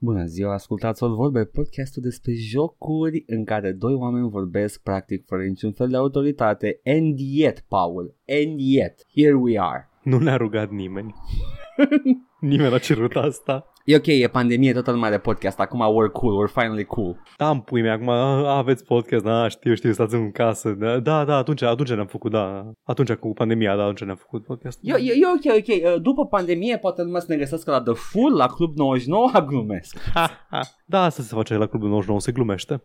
Bună 0.00 0.24
ziua, 0.24 0.52
ascultați 0.52 1.02
o 1.02 1.14
vorbe, 1.14 1.44
podcastul 1.44 2.02
despre 2.02 2.32
jocuri 2.34 3.24
în 3.26 3.44
care 3.44 3.72
doi 3.72 3.94
oameni 3.94 4.30
vorbesc 4.30 4.82
practic 4.82 5.26
fără 5.26 5.42
niciun 5.42 5.72
fel 5.72 5.88
de 5.88 5.96
autoritate. 5.96 6.80
And 6.84 7.18
yet, 7.18 7.60
Paul, 7.68 8.14
and 8.28 8.60
yet, 8.60 9.06
here 9.14 9.34
we 9.34 9.60
are. 9.60 9.88
Nu 10.02 10.18
ne-a 10.18 10.36
rugat 10.36 10.70
nimeni. 10.70 11.14
nimeni 12.40 12.74
a 12.74 12.78
cerut 12.78 13.16
asta. 13.16 13.72
E 13.88 13.96
ok, 13.96 14.06
e 14.06 14.28
pandemie, 14.28 14.72
toată 14.72 14.90
lumea 14.90 15.08
are 15.08 15.18
podcast, 15.18 15.60
acum 15.60 15.80
we're 15.80 16.12
cool, 16.12 16.46
we're 16.46 16.52
finally 16.52 16.84
cool. 16.84 17.22
Da, 17.36 17.50
în 17.50 17.60
pui 17.60 17.82
mea, 17.82 17.92
acum 17.92 18.08
a, 18.08 18.56
aveți 18.56 18.84
podcast, 18.84 19.24
da, 19.24 19.48
știu, 19.48 19.74
știu, 19.74 19.92
stați 19.92 20.14
în 20.14 20.30
casă. 20.30 20.70
Da, 20.70 21.00
da, 21.00 21.24
da 21.24 21.36
atunci, 21.36 21.62
atunci 21.62 21.92
ne-am 21.92 22.06
făcut, 22.06 22.30
da. 22.30 22.70
Atunci 22.82 23.12
cu 23.12 23.32
pandemia, 23.32 23.76
da, 23.76 23.82
atunci 23.82 24.04
ne-am 24.04 24.16
făcut 24.16 24.44
podcast. 24.44 24.78
E, 24.82 24.92
e, 24.92 24.94
e 24.94 25.26
ok, 25.36 25.56
ok, 25.58 25.94
uh, 25.94 26.02
după 26.02 26.26
pandemie 26.26 26.78
poate 26.78 27.02
lumea 27.02 27.20
să 27.20 27.26
ne 27.28 27.36
găsească 27.36 27.70
la 27.70 27.80
The 27.80 27.92
Full, 27.92 28.36
la 28.36 28.46
Club 28.46 28.76
99, 28.76 29.30
glumesc. 29.48 29.98
Ha, 30.14 30.30
ha. 30.50 30.60
Da, 30.84 31.02
asta 31.02 31.22
se 31.22 31.34
face 31.34 31.54
la 31.54 31.66
Clubul 31.66 31.88
99, 31.88 32.20
se 32.20 32.32
glumește. 32.32 32.82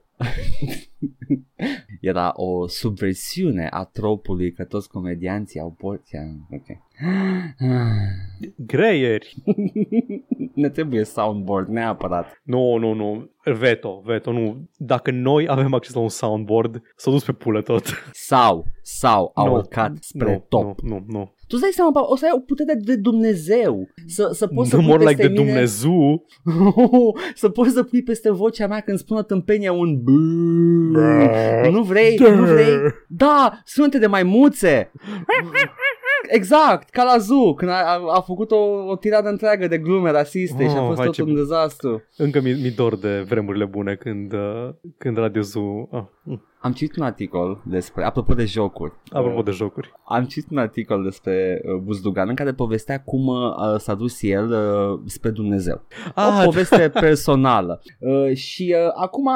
Era 2.02 2.32
o 2.36 2.68
subversiune 2.68 3.68
a 3.72 3.84
tropului 3.84 4.52
că 4.52 4.64
toți 4.64 4.90
comedianții 4.90 5.60
au 5.60 5.76
porția. 5.78 6.22
Ok. 6.52 6.66
Greieri. 8.56 9.36
ne 10.54 10.70
trebuie 10.70 11.04
soundboard 11.04 11.68
neapărat. 11.68 12.42
Nu, 12.44 12.78
nu, 12.78 12.94
nu. 12.94 13.32
Veto, 13.44 14.02
veto, 14.06 14.32
nu. 14.32 14.70
Dacă 14.78 15.12
noi 15.12 15.46
avem 15.50 15.74
acces 15.74 15.94
la 15.94 16.02
un 16.02 16.10
soundboard, 16.10 16.82
s-a 16.96 17.12
dus 17.12 17.24
pe 17.24 17.32
pulă 17.32 17.62
tot. 17.62 17.84
Sau, 18.12 18.66
sau 18.82 19.32
au 19.36 19.48
Nu, 19.48 19.54
urcat 19.54 19.92
spre 20.00 20.32
nu, 20.32 20.46
top. 20.50 20.80
Nu, 20.82 20.90
nu, 20.90 21.04
nu. 21.08 21.34
Tu 21.48 21.60
îți 21.60 21.62
dai 21.62 21.72
seama, 21.74 21.92
Paul, 21.92 22.06
o 22.10 22.16
să 22.16 22.26
ai 22.26 22.32
o 22.36 22.40
putere 22.40 22.74
de 22.82 22.96
Dumnezeu. 22.96 23.90
Să, 24.08 24.30
să 24.34 24.48
poți 24.48 24.70
să 24.70 24.76
Nu 24.76 24.82
pui 24.82 24.92
more 24.92 25.04
like 25.04 25.16
peste 25.16 25.34
de 25.34 25.40
mine... 25.40 25.52
Dumnezeu. 25.52 26.26
să 27.42 27.50
poți 27.50 27.74
să 27.74 27.84
pui 27.84 28.04
peste 28.04 28.32
vocea 28.32 28.68
mea 28.68 28.80
când 28.80 28.98
spun 28.98 29.18
o 29.18 29.22
tâmpenie 29.22 29.70
un 29.70 30.04
bă. 30.04 30.12
Brrr. 30.92 31.70
Nu 31.72 31.84
vrei? 31.84 32.18
Nu 32.18 32.44
vrei? 32.44 32.76
Da, 33.08 33.62
sunete 33.66 33.98
de 33.98 34.08
maimuțe. 34.08 34.92
Exact, 36.36 36.90
ca 36.90 37.04
la 37.04 37.18
Zoo, 37.18 37.54
când 37.54 37.72
a, 37.72 37.74
a, 37.74 38.02
a 38.14 38.22
făcut 38.22 38.52
o, 38.52 38.56
o 38.88 38.96
tiradă 38.96 39.30
întreagă 39.30 39.68
de 39.68 39.78
glume 39.78 40.12
rasiste 40.12 40.64
Oh, 40.64 40.70
și 40.70 40.76
a 40.78 40.82
fost 40.86 40.96
vai, 40.98 41.06
tot 41.06 41.16
ce- 41.16 41.22
un 41.22 41.36
dezastru. 41.36 42.02
Încă 42.18 42.42
mi, 42.42 42.52
mi 42.52 42.70
dor 42.70 42.98
de 42.98 43.20
vremurile 43.28 43.66
bune 43.66 43.96
când, 43.96 44.34
uh, 44.34 44.70
când 44.98 45.18
Radio 45.18 45.42
Zoo... 45.42 45.88
Ah, 45.92 46.04
mm. 46.24 46.42
Am 46.64 46.74
citit 46.74 46.98
un 46.98 47.04
articol 47.04 47.62
despre, 47.66 48.04
apropo 48.04 48.34
de 48.34 48.46
jocuri, 48.46 48.94
apropo 49.10 49.42
de 49.42 49.52
jocuri. 49.52 49.92
am 50.06 50.26
citit 50.26 50.52
un 50.52 50.58
articol 50.58 51.04
despre 51.04 51.62
uh, 51.64 51.82
Buzdugan 51.82 52.30
în 52.30 52.36
care 52.36 52.54
povestea 52.54 53.02
cum 53.02 53.28
uh, 53.28 53.78
s-a 53.78 53.96
dus 53.96 54.22
el 54.22 54.50
uh, 54.52 55.00
spre 55.06 55.30
Dumnezeu. 55.30 55.82
Ah, 56.16 56.42
o 56.42 56.44
poveste 56.46 56.90
personală. 57.06 57.82
Uh, 58.00 58.36
și 58.36 58.76
uh, 58.78 58.92
acum, 58.96 59.30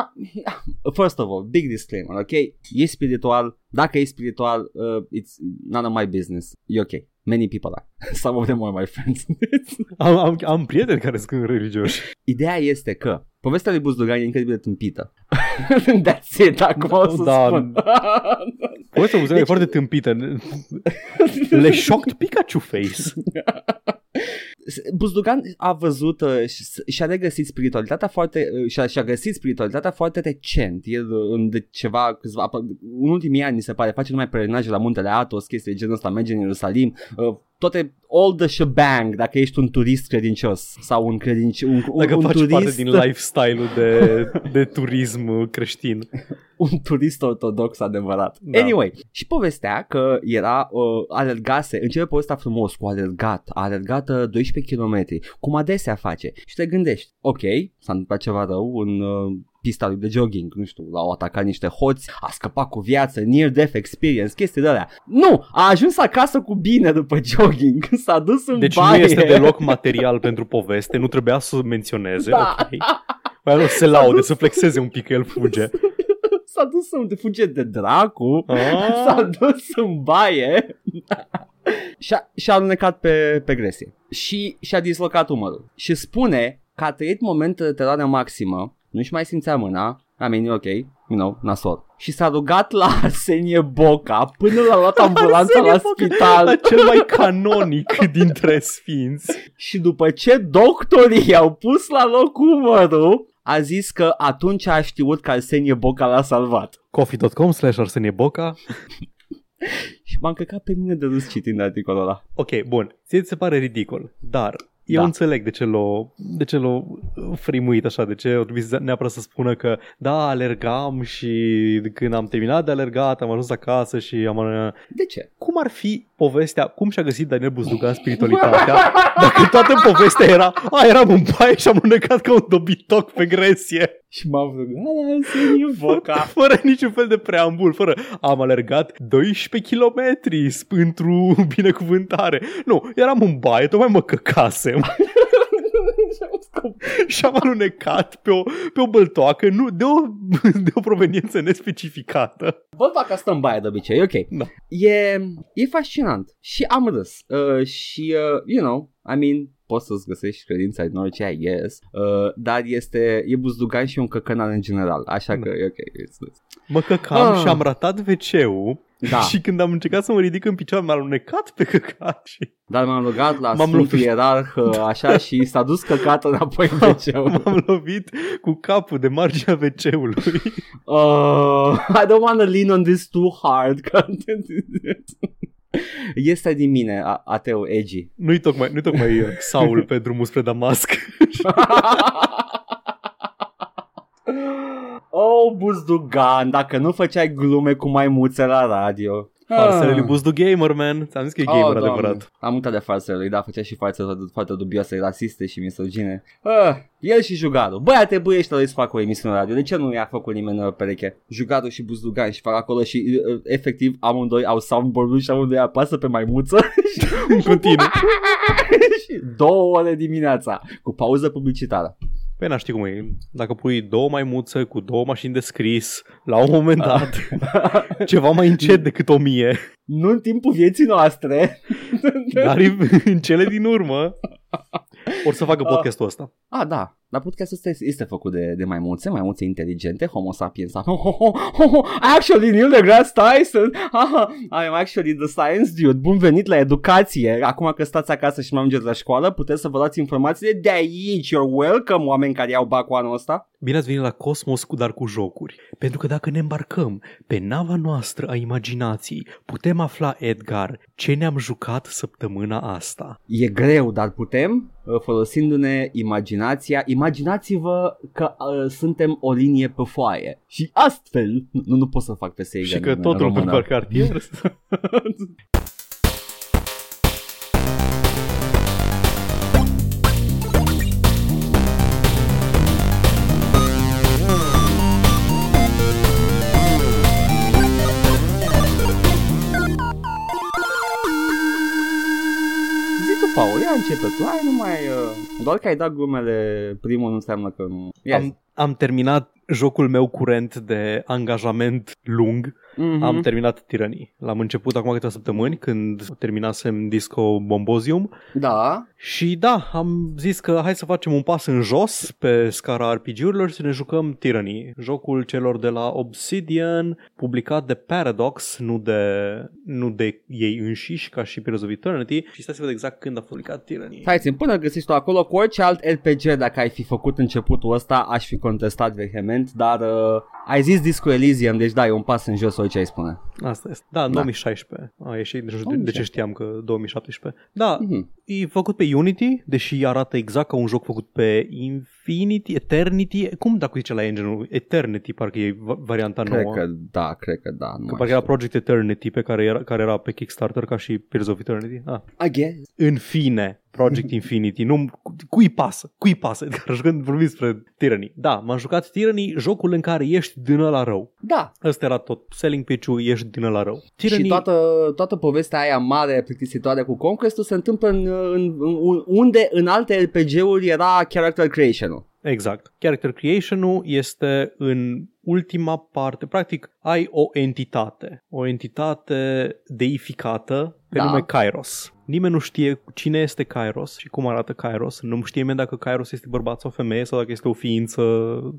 first 1.00 1.20
of 1.20 1.30
all, 1.30 1.44
big 1.44 1.68
disclaimer, 1.68 2.18
ok? 2.20 2.32
E 2.72 2.86
spiritual, 2.86 3.58
dacă 3.70 3.98
e 3.98 4.04
spiritual, 4.04 4.72
uh, 4.74 5.04
it's 5.04 5.36
none 5.70 5.88
of 5.88 5.94
my 5.96 6.06
business. 6.06 6.52
E 6.66 6.80
ok. 6.80 6.92
Many 7.28 7.48
people 7.48 7.72
are. 7.76 7.86
Some 8.24 8.38
of 8.38 8.46
them 8.46 8.64
are 8.64 8.72
my 8.80 8.86
friends. 8.86 9.26
am, 9.98 10.18
am, 10.18 10.38
am 10.46 10.66
prieteni 10.66 11.00
care 11.00 11.18
sunt 11.18 11.46
religioși. 11.46 12.02
Ideea 12.24 12.58
este 12.58 12.94
că 12.94 13.26
povestea 13.40 13.72
lui 13.72 13.82
Buzdugan 13.82 14.18
e 14.20 14.24
incredibil 14.24 14.54
de 14.56 14.60
tâmpită. 14.62 15.14
That's 16.08 16.48
it, 16.48 16.62
acum 16.62 16.90
o 16.92 17.08
să 17.10 17.24
Da. 17.24 17.46
spun. 17.46 17.74
Povestea 18.90 19.20
deci... 19.20 19.30
e 19.30 19.34
Deci- 19.34 19.46
foarte 19.46 19.66
tâmpită. 19.66 20.16
Le 21.50 21.72
shocked 21.72 22.14
Pikachu 22.14 22.60
face. 22.60 23.02
Buzdugan 24.94 25.42
a 25.58 25.74
văzut 25.74 26.22
uh, 26.22 26.46
și, 26.48 26.64
și-a 26.86 27.06
regăsit 27.06 27.46
spiritualitatea 27.46 28.08
foarte 28.08 28.50
uh, 28.54 28.70
și-a, 28.70 28.88
și-a 28.88 29.04
găsit 29.04 29.36
spiritualitatea 29.36 29.92
foarte 29.92 30.20
recent. 30.20 30.82
El 30.86 31.12
uh, 31.12 31.34
în 31.34 31.50
de 31.50 31.68
ceva, 31.72 32.18
câțiva, 32.22 32.50
în 33.02 33.10
ultimii 33.10 33.44
ani 33.44 33.56
mi 33.56 33.62
se 33.62 33.74
pare, 33.74 33.92
face 33.92 34.12
numai 34.12 34.30
peregrinaje 34.30 34.70
la 34.70 34.78
muntele 34.78 35.10
Athos, 35.10 35.46
chestii 35.46 35.72
de 35.72 35.78
genul 35.78 35.94
ăsta, 35.94 36.10
merge 36.10 36.34
în 36.34 36.40
Ierusalim, 36.40 36.96
uh, 37.18 37.38
toate, 37.58 37.94
all 38.10 38.36
the 38.36 38.48
shebang, 38.48 39.16
dacă 39.16 39.40
ești 39.40 39.60
un 39.60 39.70
turist 39.70 40.08
credincios 40.08 40.76
sau 40.80 41.08
un 41.08 41.18
credincios, 41.18 41.70
un, 41.70 41.84
un, 41.88 41.98
Dacă 41.98 42.16
un 42.16 42.22
faci 42.22 42.32
turist, 42.32 42.52
parte 42.52 42.72
din 42.72 42.90
lifestyle-ul 42.90 43.70
de, 43.76 44.32
de 44.52 44.66
turism 44.66 45.50
creștin. 45.50 46.00
un 46.58 46.70
turist 46.84 47.22
ortodox 47.22 47.80
adevărat. 47.80 48.38
Da. 48.42 48.60
Anyway, 48.60 48.94
și 49.12 49.28
povestea 49.28 49.82
că 49.82 50.18
era, 50.22 50.68
uh, 50.72 51.06
alergase, 51.08 51.80
începe 51.82 52.06
povestea 52.06 52.36
frumos 52.36 52.76
cu 52.76 52.88
alergat, 52.88 53.50
a 53.54 53.64
alergat 53.64 54.10
uh, 54.10 54.30
12 54.30 54.76
km, 54.76 55.06
cum 55.40 55.56
adesea 55.56 55.96
face. 55.96 56.32
Și 56.46 56.56
te 56.56 56.66
gândești, 56.66 57.12
ok, 57.22 57.42
s-a 57.80 57.92
întâmplat 57.92 58.20
ceva 58.20 58.46
rău 58.46 58.78
în 58.78 59.00
uh, 59.02 59.38
pista 59.62 59.88
lui 59.88 59.96
de 59.98 60.08
jogging, 60.08 60.54
nu 60.54 60.66
știu, 60.66 60.84
l-au 60.92 61.10
atacat 61.12 61.44
niște 61.44 61.68
hoți, 61.68 62.10
a 62.20 62.28
scăpat 62.32 62.70
cu 62.70 62.80
viață, 62.80 63.22
near 63.26 63.50
death 63.50 63.74
experience, 63.74 64.34
chestii 64.36 64.62
de 64.62 64.68
alea. 64.68 64.90
Nu, 65.06 65.46
a 65.52 65.70
ajuns 65.70 65.98
acasă 65.98 66.42
cu 66.42 66.56
bine 66.56 66.92
după 66.92 67.20
jogging, 67.36 67.88
s-a 67.92 68.20
dus 68.20 68.48
în 68.48 68.60
Deci 68.60 68.76
baie. 68.76 68.98
nu 69.00 69.04
este 69.06 69.24
deloc 69.28 69.60
material 69.60 70.20
pentru 70.20 70.46
poveste, 70.46 70.98
nu 70.98 71.08
trebuia 71.08 71.40
să 71.40 71.62
menționeze, 71.64 72.30
Da. 72.30 72.56
ok? 72.60 72.70
Mai 73.44 73.54
ales 73.54 73.72
să 73.72 73.88
laude, 73.88 74.22
să 74.22 74.34
flexeze 74.34 74.80
un 74.80 74.88
pic 74.88 75.06
că 75.06 75.14
el 75.14 75.24
fuge. 75.24 75.66
S-a 76.54 76.64
dus 76.64 76.88
să 76.88 77.16
fuge 77.16 77.46
de 77.46 77.64
dracu. 77.64 78.44
Ah. 78.48 78.58
S-a 79.06 79.24
dus 79.40 79.64
în 79.76 80.04
baie 80.04 80.80
și-a, 82.00 82.32
și-a 82.36 82.54
alunecat 82.54 83.00
pe, 83.00 83.42
pe 83.46 83.56
gresie 83.56 83.94
și 84.10 84.58
și-a 84.60 84.80
dislocat 84.80 85.30
umărul. 85.30 85.72
Și 85.76 85.96
spune 85.96 86.62
că 86.76 86.84
a 86.84 86.92
trăit 86.92 87.22
momente 87.22 87.64
de 87.64 87.74
teroare 87.74 88.04
maximă, 88.04 88.78
nu-și 88.98 89.14
mai 89.14 89.26
simțea 89.26 89.56
mâna, 89.56 90.02
I 90.20 90.28
mean, 90.28 90.46
e 90.46 90.52
ok, 90.52 90.64
you 90.64 90.88
know, 91.08 91.38
nasol. 91.42 91.86
Și 91.98 92.12
s-a 92.12 92.28
rugat 92.28 92.72
la 92.72 92.86
Arsenie 93.04 93.62
Boca 93.62 94.26
până 94.38 94.62
l-a 94.62 94.78
luat 94.78 94.98
ambulanța 94.98 95.60
la 95.62 95.70
Arsenie 95.72 95.82
Boca, 95.82 96.06
spital. 96.06 96.46
La 96.46 96.56
cel 96.56 96.86
mai 96.86 97.04
canonic 97.08 97.98
dintre 98.18 98.60
sfinți. 98.60 99.52
Și 99.56 99.80
după 99.80 100.10
ce 100.10 100.38
doctorii 100.38 101.30
i-au 101.30 101.54
pus 101.54 101.88
la 101.88 102.06
loc 102.06 102.38
umărul, 102.38 103.34
a 103.44 103.60
zis 103.60 103.92
că 103.92 104.14
atunci 104.18 104.68
a 104.68 104.82
știut 104.82 105.22
că 105.22 105.32
Arsenie 105.32 105.74
Boca 105.74 106.06
l-a 106.06 106.22
salvat. 106.22 106.82
coffee.com 106.90 107.52
slash 107.52 107.80
Arsenie 107.80 108.12
Boca 108.12 108.54
Și 110.04 110.18
m-am 110.22 110.34
căcat 110.34 110.64
pe 110.64 110.74
mine 110.74 110.96
de 110.96 111.06
râs 111.06 111.30
citind 111.30 111.60
articolul 111.60 112.02
ăla. 112.02 112.24
Ok, 112.34 112.64
bun. 112.68 112.96
Ție 113.08 113.22
ți 113.22 113.28
se 113.28 113.36
pare 113.36 113.58
ridicol, 113.58 114.14
dar 114.20 114.56
eu 114.88 115.00
Da. 115.00 115.06
înțeleg 115.06 115.44
de 115.44 115.50
ce 115.50 115.64
l-o, 115.66 116.08
de 116.16 116.44
ce 116.44 116.58
l-o 116.58 116.84
frimuit 117.36 117.86
așa, 117.86 118.06
de 118.06 118.16
ce 118.16 118.36
o 118.36 118.42
trebuie 118.44 118.64
să- 118.64 118.80
neapărat 118.82 119.12
să 119.12 119.20
spună 119.20 119.56
că 119.56 119.78
da, 119.98 120.28
alergam 120.28 121.02
și 121.02 121.32
când 121.94 122.14
am 122.14 122.26
terminat 122.28 122.66
de 122.66 122.72
alergat 122.72 123.22
am 123.22 123.30
ajuns 123.30 123.50
acasă 123.50 124.00
și 124.00 124.16
am... 124.16 124.36
De 124.90 125.06
ce? 125.06 125.30
Cum 125.38 125.54
ar 125.64 125.70
fi 125.70 126.06
povestea, 126.16 126.66
cum 126.68 126.90
și-a 126.90 127.04
găsit 127.04 127.28
Daniel 127.28 127.50
Buzdugan 127.50 127.94
spiritualitatea 127.94 128.76
dacă 129.22 129.48
toată 129.52 129.74
povestea 129.92 130.26
era, 130.26 130.54
a, 130.72 130.86
eram 130.88 131.10
în 131.10 131.22
baie 131.40 131.56
și 131.56 131.68
am 131.68 131.80
înecat 131.82 132.22
ca 132.22 132.34
un 132.34 132.46
dobitoc 132.50 133.12
pe 133.12 133.26
gresie, 133.26 133.90
Și 134.10 134.30
m-am 134.30 134.56
rugat 134.58 134.84
la 134.84 135.16
Arsenie 135.16 135.76
Boca. 135.80 136.16
fără 136.16 136.60
niciun 136.64 136.92
fel 136.92 137.08
de 137.08 137.18
preambul, 137.18 137.74
fără 137.74 137.94
am 138.22 138.42
alergat 138.42 139.00
12 139.00 139.76
km 139.76 140.02
pentru 140.68 141.36
binecuvântare. 141.56 142.42
Nu, 142.66 142.92
eram 142.96 143.22
în 143.22 143.40
baie, 143.40 143.68
tocmai 143.68 143.88
mă 143.92 144.02
căcasem 144.02 144.84
și 147.08 147.26
am 147.26 147.36
alunecat 147.40 148.16
pe 148.16 148.32
o, 148.32 148.44
pe 148.74 148.82
o 148.82 148.88
băltoacă 148.88 149.50
nu, 149.50 149.70
de, 149.70 149.84
o, 149.84 150.08
de 150.66 150.72
o 150.74 150.80
proveniență 150.80 151.40
nespecificată. 151.40 152.68
Văd 152.78 152.92
fac 152.94 153.12
asta 153.12 153.32
în 153.32 153.40
baie 153.40 153.60
de 153.60 153.68
obicei, 153.68 154.02
ok. 154.02 154.12
Da. 154.30 154.46
E, 154.68 155.20
e 155.54 155.66
fascinant 155.70 156.36
și 156.40 156.64
am 156.64 156.88
râs. 156.88 157.18
Uh, 157.28 157.66
și, 157.66 158.16
uh, 158.16 158.42
you 158.46 158.66
know, 158.66 158.92
I 159.14 159.16
mean, 159.16 159.50
poți 159.68 159.86
să-ți 159.86 160.08
găsești 160.08 160.46
credința 160.46 160.84
din 160.86 160.98
orice 160.98 161.24
ai, 161.24 161.38
yes. 161.40 161.80
Uh, 161.92 162.34
dar 162.36 162.62
este, 162.66 163.24
e 163.28 163.36
buzdugan 163.36 163.86
și 163.86 164.00
un 164.00 164.08
căcănar 164.08 164.50
în 164.50 164.62
general, 164.62 165.04
așa 165.06 165.36
Da. 165.36 165.42
că 165.42 165.50
e 165.50 165.66
ok. 165.66 165.74
It's, 165.74 166.30
it's. 166.32 166.62
Mă 166.68 166.82
căcam 166.82 167.32
Ah. 167.32 167.40
și 167.40 167.48
am 167.48 167.62
ratat 167.62 168.00
WC-ul 168.00 168.86
Da, 169.10 169.20
și 169.30 169.42
când 169.42 169.60
am 169.60 169.72
încercat 169.72 170.04
să 170.04 170.12
mă 170.12 170.20
ridic 170.20 170.46
în 170.46 170.56
picioare 170.56 170.86
m-am 170.86 170.96
alunecat 170.98 171.52
pe 171.56 171.64
căcat 171.64 172.26
și 172.26 172.52
dar 172.70 172.86
m-am 172.86 173.04
rugat 173.04 173.40
la 173.40 173.48
M-am 173.54 173.56
Sfântul 173.68 173.78
lovit. 173.80 174.00
Ierarh, 174.06 174.48
uh, 174.56 174.78
așa, 174.92 175.18
și 175.18 175.46
s-a 175.46 175.64
dus 175.64 175.82
căcat 175.84 176.24
înapoi 176.26 176.68
pe 176.68 176.96
ceu. 177.12 177.24
m-am 177.28 177.64
lovit 177.66 178.10
cu 178.42 178.54
capul 178.62 179.00
de 179.00 179.08
marginea 179.08 179.60
WC-ului. 179.62 180.24
Uh, 180.86 181.74
I 181.90 182.06
don't 182.06 182.22
want 182.22 182.38
to 182.40 182.44
lean 182.46 182.70
on 182.70 182.84
this 182.84 183.08
too 183.08 183.30
hard. 183.42 183.80
Că- 185.78 185.84
este 186.32 186.54
din 186.54 186.72
mine, 186.72 187.02
a- 187.06 187.22
ateu, 187.26 187.66
edgy. 187.68 188.08
Nu-i 188.16 188.40
tocmai, 188.40 188.70
nu-i 188.74 188.82
tocmai 188.82 189.20
uh, 189.20 189.28
Saul 189.40 189.84
pe 189.84 190.00
drumul 190.00 190.26
spre 190.26 190.42
Damasc. 190.42 190.92
oh, 195.10 195.54
Buzdugan, 195.58 196.50
dacă 196.50 196.78
nu 196.78 196.92
făceai 196.92 197.34
glume 197.34 197.74
cu 197.74 197.90
maimuțe 197.90 198.46
la 198.46 198.66
radio. 198.66 199.30
Farsele 199.48 199.92
lui 199.94 200.02
Buzdu 200.02 200.32
Gamer, 200.34 200.72
man. 200.74 201.08
Ți-am 201.10 201.24
zis 201.24 201.34
că 201.34 201.42
e 201.42 201.44
gamer 201.44 201.64
Ah. 201.64 201.72
Doamne. 201.72 201.90
adevărat. 201.90 202.32
Am 202.40 202.54
uitat 202.54 202.72
de 202.72 202.78
farsele 202.78 203.18
lui, 203.18 203.30
da, 203.30 203.42
făcea 203.42 203.62
și 203.62 203.76
fațe 203.76 204.04
foarte, 204.04 204.24
foarte 204.34 204.54
dubioase, 204.54 204.98
rasiste 205.00 205.46
și 205.46 205.60
misogine. 205.60 206.24
Ah, 206.42 206.76
el 207.00 207.22
și 207.22 207.36
Jugaru. 207.36 207.80
Băi, 207.80 207.96
ar 207.98 208.06
trebui 208.06 208.38
ăștia 208.38 208.58
să 208.58 208.74
facă 208.74 208.98
o 208.98 209.00
emisiune 209.00 209.36
radio. 209.36 209.56
De 209.56 209.62
ce 209.62 209.76
nu 209.76 209.94
i-a 209.94 210.08
făcut 210.12 210.34
nimeni 210.34 210.66
uh, 210.66 210.74
pereche? 210.78 211.18
Jugaru 211.28 211.68
și 211.68 211.84
Buzdugan 211.84 212.32
și 212.32 212.42
fac 212.42 212.56
acolo 212.56 212.84
și 212.84 213.22
uh, 213.34 213.40
efectiv 213.44 213.96
amândoi 214.00 214.46
au 214.46 214.60
soundboard 214.60 215.20
și 215.22 215.30
amândoi 215.32 215.58
apasă 215.58 215.98
pe 215.98 216.08
maimuță 216.08 216.58
În 217.30 217.42
continuu. 217.42 217.86
și 219.08 219.22
două 219.38 219.78
ore 219.78 219.96
dimineața 219.96 220.62
cu 220.84 220.94
pauză 220.94 221.30
publicitară. 221.30 221.98
Păi 222.38 222.48
n 222.48 222.58
știi 222.58 222.74
cum 222.74 222.86
e. 222.86 223.06
Dacă 223.32 223.54
pui 223.54 223.82
două 223.82 224.10
maimuțe 224.10 224.64
cu 224.64 224.80
două 224.80 225.06
mașini 225.06 225.34
de 225.34 225.40
scris, 225.40 226.02
la 226.26 226.38
un 226.38 226.52
moment 226.52 226.78
dat, 226.80 227.10
ceva 228.06 228.30
mai 228.30 228.48
încet 228.48 228.84
decât 228.84 229.10
o 229.10 229.18
mie, 229.18 229.58
Nu 229.84 230.10
în 230.10 230.20
timpul 230.20 230.52
vieții 230.52 230.86
noastre. 230.86 231.62
dar 232.34 232.58
în 233.06 233.20
cele 233.20 233.46
din 233.46 233.66
urmă, 233.66 234.16
or 235.26 235.34
să 235.34 235.46
facă 235.46 235.64
podcastul 235.64 236.06
ăsta. 236.06 236.34
Ah, 236.50 236.68
da. 236.68 236.97
Dar 237.10 237.22
podcastul 237.22 237.58
ăsta 237.58 237.70
este, 237.70 237.86
este 237.86 238.04
făcut 238.04 238.32
de, 238.32 238.54
de 238.58 238.64
maimuțe, 238.64 239.10
maimuțe 239.10 239.44
inteligente, 239.46 240.06
homo 240.06 240.32
sapiens. 240.32 240.72
Actually, 242.16 242.50
Neil 242.50 242.70
deGrasse 242.70 243.12
Tyson. 243.14 243.72
I'm 244.62 244.74
actually 244.74 245.16
the 245.16 245.28
science 245.28 245.72
dude. 245.82 245.98
Bun 245.98 246.18
venit 246.18 246.46
la 246.46 246.58
educație. 246.58 247.40
Acum 247.42 247.72
că 247.76 247.84
stați 247.84 248.12
acasă 248.12 248.42
și 248.42 248.54
nu 248.54 248.60
mergeți 248.60 248.84
la 248.84 248.92
școală, 248.92 249.32
puteți 249.32 249.62
să 249.62 249.68
vă 249.68 249.78
luați 249.78 250.00
informațiile 250.00 250.60
de 250.62 250.72
aici. 250.72 251.28
You're 251.28 251.52
welcome, 251.52 252.06
oameni 252.06 252.34
care 252.34 252.52
iau 252.52 252.66
bacul 252.66 252.96
anul 252.96 253.14
ăsta. 253.14 253.50
Bine 253.60 253.78
ați 253.78 253.88
venit 253.88 254.02
la 254.02 254.12
Cosmos, 254.12 254.64
cu 254.64 254.76
dar 254.76 254.94
cu 254.94 255.06
jocuri. 255.06 255.56
Pentru 255.78 256.00
că 256.00 256.08
dacă 256.08 256.30
ne 256.30 256.40
îmbarcăm 256.40 257.02
pe 257.28 257.40
nava 257.40 257.76
noastră 257.76 258.28
a 258.28 258.36
imaginației, 258.36 259.28
putem 259.46 259.80
afla, 259.80 260.16
Edgar, 260.20 260.80
ce 260.96 261.14
ne-am 261.14 261.38
jucat 261.38 261.86
săptămâna 261.86 262.60
asta. 262.60 263.22
E 263.26 263.48
greu, 263.48 263.92
dar 263.92 264.10
putem, 264.12 264.72
uh, 264.86 265.02
folosindu-ne 265.02 265.90
imaginația. 265.92 266.84
Imaginați-vă 266.98 267.98
că 268.12 268.36
uh, 268.38 268.70
suntem 268.70 269.18
o 269.22 269.34
linie 269.34 269.70
pe 269.70 269.84
foaie. 269.86 270.42
Și 270.46 270.70
astfel, 270.74 271.46
nu, 271.52 271.76
nu 271.76 271.88
pot 271.88 272.02
să 272.02 272.14
fac 272.14 272.34
pe 272.34 272.44
Sega 272.44 272.66
Și 272.66 272.80
că 272.80 272.90
în 272.90 273.02
totul 273.02 273.32
pe 273.32 273.34
română. 273.40 273.52
tu, 294.02 294.24
hai 294.26 294.40
nu 294.44 294.52
mai... 294.52 294.72
Uh, 294.72 295.44
doar 295.44 295.58
că 295.58 295.68
ai 295.68 295.76
dat 295.76 295.94
glumele 295.94 296.78
primul 296.82 297.10
nu 297.10 297.16
înseamnă 297.16 297.50
că 297.50 297.64
nu... 297.70 297.90
Yes. 298.04 298.16
am, 298.16 298.38
am 298.54 298.76
terminat 298.76 299.32
jocul 299.48 299.90
meu 299.90 300.08
curent 300.08 300.56
de 300.56 301.04
angajament 301.06 301.92
lung. 302.04 302.54
Mhm. 302.78 303.04
Am 303.04 303.20
terminat 303.22 303.66
Tiranii. 303.66 304.14
L-am 304.18 304.40
început 304.40 304.76
acum 304.76 304.92
câteva 304.92 305.12
săptămâni 305.12 305.58
când 305.58 306.18
terminasem 306.18 306.88
Disco 306.88 307.40
Bombozium 307.40 308.10
Da, 308.34 308.88
și 309.00 309.36
da, 309.36 309.70
am 309.74 310.14
zis 310.18 310.40
că 310.40 310.60
hai 310.64 310.76
să 310.76 310.86
facem 310.86 311.14
un 311.14 311.22
pas 311.22 311.46
în 311.46 311.62
jos 311.62 312.12
pe 312.12 312.50
scara 312.50 312.94
RPG-urilor 312.94 313.50
și 313.50 313.56
să 313.56 313.62
ne 313.62 313.72
jucăm 313.72 314.16
Tyranny, 314.20 314.74
jocul 314.80 315.22
celor 315.22 315.60
de 315.60 315.68
la 315.70 315.92
Obsidian, 315.94 316.98
publicat 317.16 317.66
de 317.66 317.74
Paradox, 317.74 318.58
nu 318.60 318.80
de, 318.80 319.02
nu 319.66 319.90
de 319.90 320.22
ei 320.28 320.58
înșiși, 320.58 321.10
ca 321.10 321.24
și 321.24 321.42
Pillars 321.42 321.62
of 321.64 321.70
Eternity. 321.70 322.24
Și 322.32 322.42
stai 322.42 322.56
să 322.56 322.62
văd 322.62 322.72
exact 322.72 323.00
când 323.00 323.18
a 323.18 323.22
publicat 323.22 323.64
Tyranny. 323.64 324.02
Hai 324.06 324.20
țin, 324.20 324.34
până 324.34 324.58
găsești 324.58 324.88
tu 324.88 324.94
acolo 324.94 325.26
cu 325.26 325.36
orice 325.36 325.62
alt 325.62 325.80
RPG 325.84 326.34
dacă 326.34 326.60
ai 326.60 326.70
fi 326.70 326.84
făcut 326.84 327.18
începutul 327.18 327.74
ăsta, 327.74 328.00
aș 328.00 328.28
fi 328.28 328.38
contestat 328.38 328.94
vehement, 328.94 329.52
dar 329.52 329.80
uh, 329.80 330.22
ai 330.48 330.62
zis 330.62 330.82
Disco 330.82 331.12
Elysium, 331.12 331.58
deci 331.58 331.72
da, 331.72 331.88
e 331.88 331.92
un 331.92 332.02
pas 332.02 332.26
în 332.26 332.36
jos 332.36 332.58
orice 332.68 332.78
ai 332.78 332.86
spune. 332.86 333.20
Asta 333.44 333.70
este. 333.72 333.86
Da, 333.92 334.02
în 334.04 334.08
Da. 334.08 334.14
2016 334.14 334.94
a 335.06 335.16
ieșit, 335.16 335.44
nu 335.44 335.50
știu 335.50 335.70
de, 335.70 335.76
de 335.76 335.92
ce 335.92 336.04
2016. 336.04 336.04
știam 336.04 336.32
că 336.32 336.60
2017. 336.64 337.42
Da, 337.52 337.78
Mhm. 337.82 338.10
e 338.26 338.46
făcut 338.46 338.76
pe 338.76 338.90
Unity, 338.96 339.44
deși 339.46 339.86
arată 339.86 340.18
exact 340.18 340.48
ca 340.48 340.56
un 340.56 340.68
joc 340.68 340.84
făcut 340.86 341.08
pe 341.12 341.48
Infinity, 341.50 342.54
Eternity, 342.54 343.36
cum 343.36 343.58
dacă 343.58 343.72
zice 343.76 343.94
la 343.94 344.04
engine 344.04 344.38
Eternity, 344.50 345.14
parcă 345.14 345.40
e 345.40 345.56
va- 345.60 345.78
varianta 345.80 346.24
Cred 346.24 346.42
nouă. 346.42 346.54
că 346.54 346.66
da, 346.92 347.14
cred 347.14 347.40
că 347.40 347.52
da. 347.52 347.68
Nu 347.72 347.78
Că 347.78 347.82
mai 347.86 347.98
parcă 347.98 348.12
era 348.12 348.16
știu. 348.22 348.28
Project 348.34 348.54
Eternity 348.56 349.10
pe 349.12 349.22
care 349.22 349.44
era, 349.44 349.64
care 349.64 349.82
era 349.82 349.98
pe 349.98 350.12
Kickstarter 350.12 350.66
ca 350.66 350.78
și 350.78 350.98
Pillars 350.98 351.28
of 351.30 351.40
Eternity. 351.40 351.82
Ah. 351.86 352.00
I 352.26 352.30
guess. 352.32 352.56
În 352.76 352.96
fine, 352.98 353.62
Project 353.78 354.12
Infinity. 354.20 354.64
Nu, 354.64 354.86
cu- 355.02 355.16
cui 355.30 355.50
pasă? 355.50 355.94
Cui 355.98 356.16
pasă? 356.16 356.46
Edgar, 356.50 356.76
jucând 356.76 357.02
vorbim 357.04 357.26
despre 357.26 357.64
Tyranny. 357.78 358.12
Da, 358.16 358.36
m-am 358.36 358.58
jucat 358.58 358.90
Tyranny, 358.90 359.34
jocul 359.38 359.74
în 359.74 359.82
care 359.82 360.08
ești 360.08 360.40
din 360.40 360.60
ăla 360.60 360.84
rău. 360.84 361.14
Da, 361.20 361.52
Ăsta 361.64 361.86
era 361.86 361.98
tot. 361.98 362.22
Selling 362.30 362.64
pitch-ul, 362.64 363.02
ești 363.02 363.28
din 363.28 363.44
ăla 363.44 363.64
rău. 363.64 363.84
Tyranny, 363.96 364.24
Și 364.24 364.30
toată, 364.30 364.62
toată 364.96 365.16
povestea 365.16 365.60
aia 365.60 365.78
mare, 365.78 366.22
plictisitoare 366.26 366.84
cu 366.84 366.98
Conquest-ul 366.98 367.44
se 367.44 367.54
întâmplă 367.54 367.88
în, 367.90 368.08
în, 368.08 368.56
în, 368.60 369.04
unde 369.06 369.48
în 369.52 369.68
alte 369.68 369.96
RPG-uri 370.04 370.68
era 370.68 371.06
character 371.10 371.48
creation-ul. 371.48 372.06
Exact. 372.22 372.74
Character 372.78 373.12
creation-ul 373.12 373.82
este 373.86 374.54
în 374.58 375.04
ultima 375.22 375.78
parte. 375.78 376.26
Practic, 376.26 376.70
ai 376.80 377.08
o 377.12 377.24
entitate. 377.34 378.24
O 378.30 378.48
entitate 378.48 379.56
deificată 379.68 380.78
pe 380.90 380.98
Da. 380.98 381.04
nume 381.04 381.22
Kairos. 381.22 381.92
Nimeni 382.08 382.34
nu 382.34 382.40
știe 382.40 382.80
cine 382.94 383.20
este 383.20 383.44
Kairos 383.44 383.98
și 383.98 384.08
cum 384.08 384.28
arată 384.28 384.54
Kairos. 384.54 385.02
Nu 385.02 385.24
știe 385.24 385.42
nimeni 385.42 385.58
dacă 385.58 385.76
Kairos 385.76 386.12
este 386.12 386.28
bărbat 386.30 386.60
sau 386.60 386.70
femeie 386.72 387.04
sau 387.04 387.20
dacă 387.20 387.32
este 387.32 387.48
o 387.48 387.54
ființă 387.54 388.04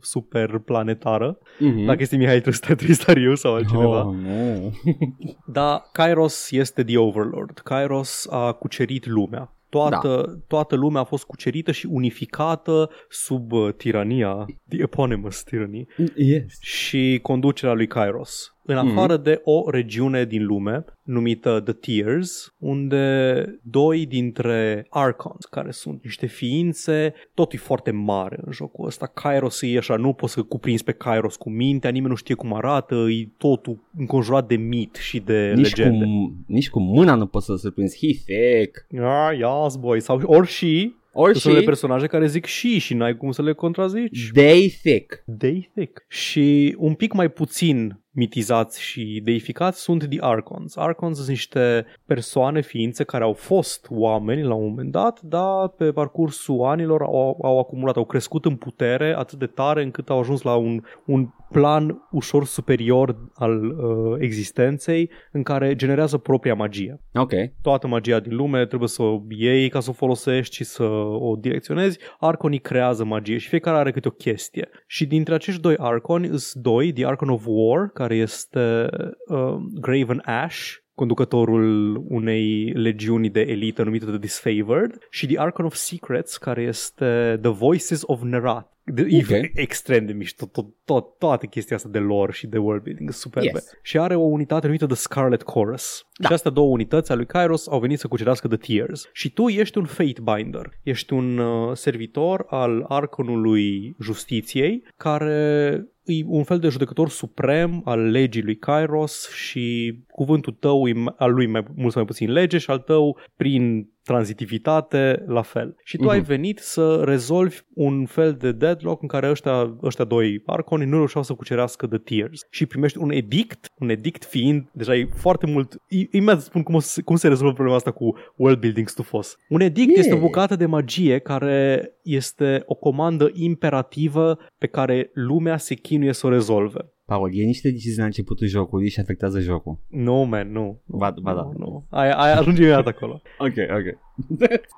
super 0.01 0.59
planetară. 0.59 1.39
Mm-hmm. 1.39 1.85
Dacă 1.87 1.99
este 2.03 2.17
Mihai 2.17 2.41
Trist- 2.41 2.77
Tristariu 2.77 3.35
sau 3.35 3.55
altcineva. 3.55 4.07
Oh, 4.07 4.15
nu. 4.15 4.73
Dar 5.53 5.83
Kairos 5.93 6.51
este 6.51 6.85
The 6.85 6.99
Overlord. 6.99 7.59
Kairos 7.59 8.27
a 8.31 8.53
cucerit 8.53 9.07
lumea. 9.07 9.53
Toată, 9.69 10.25
da. 10.27 10.39
toată 10.47 10.77
lumea 10.77 11.01
a 11.01 11.05
fost 11.05 11.25
cucerită 11.25 11.73
și 11.73 11.87
unificată 11.91 12.91
sub 13.09 13.53
uh, 13.53 13.73
tirania, 13.77 14.47
the 14.69 14.81
eponymous 14.83 15.43
tyranny, 15.43 15.87
Yes. 16.17 16.61
și 16.61 17.19
conducerea 17.23 17.75
lui 17.75 17.87
Kairos. 17.87 18.57
În 18.71 18.77
Mhm. 18.87 18.89
afară 18.99 19.17
de 19.17 19.41
o 19.45 19.71
regiune 19.71 20.25
din 20.25 20.47
lume 20.47 20.85
numită 21.03 21.61
The 21.65 21.73
Tears, 21.73 22.55
unde 22.59 23.59
doi 23.63 24.07
dintre 24.07 24.87
Archons, 24.91 25.45
care 25.45 25.71
sunt 25.71 26.01
niște 26.05 26.27
ființe, 26.27 27.15
tot 27.35 27.53
e 27.53 27.57
foarte 27.57 27.91
mare 27.91 28.39
în 28.45 28.53
jocul 28.53 28.87
ăsta. 28.87 29.07
Kairos 29.07 29.63
e 29.63 29.77
așa, 29.77 29.97
nu 29.97 30.13
poți 30.13 30.33
să 30.33 30.43
cuprinzi 30.43 30.85
pe 30.85 30.93
Kairos 30.93 31.37
cu 31.37 31.51
mintea, 31.51 31.91
nimeni 31.91 32.11
nu 32.11 32.17
știe 32.17 32.35
cum 32.35 32.55
arată, 32.55 32.95
e 32.95 33.29
totul 33.37 33.89
înconjurat 33.99 34.47
de 34.49 34.57
mit 34.57 34.95
și 34.95 35.21
de 35.21 35.53
Nici 35.57 35.75
legende. 35.75 36.05
cu, 36.05 36.37
nici 36.47 36.71
cu 36.71 36.81
mâna 36.81 37.15
nu 37.15 37.27
poți 37.27 37.47
să 37.47 37.55
surprinzi. 37.57 37.99
He 38.07 38.13
thick. 38.35 38.87
Ah, 39.03 39.39
yes, 39.39 39.77
boy. 39.77 40.01
Sau, 40.01 40.21
ori 40.25 40.47
și, 40.49 40.97
Ori 41.13 41.39
sunt 41.39 41.55
de 41.55 41.59
și 41.61 41.67
personaje 41.67 42.07
care 42.07 42.27
zic 42.27 42.45
și 42.45 42.79
și 42.79 42.95
n-ai 42.95 43.17
cum 43.17 43.31
să 43.31 43.43
le 43.43 43.53
contrazici. 43.53 44.31
they 44.33 44.73
thick. 44.83 45.25
They 45.39 45.71
thick. 45.75 46.05
Și 46.09 46.75
un 46.79 46.95
pic 46.95 47.13
mai 47.13 47.29
puțin 47.31 48.01
mitizați 48.19 48.83
și 48.83 49.21
deificați 49.25 49.81
sunt 49.81 50.09
The 50.09 50.19
Archons. 50.21 50.77
Archons 50.77 51.17
sunt 51.17 51.29
niște 51.29 51.87
persoane, 52.07 52.61
ființe 52.61 53.05
care 53.05 53.25
au 53.25 53.33
fost 53.33 53.87
oameni 53.91 54.43
la 54.43 54.55
un 54.55 54.69
moment 54.69 54.91
dat, 54.91 55.21
dar 55.21 55.69
pe 55.69 55.93
parcursul 55.93 56.65
anilor 56.65 57.03
au, 57.03 57.39
au 57.43 57.59
acumulat, 57.59 57.97
au 57.97 58.05
crescut 58.05 58.45
în 58.45 58.57
putere 58.57 59.15
atât 59.17 59.39
de 59.39 59.47
tare 59.47 59.83
încât 59.83 60.11
au 60.11 60.19
ajuns 60.19 60.43
la 60.43 60.55
un, 60.55 60.83
un 61.05 61.29
plan 61.51 62.09
ușor 62.11 62.45
superior 62.45 63.17
al 63.35 63.65
uh, 63.65 64.17
existenței 64.19 65.11
în 65.33 65.43
care 65.43 65.75
generează 65.75 66.17
propria 66.17 66.55
magie 66.55 67.01
Ok. 67.15 67.33
toată 67.63 67.87
magia 67.87 68.21
din 68.21 68.37
lume, 68.37 68.67
trebuie 68.67 68.89
să 68.89 69.03
o 69.03 69.23
iei 69.29 69.69
ca 69.69 69.81
să 69.81 69.91
o 69.91 69.93
folosești 69.93 70.55
și 70.55 70.65
să 70.65 70.85
o 71.19 71.37
direcționezi. 71.37 71.99
Arconii 72.19 72.59
creează 72.59 73.05
magie 73.05 73.39
și 73.39 73.49
fiecare 73.49 73.77
are 73.77 73.91
câte 73.91 74.09
o 74.09 74.11
chestie. 74.11 74.69
Și 74.87 75.07
dintre 75.07 75.35
acești 75.35 75.61
doi 75.61 75.77
arconi 75.79 76.27
sunt 76.27 76.63
doi, 76.63 76.93
The 76.93 77.07
Archon 77.07 77.29
of 77.29 77.45
War, 77.47 77.91
care 77.95 78.08
este 78.15 78.89
uh, 79.27 79.57
Graven 79.81 80.23
Ash, 80.25 80.75
conducătorul 80.95 81.97
unei 82.09 82.73
legiuni 82.75 83.31
de 83.31 83.41
elită 83.41 83.83
numită 83.83 84.07
The 84.07 84.19
Disfavored 84.19 84.99
și 85.11 85.27
The 85.27 85.39
Archon 85.39 85.65
of 85.65 85.75
Secrets, 85.75 86.37
care 86.37 86.63
este 86.63 87.39
The 87.43 87.51
Voices 87.51 88.03
of 88.07 88.23
Nerat. 88.23 88.73
De, 88.85 89.07
Ok. 89.13 89.29
E 89.29 89.51
extrem 89.55 90.07
de 90.07 90.13
mișto, 90.13 90.47
tot, 90.47 90.67
tot, 90.85 91.19
toată 91.19 91.47
chestia 91.47 91.77
asta 91.77 91.89
de 91.89 91.99
lore 91.99 92.33
și 92.33 92.47
de 92.47 92.59
worldbuilding, 92.59 93.11
superbe. 93.11 93.51
Yes. 93.53 93.71
Și 93.83 93.99
are 93.99 94.15
o 94.15 94.23
unitate 94.23 94.67
numită 94.67 94.87
The 94.87 94.95
Scarlet 94.95 95.43
Chorus. 95.43 96.07
Da. 96.19 96.27
Și 96.27 96.33
astea 96.33 96.51
două 96.51 96.69
unități 96.69 97.11
ale 97.11 97.21
lui 97.21 97.29
Kairos 97.29 97.69
au 97.69 97.81
venit 97.81 97.99
să 97.99 98.09
cucerească 98.09 98.49
The 98.49 98.57
Tears. 98.57 99.09
Și 99.13 99.33
tu 99.33 99.49
ești 99.49 99.79
un 99.79 99.85
Fatebinder. 99.85 100.71
Ești 100.83 101.13
un 101.13 101.39
uh, 101.39 101.77
servitor 101.77 102.47
al 102.49 102.85
Arconului 102.89 103.97
Justiției 104.01 104.85
care 104.97 105.87
e 106.09 106.25
un 106.27 106.45
fel 106.45 106.59
de 106.59 106.69
judecător 106.69 107.09
suprem 107.09 107.83
al 107.85 108.01
legii 108.01 108.43
lui 108.43 108.57
Kairos 108.57 109.31
și 109.31 109.95
cuvântul 110.11 110.53
tău 110.53 110.89
e 110.89 110.93
al 111.17 111.33
lui 111.33 111.47
mai 111.47 111.65
mult 111.75 111.93
sau 111.93 112.03
mai 112.03 112.11
puțin 112.11 112.33
lege 112.33 112.59
și 112.59 112.71
al 112.71 112.79
tău 112.79 113.19
prin 113.37 113.91
tranzitivitate, 114.09 115.25
la 115.27 115.43
fel. 115.43 115.77
Și 115.85 115.97
tu 115.97 116.05
uh-huh. 116.05 116.13
ai 116.13 116.21
venit 116.21 116.59
să 116.59 117.03
rezolvi 117.05 117.59
un 117.75 118.07
fel 118.07 118.33
de 118.33 118.53
deadlock 118.53 119.03
în 119.03 119.09
care 119.09 119.31
ăștia, 119.31 119.77
ăștia 119.83 120.05
doi 120.05 120.43
arconi 120.47 120.85
nu 120.85 120.97
reușeau 120.97 121.23
să 121.23 121.35
cucerească 121.35 121.87
The 121.87 121.99
Tears 121.99 122.47
și 122.51 122.67
primești 122.67 122.99
un 122.99 123.11
edict, 123.11 123.71
un 123.79 123.89
edict 123.89 124.25
fiind, 124.25 124.69
deja 124.73 124.95
e 124.95 125.09
foarte 125.15 125.47
mult, 125.47 125.83
imediat 126.11 126.41
spun 126.41 126.63
cum, 126.63 126.75
o, 126.75 126.79
cum 127.05 127.17
se 127.17 127.29
rezolvă 127.29 127.53
problema 127.53 127.77
asta 127.77 127.91
cu 127.91 128.17
world 128.37 128.59
building 128.59 128.89
stufos. 128.89 129.37
Un 129.49 129.61
edict 129.61 129.89
yeah. 129.89 130.05
este 130.05 130.15
o 130.15 130.19
bucată 130.19 130.57
de 130.57 130.67
magie 130.67 131.19
care 131.19 131.93
este 132.03 132.63
o 132.67 132.75
comandă 132.75 133.31
imperativă 133.33 134.39
pe 134.59 134.67
care 134.67 135.11
lumea 135.15 135.57
se 135.57 135.75
chinuie 135.75 136.13
să 136.13 136.27
o 136.27 136.31
rezolve. 136.31 136.93
Paul, 137.09 137.31
e 137.33 137.45
niște 137.45 137.71
decizii 137.71 137.99
la 137.99 138.05
începutul 138.05 138.47
jocului 138.47 138.89
și 138.89 139.01
afectează 139.01 139.41
jocul. 139.41 139.79
Nu, 139.89 140.03
no, 140.03 140.23
man, 140.23 140.53
nu. 140.53 140.81
Ba, 140.87 141.15
ba 141.23 141.35
da. 141.35 141.43
Nu, 141.43 141.53
nu. 141.59 141.87
Ai, 141.91 142.11
ai 142.11 142.33
ajunge 142.33 142.63
imediat 142.63 142.87
acolo. 142.87 143.21
ok, 143.47 143.55
ok. 143.79 143.99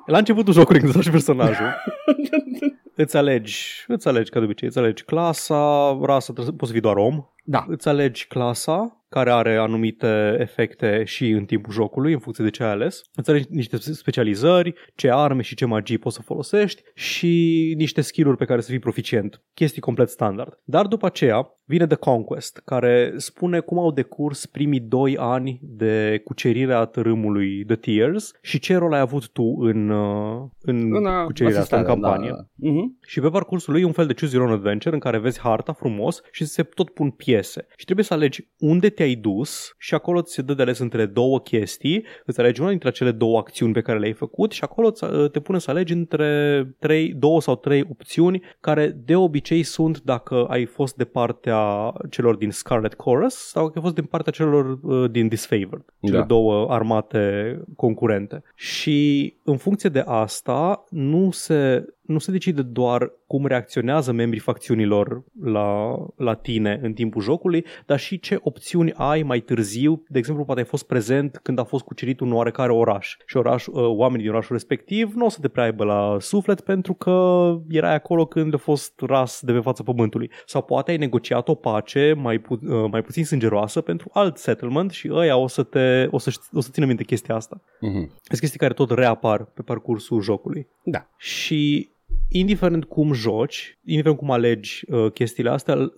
la 0.07 0.19
începutul 0.19 0.53
jocului, 0.53 0.81
când 0.81 0.95
îți 0.95 1.11
personajul, 1.11 1.67
îți 2.95 3.17
alegi, 3.17 3.85
îți 3.87 4.09
alegi 4.09 4.31
ca 4.31 4.39
de 4.39 4.45
obicei, 4.45 4.69
îți 4.69 4.79
alegi 4.79 5.05
clasa, 5.05 5.99
rasa, 6.03 6.33
poți 6.33 6.67
să 6.67 6.73
fii 6.73 6.81
doar 6.81 6.97
om. 6.97 7.25
Da. 7.51 7.65
Îți 7.69 7.89
alegi 7.89 8.27
clasa, 8.27 9.05
care 9.09 9.31
are 9.31 9.57
anumite 9.57 10.37
efecte 10.39 11.05
și 11.05 11.31
în 11.31 11.45
timpul 11.45 11.73
jocului, 11.73 12.13
în 12.13 12.19
funcție 12.19 12.45
de 12.45 12.51
ce 12.51 12.63
ai 12.63 12.71
ales. 12.71 13.03
Îți 13.15 13.31
alegi 13.31 13.47
niște 13.51 13.77
specializări, 13.77 14.75
ce 14.95 15.11
arme 15.13 15.43
și 15.43 15.55
ce 15.55 15.65
magii 15.65 15.99
poți 15.99 16.17
să 16.17 16.23
folosești 16.23 16.83
și 16.95 17.75
niște 17.77 18.01
skill-uri 18.01 18.37
pe 18.37 18.45
care 18.45 18.61
să 18.61 18.71
fii 18.71 18.79
proficient. 18.79 19.43
Chestii 19.55 19.81
complet 19.81 20.09
standard. 20.09 20.59
Dar 20.65 20.87
după 20.87 21.07
aceea 21.07 21.49
vine 21.65 21.87
The 21.87 21.97
Conquest, 21.97 22.63
care 22.65 23.13
spune 23.17 23.61
cum 23.61 23.79
au 23.79 23.93
decurs 23.93 24.47
primii 24.47 24.81
doi 24.81 25.17
ani 25.17 25.61
de 25.63 26.21
cucerire 26.25 26.75
a 26.75 26.85
tărâmului 26.85 27.65
The 27.65 27.77
Tears 27.77 28.33
și 28.43 28.59
ce 28.59 28.77
rol 28.77 28.93
ai 28.93 29.01
avut 29.01 29.29
tu 29.29 29.57
în, 29.59 29.89
uh, 29.89 30.43
în, 30.61 30.95
în 30.95 31.05
uh, 31.05 31.25
cucerirea 31.25 31.61
asta, 31.61 31.79
în 31.79 31.85
campanie. 31.85 32.31
Da, 32.31 32.37
da. 32.37 32.71
Uh-huh. 32.71 33.07
Și 33.07 33.21
pe 33.21 33.29
parcursul 33.29 33.73
lui 33.73 33.83
e 33.83 33.85
un 33.85 33.93
fel 33.93 34.07
de 34.07 34.15
choose 34.15 34.37
your 34.37 34.49
own 34.49 34.57
adventure 34.57 34.95
în 34.95 35.01
care 35.01 35.19
vezi 35.19 35.41
harta 35.41 35.73
frumos 35.73 36.23
și 36.33 36.45
se 36.45 36.63
tot 36.63 36.91
pun 36.91 37.11
piese. 37.11 37.40
Și 37.77 37.85
trebuie 37.85 38.05
să 38.05 38.15
alegi 38.15 38.49
unde 38.59 38.89
te-ai 38.89 39.15
dus 39.15 39.75
și 39.79 39.95
acolo 39.95 40.23
ți 40.23 40.33
se 40.33 40.43
dă 40.43 40.55
de 40.55 40.63
ales 40.63 40.79
între 40.79 41.07
două 41.07 41.41
chestii, 41.41 42.05
îți 42.27 42.41
alegi 42.41 42.61
una 42.61 42.71
dintre 42.71 42.91
cele 42.91 43.11
două 43.11 43.39
acțiuni 43.39 43.73
pe 43.73 43.81
care 43.81 43.99
le-ai 43.99 44.13
făcut 44.13 44.53
și 44.53 44.65
acolo 44.65 44.93
uh, 45.01 45.31
te 45.31 45.41
pune 45.41 45.59
să 45.59 45.71
alegi 45.71 45.93
între 45.93 46.65
trei, 46.79 47.13
două 47.13 47.41
sau 47.41 47.57
trei 47.57 47.87
opțiuni 47.91 48.43
care 48.61 48.89
de 49.05 49.17
obicei 49.17 49.63
sunt 49.63 50.01
dacă 50.01 50.47
ai 50.49 50.65
fost 50.65 50.97
de 50.97 51.05
partea 51.05 51.93
celor 52.11 52.37
din 52.37 52.51
Scarlet 52.51 52.95
Chorus 52.95 53.35
sau 53.35 53.71
că 53.71 53.79
a 53.79 53.83
fost 53.83 53.95
din 53.95 54.05
partea 54.05 54.33
celor 54.33 54.79
uh, 54.83 55.11
din 55.11 55.29
Disfavored, 55.29 55.85
cele 56.01 56.19
da. 56.19 56.25
două 56.25 56.73
armate 56.73 57.57
concurente. 57.77 58.43
Și 58.55 59.35
în 59.45 59.57
funcție 59.57 59.89
de 59.89 60.03
asta 60.07 60.85
nu 60.89 61.31
se 61.31 61.85
nu 62.01 62.19
se 62.19 62.31
decide 62.31 62.63
doar 62.63 63.13
cum 63.31 63.47
reacționează 63.47 64.13
membrii 64.13 64.41
facțiunilor 64.41 65.25
la, 65.43 65.97
la 66.17 66.35
tine 66.35 66.81
în 66.83 66.93
timpul 66.93 67.23
jocului, 67.23 67.65
dar 67.87 67.99
și 67.99 68.21
ce 68.21 68.39
opțiuni 68.41 68.93
ai 68.93 69.23
mai 69.23 69.41
târziu. 69.41 70.03
De 70.09 70.19
exemplu, 70.19 70.45
poate 70.45 70.61
ai 70.61 70.67
fost 70.67 70.87
prezent 70.87 71.41
când 71.43 71.59
a 71.59 71.65
fost 71.65 71.85
cucerit 71.85 72.21
un 72.21 72.33
oarecare 72.33 72.73
oraș 72.73 73.17
și 73.27 73.37
oraș, 73.37 73.67
uh, 73.67 73.75
oamenii 73.75 74.25
din 74.25 74.33
orașul 74.33 74.57
respectiv 74.57 75.13
nu 75.15 75.25
o 75.25 75.29
să 75.29 75.41
te 75.41 75.49
prea 75.49 75.65
aibă 75.65 75.85
la 75.85 76.17
suflet 76.21 76.61
pentru 76.61 76.95
că 76.95 77.15
erai 77.69 77.95
acolo 77.95 78.27
când 78.27 78.55
a 78.55 78.57
fost 78.57 79.01
ras 79.01 79.41
de 79.43 79.53
pe 79.53 79.61
fața 79.61 79.83
pământului. 79.83 80.31
Sau 80.47 80.63
poate 80.63 80.91
ai 80.91 80.97
negociat 80.97 81.49
o 81.49 81.55
pace 81.55 82.15
mai, 82.17 82.39
pu- 82.39 82.61
uh, 82.63 82.91
mai 82.91 83.03
puțin 83.03 83.25
sângeroasă 83.25 83.81
pentru 83.81 84.11
alt 84.13 84.37
settlement 84.37 84.91
și 84.91 85.11
ăia 85.13 85.37
o 85.37 85.47
să, 85.47 85.63
te, 85.63 86.09
o 86.11 86.19
să, 86.19 86.33
o 86.53 86.61
să 86.61 86.69
țină 86.73 86.87
minte 86.87 87.05
chestia 87.05 87.35
asta. 87.35 87.61
Mm-hmm. 87.61 88.07
Sunt 88.23 88.41
chestii 88.41 88.59
care 88.59 88.73
tot 88.73 88.91
reapar 88.91 89.45
pe 89.45 89.63
parcursul 89.63 90.21
jocului. 90.21 90.69
Da. 90.83 91.07
Și 91.17 91.91
indiferent 92.31 92.85
cum 92.85 93.13
joci, 93.13 93.79
indiferent 93.85 94.19
cum 94.19 94.31
alegi 94.31 94.83
uh, 94.89 95.13
chestiile 95.13 95.51
astea, 95.51 95.93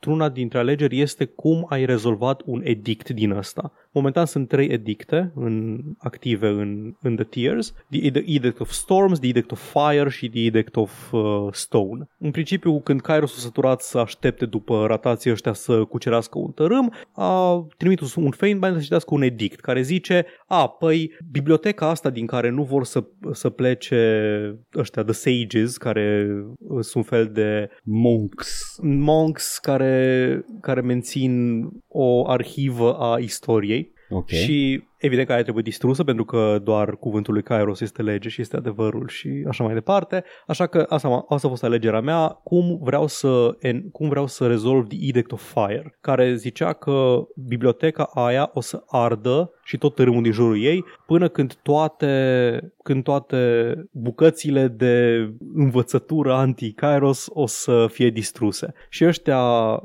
într-una 0.00 0.28
dintre 0.28 0.58
alegeri 0.58 1.00
este 1.00 1.24
cum 1.24 1.66
ai 1.68 1.84
rezolvat 1.84 2.42
un 2.44 2.60
edict 2.64 3.08
din 3.08 3.30
ăsta. 3.30 3.72
Momentan 3.92 4.26
sunt 4.26 4.48
trei 4.48 4.68
edicte 4.68 5.32
în, 5.34 5.80
active 5.98 6.48
în, 6.48 6.94
în 7.00 7.16
The 7.16 7.24
Tears. 7.24 7.74
The, 7.90 8.10
the 8.10 8.22
Edict 8.26 8.60
of 8.60 8.70
Storms, 8.70 9.18
The 9.18 9.28
Edict 9.28 9.50
of 9.50 9.72
Fire 9.72 10.08
și 10.08 10.28
The 10.28 10.44
Edict 10.44 10.76
of 10.76 11.12
uh, 11.12 11.46
Stone. 11.50 12.08
În 12.18 12.30
principiu, 12.30 12.80
când 12.80 13.00
Kairos 13.00 13.36
a 13.36 13.40
săturat 13.40 13.80
să 13.80 13.98
aștepte 13.98 14.46
după 14.46 14.86
ratații 14.86 15.30
ăștia 15.30 15.52
să 15.52 15.84
cucerească 15.84 16.38
un 16.38 16.50
tărâm, 16.50 16.92
a 17.12 17.66
trimis 17.76 18.14
un 18.14 18.30
Feynman 18.30 18.74
să 18.74 18.80
citească 18.80 19.14
un 19.14 19.22
edict 19.22 19.60
care 19.60 19.82
zice 19.82 20.26
a, 20.46 20.68
păi, 20.68 21.12
biblioteca 21.30 21.88
asta 21.88 22.10
din 22.10 22.26
care 22.26 22.50
nu 22.50 22.62
vor 22.62 22.84
să, 22.84 23.04
să 23.32 23.50
plece 23.50 23.96
ăștia, 24.76 25.02
The 25.02 25.12
Sages, 25.12 25.76
care 25.76 26.28
sunt 26.80 27.06
fel 27.06 27.26
de 27.26 27.68
monks, 27.82 28.78
monks 28.82 29.58
care, 29.58 29.95
care 30.60 30.80
mențin 30.80 31.62
o 31.88 32.28
arhivă 32.28 32.94
a 32.94 33.18
istoriei 33.18 33.94
Okay. 34.08 34.38
Și 34.38 34.82
evident 34.98 35.26
că 35.26 35.32
aia 35.32 35.42
trebuie 35.42 35.62
distrusă 35.62 36.04
pentru 36.04 36.24
că 36.24 36.58
doar 36.62 36.96
cuvântul 36.96 37.32
lui 37.32 37.42
Kairos 37.42 37.80
este 37.80 38.02
lege 38.02 38.28
și 38.28 38.40
este 38.40 38.56
adevărul 38.56 39.08
și 39.08 39.44
așa 39.48 39.64
mai 39.64 39.74
departe. 39.74 40.24
Așa 40.46 40.66
că 40.66 40.86
asta, 40.88 41.24
asta 41.28 41.46
a 41.46 41.50
fost 41.50 41.64
alegerea 41.64 42.00
mea, 42.00 42.26
cum 42.28 42.78
vreau 42.82 43.06
să, 43.06 43.56
cum 43.92 44.08
vreau 44.08 44.26
să 44.26 44.46
rezolv 44.46 44.86
The 44.86 44.98
Edict 45.00 45.32
of 45.32 45.54
Fire, 45.54 45.96
care 46.00 46.34
zicea 46.34 46.72
că 46.72 47.26
biblioteca 47.46 48.10
aia 48.14 48.50
o 48.54 48.60
să 48.60 48.82
ardă 48.86 49.50
și 49.64 49.78
tot 49.78 49.94
tărâmul 49.94 50.22
din 50.22 50.32
jurul 50.32 50.62
ei 50.62 50.84
până 51.06 51.28
când 51.28 51.54
toate, 51.54 52.74
când 52.82 53.02
toate 53.02 53.72
bucățile 53.90 54.68
de 54.68 55.26
învățătură 55.54 56.32
anti-Kairos 56.32 57.26
o 57.32 57.46
să 57.46 57.86
fie 57.90 58.10
distruse. 58.10 58.72
Și 58.88 59.04
ăștia, 59.04 59.40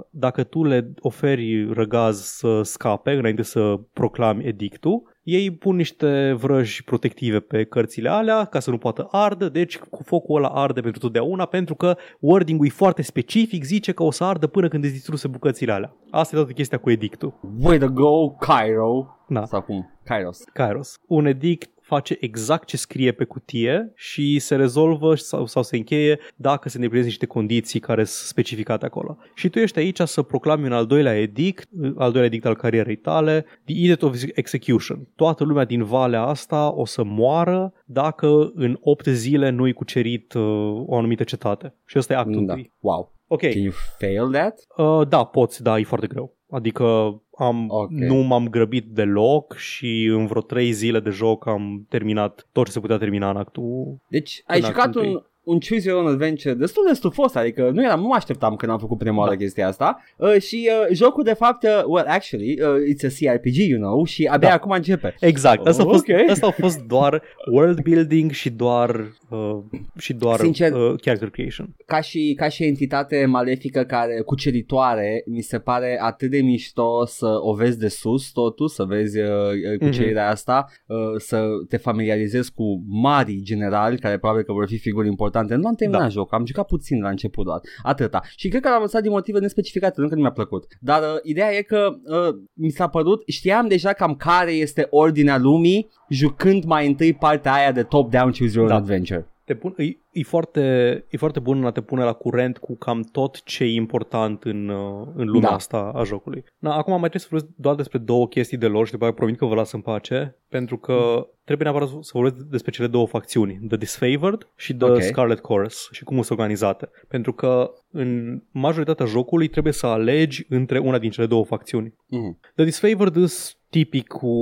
dacă 0.10 0.44
tu 0.44 0.64
le 0.64 0.94
oferi 1.00 1.74
răgaz 1.74 2.22
să 2.22 2.62
scape 2.64 3.12
înainte 3.12 3.42
să 3.42 3.80
proclami 3.94 4.46
edictul, 4.46 5.01
ei 5.24 5.52
pun 5.52 5.76
niște 5.76 6.34
vrăji 6.34 6.84
protective 6.84 7.40
pe 7.40 7.64
cărțile 7.64 8.10
alea 8.10 8.46
ca 8.46 8.60
să 8.60 8.70
nu 8.70 8.78
poată 8.78 9.08
ardă, 9.12 9.50
deci 9.50 9.78
cu 9.78 10.04
focul 10.04 10.36
ăla 10.36 10.48
arde 10.48 10.82
pentru 10.82 11.00
totdeauna 11.00 11.46
pentru 11.46 11.76
că 11.76 11.98
wording-ul 12.20 12.66
e 12.66 12.70
foarte 12.70 13.02
specific, 13.02 13.64
zice 13.64 13.92
că 13.92 14.04
o 14.04 14.12
să 14.12 14.24
ardă 14.24 14.48
până 14.48 14.68
când 14.68 14.84
îți 14.84 14.94
distruse 14.94 15.28
bucățile 15.28 15.72
alea. 15.72 15.96
Asta 16.10 16.36
e 16.36 16.38
toată 16.38 16.54
chestia 16.54 16.78
cu 16.78 16.90
edictul. 16.90 17.40
Way 17.62 17.78
to 17.78 17.88
go, 17.88 18.30
Cairo! 18.30 19.16
Da. 19.28 19.46
Sau 19.46 19.62
cum? 19.62 20.00
Kairos. 20.04 20.44
Kairos. 20.54 21.00
Un 21.08 21.26
edict 21.26 21.70
face 21.96 22.18
exact 22.20 22.68
ce 22.68 22.78
scrie 22.78 23.12
pe 23.12 23.24
cutie 23.24 23.92
și 23.96 24.40
se 24.40 24.56
rezolvă 24.56 25.16
sau, 25.16 25.46
sau 25.46 25.64
se 25.64 25.76
încheie 25.76 26.20
dacă 26.36 26.70
se 26.70 26.76
îndeplinesc 26.76 27.10
niște 27.10 27.26
condiții 27.26 27.80
care 27.80 28.04
sunt 28.04 28.28
specificate 28.28 28.86
acolo. 28.86 29.18
Și 29.36 29.50
tu 29.50 29.60
ești 29.60 29.80
aici 29.80 30.00
să 30.00 30.22
proclami 30.22 30.66
un 30.66 30.72
al 30.72 30.86
doilea 30.86 31.20
edict, 31.20 31.70
al 31.96 32.12
doilea 32.12 32.26
edict 32.26 32.46
al 32.46 32.56
carierei 32.56 32.96
tale, 32.96 33.46
The 33.66 33.76
Edict 33.76 34.02
of 34.02 34.24
Execution. 34.34 35.08
Toată 35.16 35.44
lumea 35.44 35.66
din 35.66 35.84
valea 35.84 36.22
asta 36.22 36.74
o 36.74 36.86
să 36.86 37.04
moară 37.04 37.74
dacă 37.86 38.52
în 38.56 38.78
8 38.82 39.06
zile 39.06 39.50
nu-i 39.50 39.74
cucerit 39.74 40.34
uh, 40.34 40.42
o 40.86 40.96
anumită 40.96 41.24
cetate. 41.24 41.76
Și 41.86 41.98
ăsta 41.98 42.14
e 42.14 42.18
actul 42.18 42.46
da. 42.46 42.56
Wow. 42.80 43.14
Ok. 43.28 43.42
Can 43.42 43.62
you 43.62 43.74
fail 43.98 44.32
that? 44.32 44.60
Uh, 44.78 45.08
da, 45.08 45.24
poți, 45.24 45.64
da, 45.64 45.80
e 45.80 45.84
foarte 45.84 46.08
greu. 46.08 46.36
Adică 46.52 47.22
am, 47.38 47.66
okay. 47.70 48.08
nu 48.08 48.16
m-am 48.16 48.50
grăbit 48.50 48.86
deloc 48.86 49.56
și 49.56 50.06
în 50.06 50.26
vreo 50.26 50.42
trei 50.42 50.72
zile 50.72 51.00
de 51.00 51.10
joc 51.10 51.48
am 51.48 51.86
terminat 51.90 52.48
tot 52.52 52.66
ce 52.66 52.72
se 52.72 52.80
putea 52.80 52.98
termina 52.98 53.30
în 53.30 53.38
actul. 53.38 53.98
Deci 54.08 54.44
ai 54.46 54.62
jucat 54.62 54.96
un, 54.96 55.24
un 55.44 55.60
Choose 55.60 55.90
Your 55.90 56.04
Own 56.04 56.12
Adventure 56.12 56.54
destul 56.54 56.84
de 56.88 56.94
stufos, 56.94 57.36
adică 57.36 57.70
nu 57.74 57.84
eram, 57.84 58.00
nu 58.00 58.08
mă 58.08 58.16
așteptam 58.16 58.56
când 58.56 58.72
am 58.72 58.78
făcut 58.78 58.98
prima 58.98 59.18
oară 59.18 59.32
da. 59.32 59.38
chestia 59.38 59.68
asta 59.68 60.04
uh, 60.18 60.42
și 60.42 60.70
uh, 60.70 60.96
jocul 60.96 61.24
de 61.24 61.34
fapt, 61.34 61.64
uh, 61.64 61.84
well 61.86 62.06
actually, 62.08 62.60
uh, 62.62 62.68
it's 62.94 63.06
a 63.06 63.32
CRPG, 63.32 63.56
you 63.56 63.80
know, 63.80 64.04
și 64.04 64.26
abia 64.26 64.48
da. 64.48 64.54
acum 64.54 64.72
începe. 64.72 65.16
Exact, 65.20 65.68
asta, 65.68 65.84
oh, 65.84 65.90
a 65.90 65.92
fost, 65.92 66.10
okay. 66.10 66.26
asta 66.30 66.48
a 66.48 66.52
fost 66.52 66.80
doar 66.80 67.22
world 67.52 67.82
building 67.82 68.32
și 68.32 68.50
doar 68.50 69.12
uh, 69.30 69.58
și 69.98 70.14
doar 70.14 70.40
Sincer, 70.40 70.72
uh, 70.72 71.00
character 71.02 71.30
creation. 71.30 71.76
Ca 71.86 72.02
și, 72.02 72.34
ca 72.38 72.48
și 72.48 72.64
entitate 72.64 73.26
malefică 73.26 73.84
care 73.84 74.22
cuceritoare, 74.26 75.24
mi 75.26 75.42
se 75.42 75.60
pare 75.60 76.00
atât 76.02 76.30
de 76.30 76.42
mișto 76.42 77.06
să 77.06 77.38
o 77.42 77.54
vezi 77.54 77.80
de 77.80 77.88
sus 77.88 78.32
totul, 78.32 78.68
să 78.68 78.84
vezi 78.84 79.20
uh, 79.20 79.28
uh 79.28 79.80
cucerirea 79.80 80.28
mm-hmm. 80.28 80.32
asta, 80.32 80.66
uh, 80.86 80.98
să 81.18 81.46
te 81.70 81.78
familiarizezi 81.78 82.54
cu 82.54 82.84
mari 82.88 83.42
generali 83.42 84.00
care 84.00 84.18
probabil 84.18 84.44
că 84.44 84.52
vor 84.52 84.68
fi 84.68 84.78
figuri 84.78 85.08
importante 85.08 85.30
importante. 85.32 85.56
Nu 85.56 85.68
am 85.68 85.76
terminat 85.76 86.02
da. 86.02 86.08
jocul, 86.08 86.38
am 86.38 86.46
jucat 86.46 86.66
puțin 86.66 87.02
la 87.02 87.10
început 87.10 87.46
doar, 87.46 87.60
atâta. 87.84 88.22
Și 88.36 88.48
cred 88.48 88.62
că 88.62 88.70
l-am 88.70 88.82
lăsat 88.82 89.02
din 89.02 89.12
motive 89.12 89.40
nespecificate, 89.40 90.02
nu 90.02 90.08
că 90.08 90.16
nu 90.16 90.22
mi-a 90.22 90.32
plăcut. 90.32 90.66
Dar 90.80 91.02
uh, 91.02 91.20
ideea 91.24 91.54
e 91.54 91.62
că 91.62 91.90
uh, 92.06 92.36
mi 92.54 92.70
s-a 92.70 92.88
părut, 92.88 93.24
știam 93.28 93.68
deja 93.68 93.94
cam 93.94 94.16
care 94.16 94.52
este 94.52 94.88
ordinea 94.90 95.38
lumii, 95.38 95.90
jucând 96.10 96.64
mai 96.64 96.88
întâi 96.88 97.14
partea 97.14 97.54
aia 97.54 97.72
de 97.72 97.84
top-down 97.84 98.32
choose 98.32 98.58
your 98.58 98.70
da. 98.70 98.76
adventure. 98.76 99.31
Te 99.44 99.56
pun, 99.56 99.74
e, 99.78 99.84
e, 100.12 100.24
foarte, 100.24 100.62
e 101.10 101.18
foarte 101.18 101.40
bun 101.40 101.58
în 101.58 101.66
a 101.66 101.72
te 101.72 101.82
pune 101.82 102.04
la 102.04 102.14
curent 102.14 102.58
cu 102.58 102.78
cam 102.78 103.02
tot 103.02 103.44
ce 103.44 103.64
e 103.64 103.74
important 103.74 104.44
în, 104.44 104.70
uh, 104.70 105.08
în 105.16 105.28
lumea 105.28 105.50
Da. 105.50 105.56
asta 105.56 105.92
a 105.96 106.04
jocului. 106.04 106.44
Na, 106.58 106.76
acum 106.76 107.00
mai 107.00 107.10
trebuie 107.10 107.22
să 107.22 107.28
vorbesc 107.30 107.54
doar 107.58 107.76
despre 107.76 107.98
două 107.98 108.28
chestii 108.28 108.58
de 108.58 108.68
lor 108.68 108.86
și 108.86 108.92
după 108.92 109.04
aceea 109.04 109.18
promit 109.18 109.38
că 109.38 109.46
vă 109.46 109.56
las 109.56 109.72
în 109.72 109.82
pace, 109.82 110.38
pentru 110.50 110.78
că 110.78 111.28
trebuie 111.44 111.70
neapărat 111.72 112.04
să 112.04 112.12
vorbesc 112.14 112.36
despre 112.36 112.72
cele 112.72 112.88
două 112.88 113.08
facțiuni, 113.08 113.60
The 113.68 113.78
Disfavored 113.78 114.48
și 114.56 114.76
The 114.76 114.90
Ok. 114.90 115.02
Scarlet 115.02 115.40
Chorus 115.40 115.90
și 115.92 116.04
cum 116.04 116.22
sunt 116.22 116.40
organizate. 116.40 116.90
Pentru 117.08 117.34
că 117.34 117.72
în 117.92 118.42
majoritatea 118.52 119.06
jocului 119.06 119.48
trebuie 119.48 119.74
să 119.74 119.86
alegi 119.86 120.46
între 120.50 120.80
una 120.80 121.00
din 121.00 121.10
cele 121.10 121.26
două 121.28 121.46
facțiuni. 121.46 121.94
Mhm. 122.08 122.40
The 122.56 122.64
Disfavored 122.64 123.16
is 123.16 123.61
tipic 123.72 124.08
cu 124.08 124.36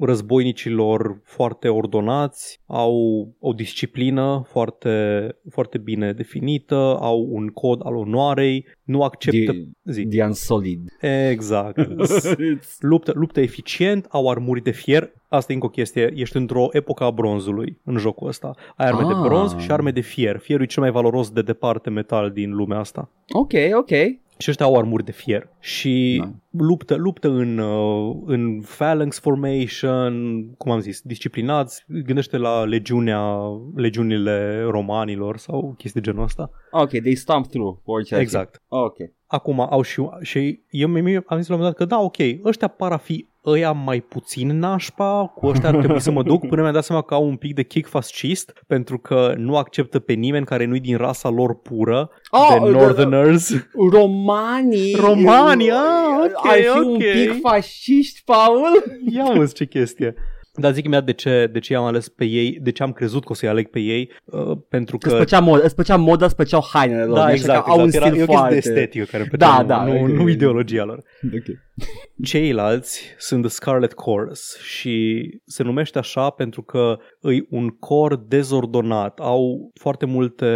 războinicilor 0.00 1.20
foarte 1.24 1.68
ordonați, 1.68 2.60
au 2.66 3.28
o 3.40 3.52
disciplină 3.52 4.42
foarte, 4.50 5.26
foarte 5.50 5.78
bine 5.78 6.12
definită, 6.12 6.96
au 7.00 7.26
un 7.30 7.46
cod 7.46 7.80
al 7.84 7.96
onoarei, 7.96 8.66
nu 8.82 9.02
acceptă... 9.02 9.52
The, 9.52 9.92
Zi. 9.92 10.06
the 10.06 10.24
Unsolid. 10.24 10.80
Exact. 11.30 11.76
luptă, 12.78 13.12
luptă 13.14 13.40
eficient, 13.40 14.06
au 14.10 14.28
armuri 14.30 14.62
de 14.62 14.70
fier. 14.70 15.12
Asta 15.28 15.52
e 15.52 15.54
încă 15.54 15.66
o 15.66 15.70
chestie, 15.70 16.12
ești 16.16 16.36
într-o 16.36 16.68
epocă 16.70 17.04
a 17.04 17.10
bronzului 17.10 17.78
în 17.84 17.96
jocul 17.96 18.28
ăsta. 18.28 18.54
Ai 18.76 18.86
arme 18.86 19.02
de 19.06 19.12
Ah. 19.12 19.20
bronz 19.22 19.56
și 19.56 19.70
arme 19.70 19.90
de 19.90 20.00
fier. 20.00 20.38
Fierul 20.38 20.64
e 20.64 20.68
cel 20.68 20.82
mai 20.82 20.92
valoros 20.92 21.30
de 21.30 21.42
departe 21.42 21.90
metal 21.90 22.30
din 22.30 22.50
lumea 22.54 22.78
asta. 22.78 23.10
ok, 23.32 23.52
ok. 23.76 23.90
Și 24.42 24.50
ăștia 24.50 24.66
au 24.66 24.76
armuri 24.76 25.04
de 25.04 25.12
fier. 25.12 25.48
Și 25.60 26.16
Da. 26.22 26.30
luptă, 26.64 26.94
luptă 26.94 27.28
în, 27.28 27.58
uh, 27.58 28.16
în 28.24 28.60
phalanx 28.60 29.20
formation, 29.20 30.46
cum 30.54 30.70
am 30.70 30.80
zis, 30.80 31.00
disciplinați. 31.00 31.84
Gândește 31.86 32.36
la 32.36 32.64
legiunea, 32.64 33.22
legiunile 33.74 34.62
romanilor 34.62 35.36
sau 35.36 35.74
chestii 35.78 36.00
de 36.00 36.10
genul 36.10 36.24
ăsta. 36.24 36.50
Ok, 36.70 36.88
they 36.88 37.14
stomp 37.14 37.46
through. 37.46 37.76
Orice 37.84 38.14
ar 38.14 38.20
fi. 38.20 38.26
Exact. 38.26 38.62
Ok. 38.68 38.96
Acum 39.32 39.60
au 39.70 39.82
și, 39.82 40.02
și 40.20 40.60
eu 40.70 40.88
mi- 40.88 41.22
am 41.26 41.38
zis 41.38 41.48
la 41.48 41.54
un 41.54 41.60
moment 41.60 41.62
dat 41.62 41.74
că 41.76 41.84
da, 41.84 42.00
ok, 42.00 42.16
ăștia 42.44 42.68
par 42.68 42.92
a 42.92 42.96
fi 42.96 43.26
ăia 43.46 43.72
mai 43.72 44.00
puțin 44.00 44.58
nașpa, 44.58 45.32
cu 45.34 45.46
ăștia 45.46 45.68
ar 45.68 45.76
trebui 45.76 46.00
să 46.00 46.10
mă 46.10 46.22
duc 46.22 46.46
până 46.48 46.60
mi-am 46.60 46.72
dat 46.72 46.84
seama 46.84 47.02
că 47.02 47.14
au 47.14 47.26
un 47.28 47.36
pic 47.36 47.54
de 47.54 47.62
kick 47.62 47.88
fascist, 47.88 48.52
pentru 48.66 48.98
că 48.98 49.34
nu 49.36 49.56
acceptă 49.56 49.98
pe 49.98 50.12
nimeni 50.12 50.44
care 50.46 50.64
nu-i 50.64 50.80
din 50.80 50.96
rasa 50.96 51.28
lor 51.28 51.60
pură, 51.60 52.10
Oh, 52.30 52.48
de 52.52 52.58
da, 52.58 52.78
da. 52.78 52.78
Northerners. 52.80 53.52
Romanii 53.90 54.94
Romanii, 55.00 55.70
ah, 55.70 56.24
ok, 56.24 56.46
Ar 56.46 56.58
fi 56.58 56.68
ok. 56.78 56.86
un 56.86 56.96
pic 56.96 57.40
fasciști, 57.40 58.22
Paul 58.24 58.82
Ia 59.14 59.38
uzi 59.38 59.54
ce 59.54 59.64
chestie. 59.66 60.14
Dar 60.60 60.72
zic 60.72 60.84
imediat 60.84 61.04
de 61.06 61.12
ce, 61.12 61.48
de 61.52 61.58
ce 61.58 61.74
am 61.74 61.84
ales 61.84 62.08
pe 62.08 62.24
ei, 62.24 62.58
de 62.62 62.70
ce 62.72 62.82
am 62.82 62.92
crezut 62.92 63.24
că 63.24 63.32
o 63.32 63.34
să-i 63.34 63.48
aleg 63.48 63.68
pe 63.70 63.78
ei, 63.80 64.10
uh, 64.24 64.56
pentru 64.68 64.98
Că 64.98 65.06
îți 65.06 65.16
că... 65.16 65.22
plăcea, 65.22 65.40
mod, 65.40 65.62
îți 65.64 65.74
plăcea 65.74 65.96
moda, 65.96 66.24
îți 66.24 66.34
plăceau 66.34 66.64
hainele 66.72 67.04
lor 67.04 67.16
Da, 67.16 67.22
așa 67.22 67.32
exact, 67.32 67.64
că 67.64 67.70
au 67.70 67.84
exact. 67.84 67.94
un 67.94 68.00
Era, 68.02 68.06
stil 68.06 68.20
e 68.20 68.22
o 68.22 68.26
chestie 68.26 68.36
foarte 68.36 68.52
de 68.52 68.80
estetică 68.80 69.04
care 69.04 69.22
îmi 69.22 69.32
Da, 69.38 69.46
plăcea, 69.46 69.62
da, 69.62 69.84
nu, 69.84 70.00
ok. 70.02 70.08
nu 70.08 70.28
ideologia 70.28 70.84
lor. 70.84 71.02
Ok. 71.24 71.44
Ceilalți 72.24 73.14
sunt 73.18 73.40
The 73.42 73.50
Scarlet 73.50 73.92
Chorus 73.92 74.56
și 74.62 75.26
se 75.44 75.62
numește 75.62 75.98
așa 75.98 76.30
pentru 76.30 76.62
că 76.62 76.96
îi 77.20 77.46
un 77.50 77.68
cor 77.68 78.16
dezordonat. 78.16 79.18
Au 79.20 79.70
foarte 79.80 80.06
multe 80.06 80.46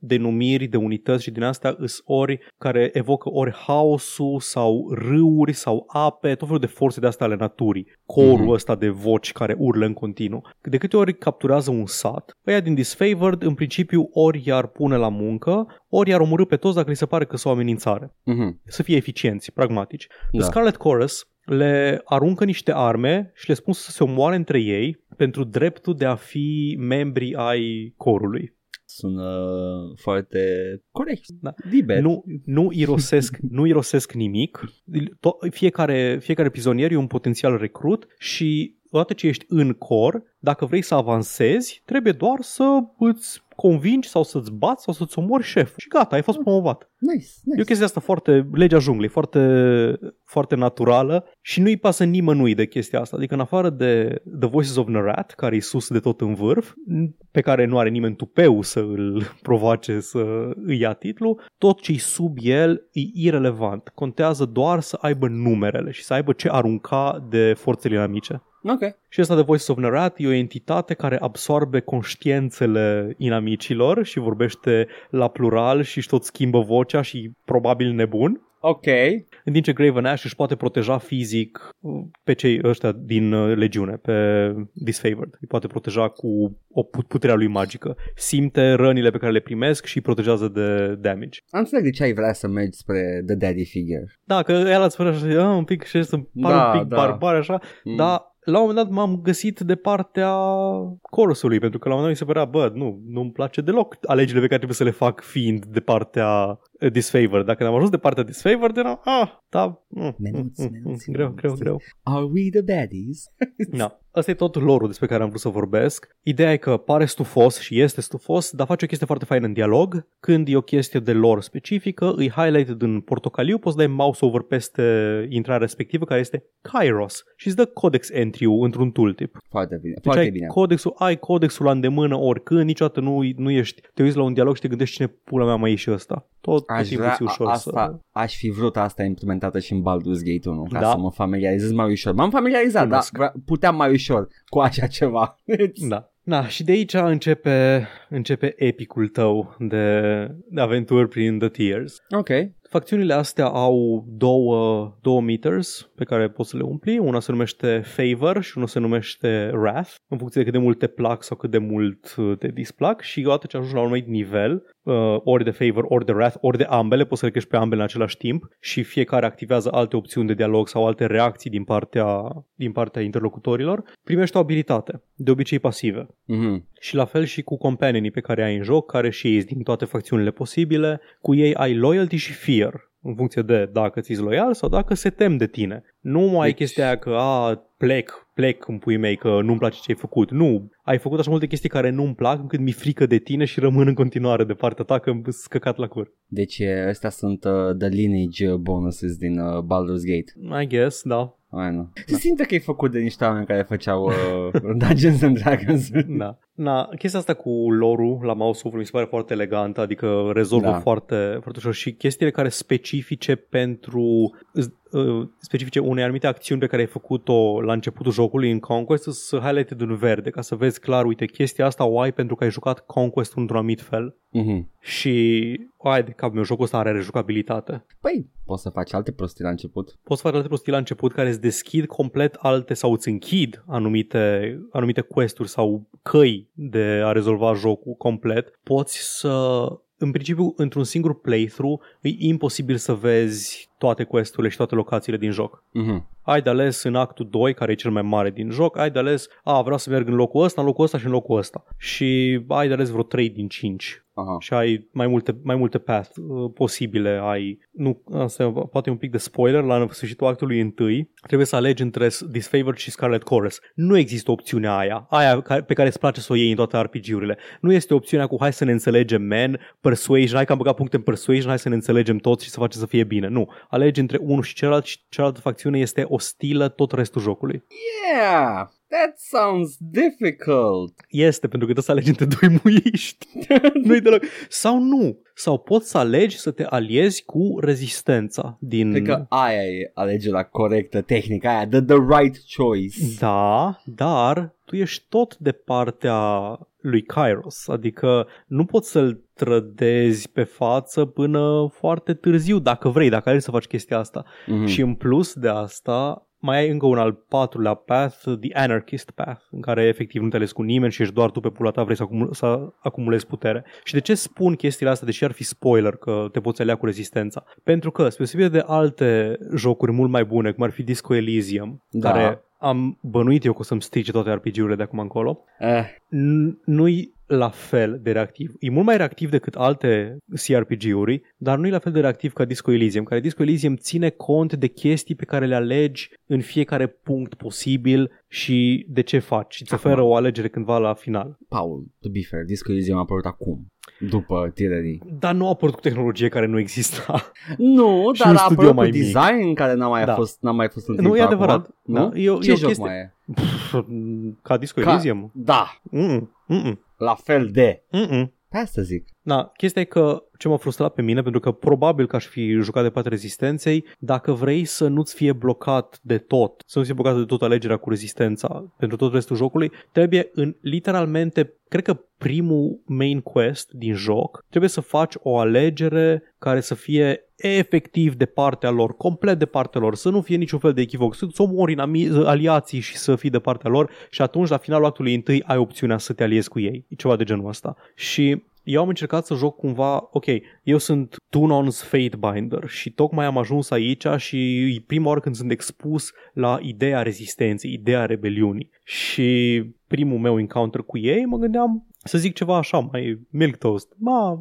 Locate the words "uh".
81.80-82.02, 83.32-83.56, 106.48-106.73, 162.18-162.36, 164.84-165.16, 197.44-197.76, 199.38-199.62, 204.04-204.74, 214.52-215.28, 256.16-256.50